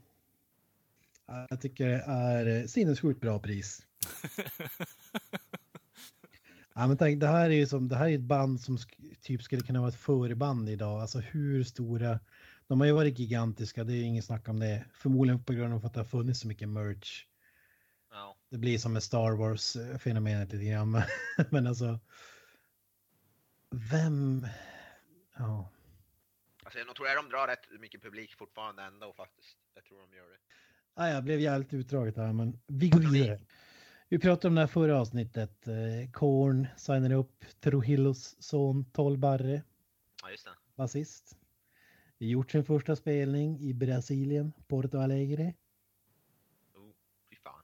[1.26, 3.88] Ja, Jag tycker det är eh, sinnessjukt bra pris.
[6.80, 8.78] Ja, men tänk, det här är ju som, det här är ett band som
[9.22, 11.02] typ skulle kunna vara ett förband idag.
[11.02, 12.20] Alltså hur stora,
[12.68, 14.86] de har ju varit gigantiska, det är ju ingen snack om det.
[14.94, 17.26] Förmodligen på grund av att det har funnits så mycket merch.
[18.12, 18.38] Ja.
[18.50, 20.92] Det blir som med Star Wars-fenomenet lite grann.
[20.92, 21.04] men-
[21.50, 22.00] Men alltså,
[23.92, 24.48] vem,
[25.38, 25.70] ja.
[26.64, 29.58] Alltså jag tror de drar rätt mycket publik fortfarande ändå faktiskt.
[29.76, 30.38] Jag tror de gör det.
[30.94, 33.40] Ah, jag blev jävligt utdraget här, men vi går vidare.
[34.10, 35.68] Vi pratade om det här förra avsnittet.
[35.68, 39.64] Eh, Korn signar upp Trujillos son Tol Barre,
[40.24, 40.52] Ja just det.
[40.76, 41.38] basist.
[42.20, 45.54] Gjort sin första spelning i Brasilien, Porto Alegre.
[46.74, 46.92] Oh,
[47.30, 47.64] fy fan.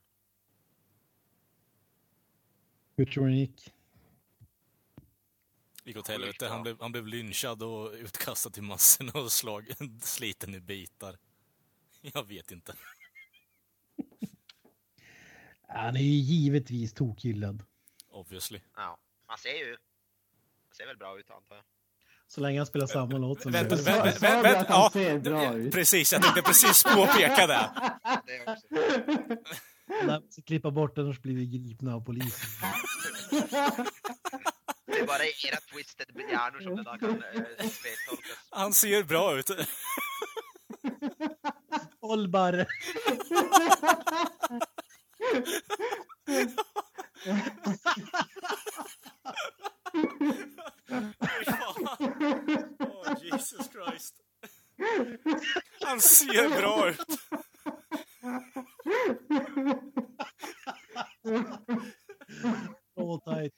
[2.96, 3.74] Hur tror ni gick?
[5.84, 6.48] Gick åt helvete.
[6.48, 9.68] Han blev, han blev lynchad och utkastad till massorna och slag,
[10.02, 11.18] sliten i bitar.
[12.02, 12.74] Jag vet inte.
[15.76, 17.64] Han är ju givetvis tokhyllad.
[18.12, 18.60] Obviously.
[18.76, 18.98] Ja.
[19.28, 19.70] Man ser ju.
[19.70, 21.66] Man ser väl bra ut antar jag.
[22.28, 23.82] Så länge han spelar samma låt som Vänta, det.
[23.82, 25.74] vänta, vänta, du vänta, han ja, ser bra ut?
[25.74, 27.70] Precis, jag tänkte precis påpeka det.
[28.26, 28.52] Det
[30.18, 30.42] också.
[30.42, 32.50] Klippa bort annars blir vi gripna av polisen.
[34.86, 37.20] Det är bara era twisted hjärnor som det där kan äh,
[37.58, 38.38] feltolkas.
[38.50, 39.50] Han ser bra ut.
[42.02, 42.66] Fan.
[52.80, 54.16] oh, Jesus Christ.
[55.82, 57.20] Han ser bra ut.
[62.96, 63.54] Åh, oh, tight.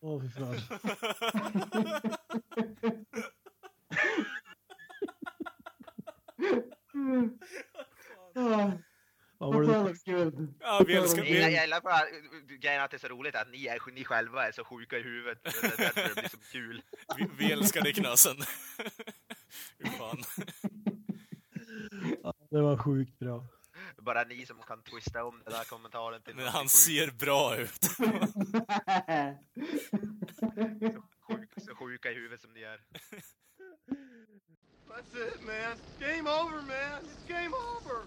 [0.00, 0.60] Åh, fy fan.
[8.36, 8.72] oh.
[10.86, 12.00] Vi älskar- Jag, jag gillar bara
[12.60, 15.02] grejen att det är så roligt att ni, är, ni själva är så sjuka i
[15.02, 15.38] huvudet.
[15.44, 16.82] Det är därför det blir så kul.
[17.16, 18.36] Vi, vi älskar dig Knasen.
[19.78, 20.22] Hur fan.
[22.50, 23.44] Det var sjukt bra.
[23.96, 27.84] Bara ni som kan twista om den där kommentaren till Men han ser bra ut.
[31.28, 32.80] Sjuk, så sjuka i huvudet som ni är.
[34.88, 35.76] That's it, man.
[36.00, 37.02] Game over, man.
[37.04, 38.02] It's game over.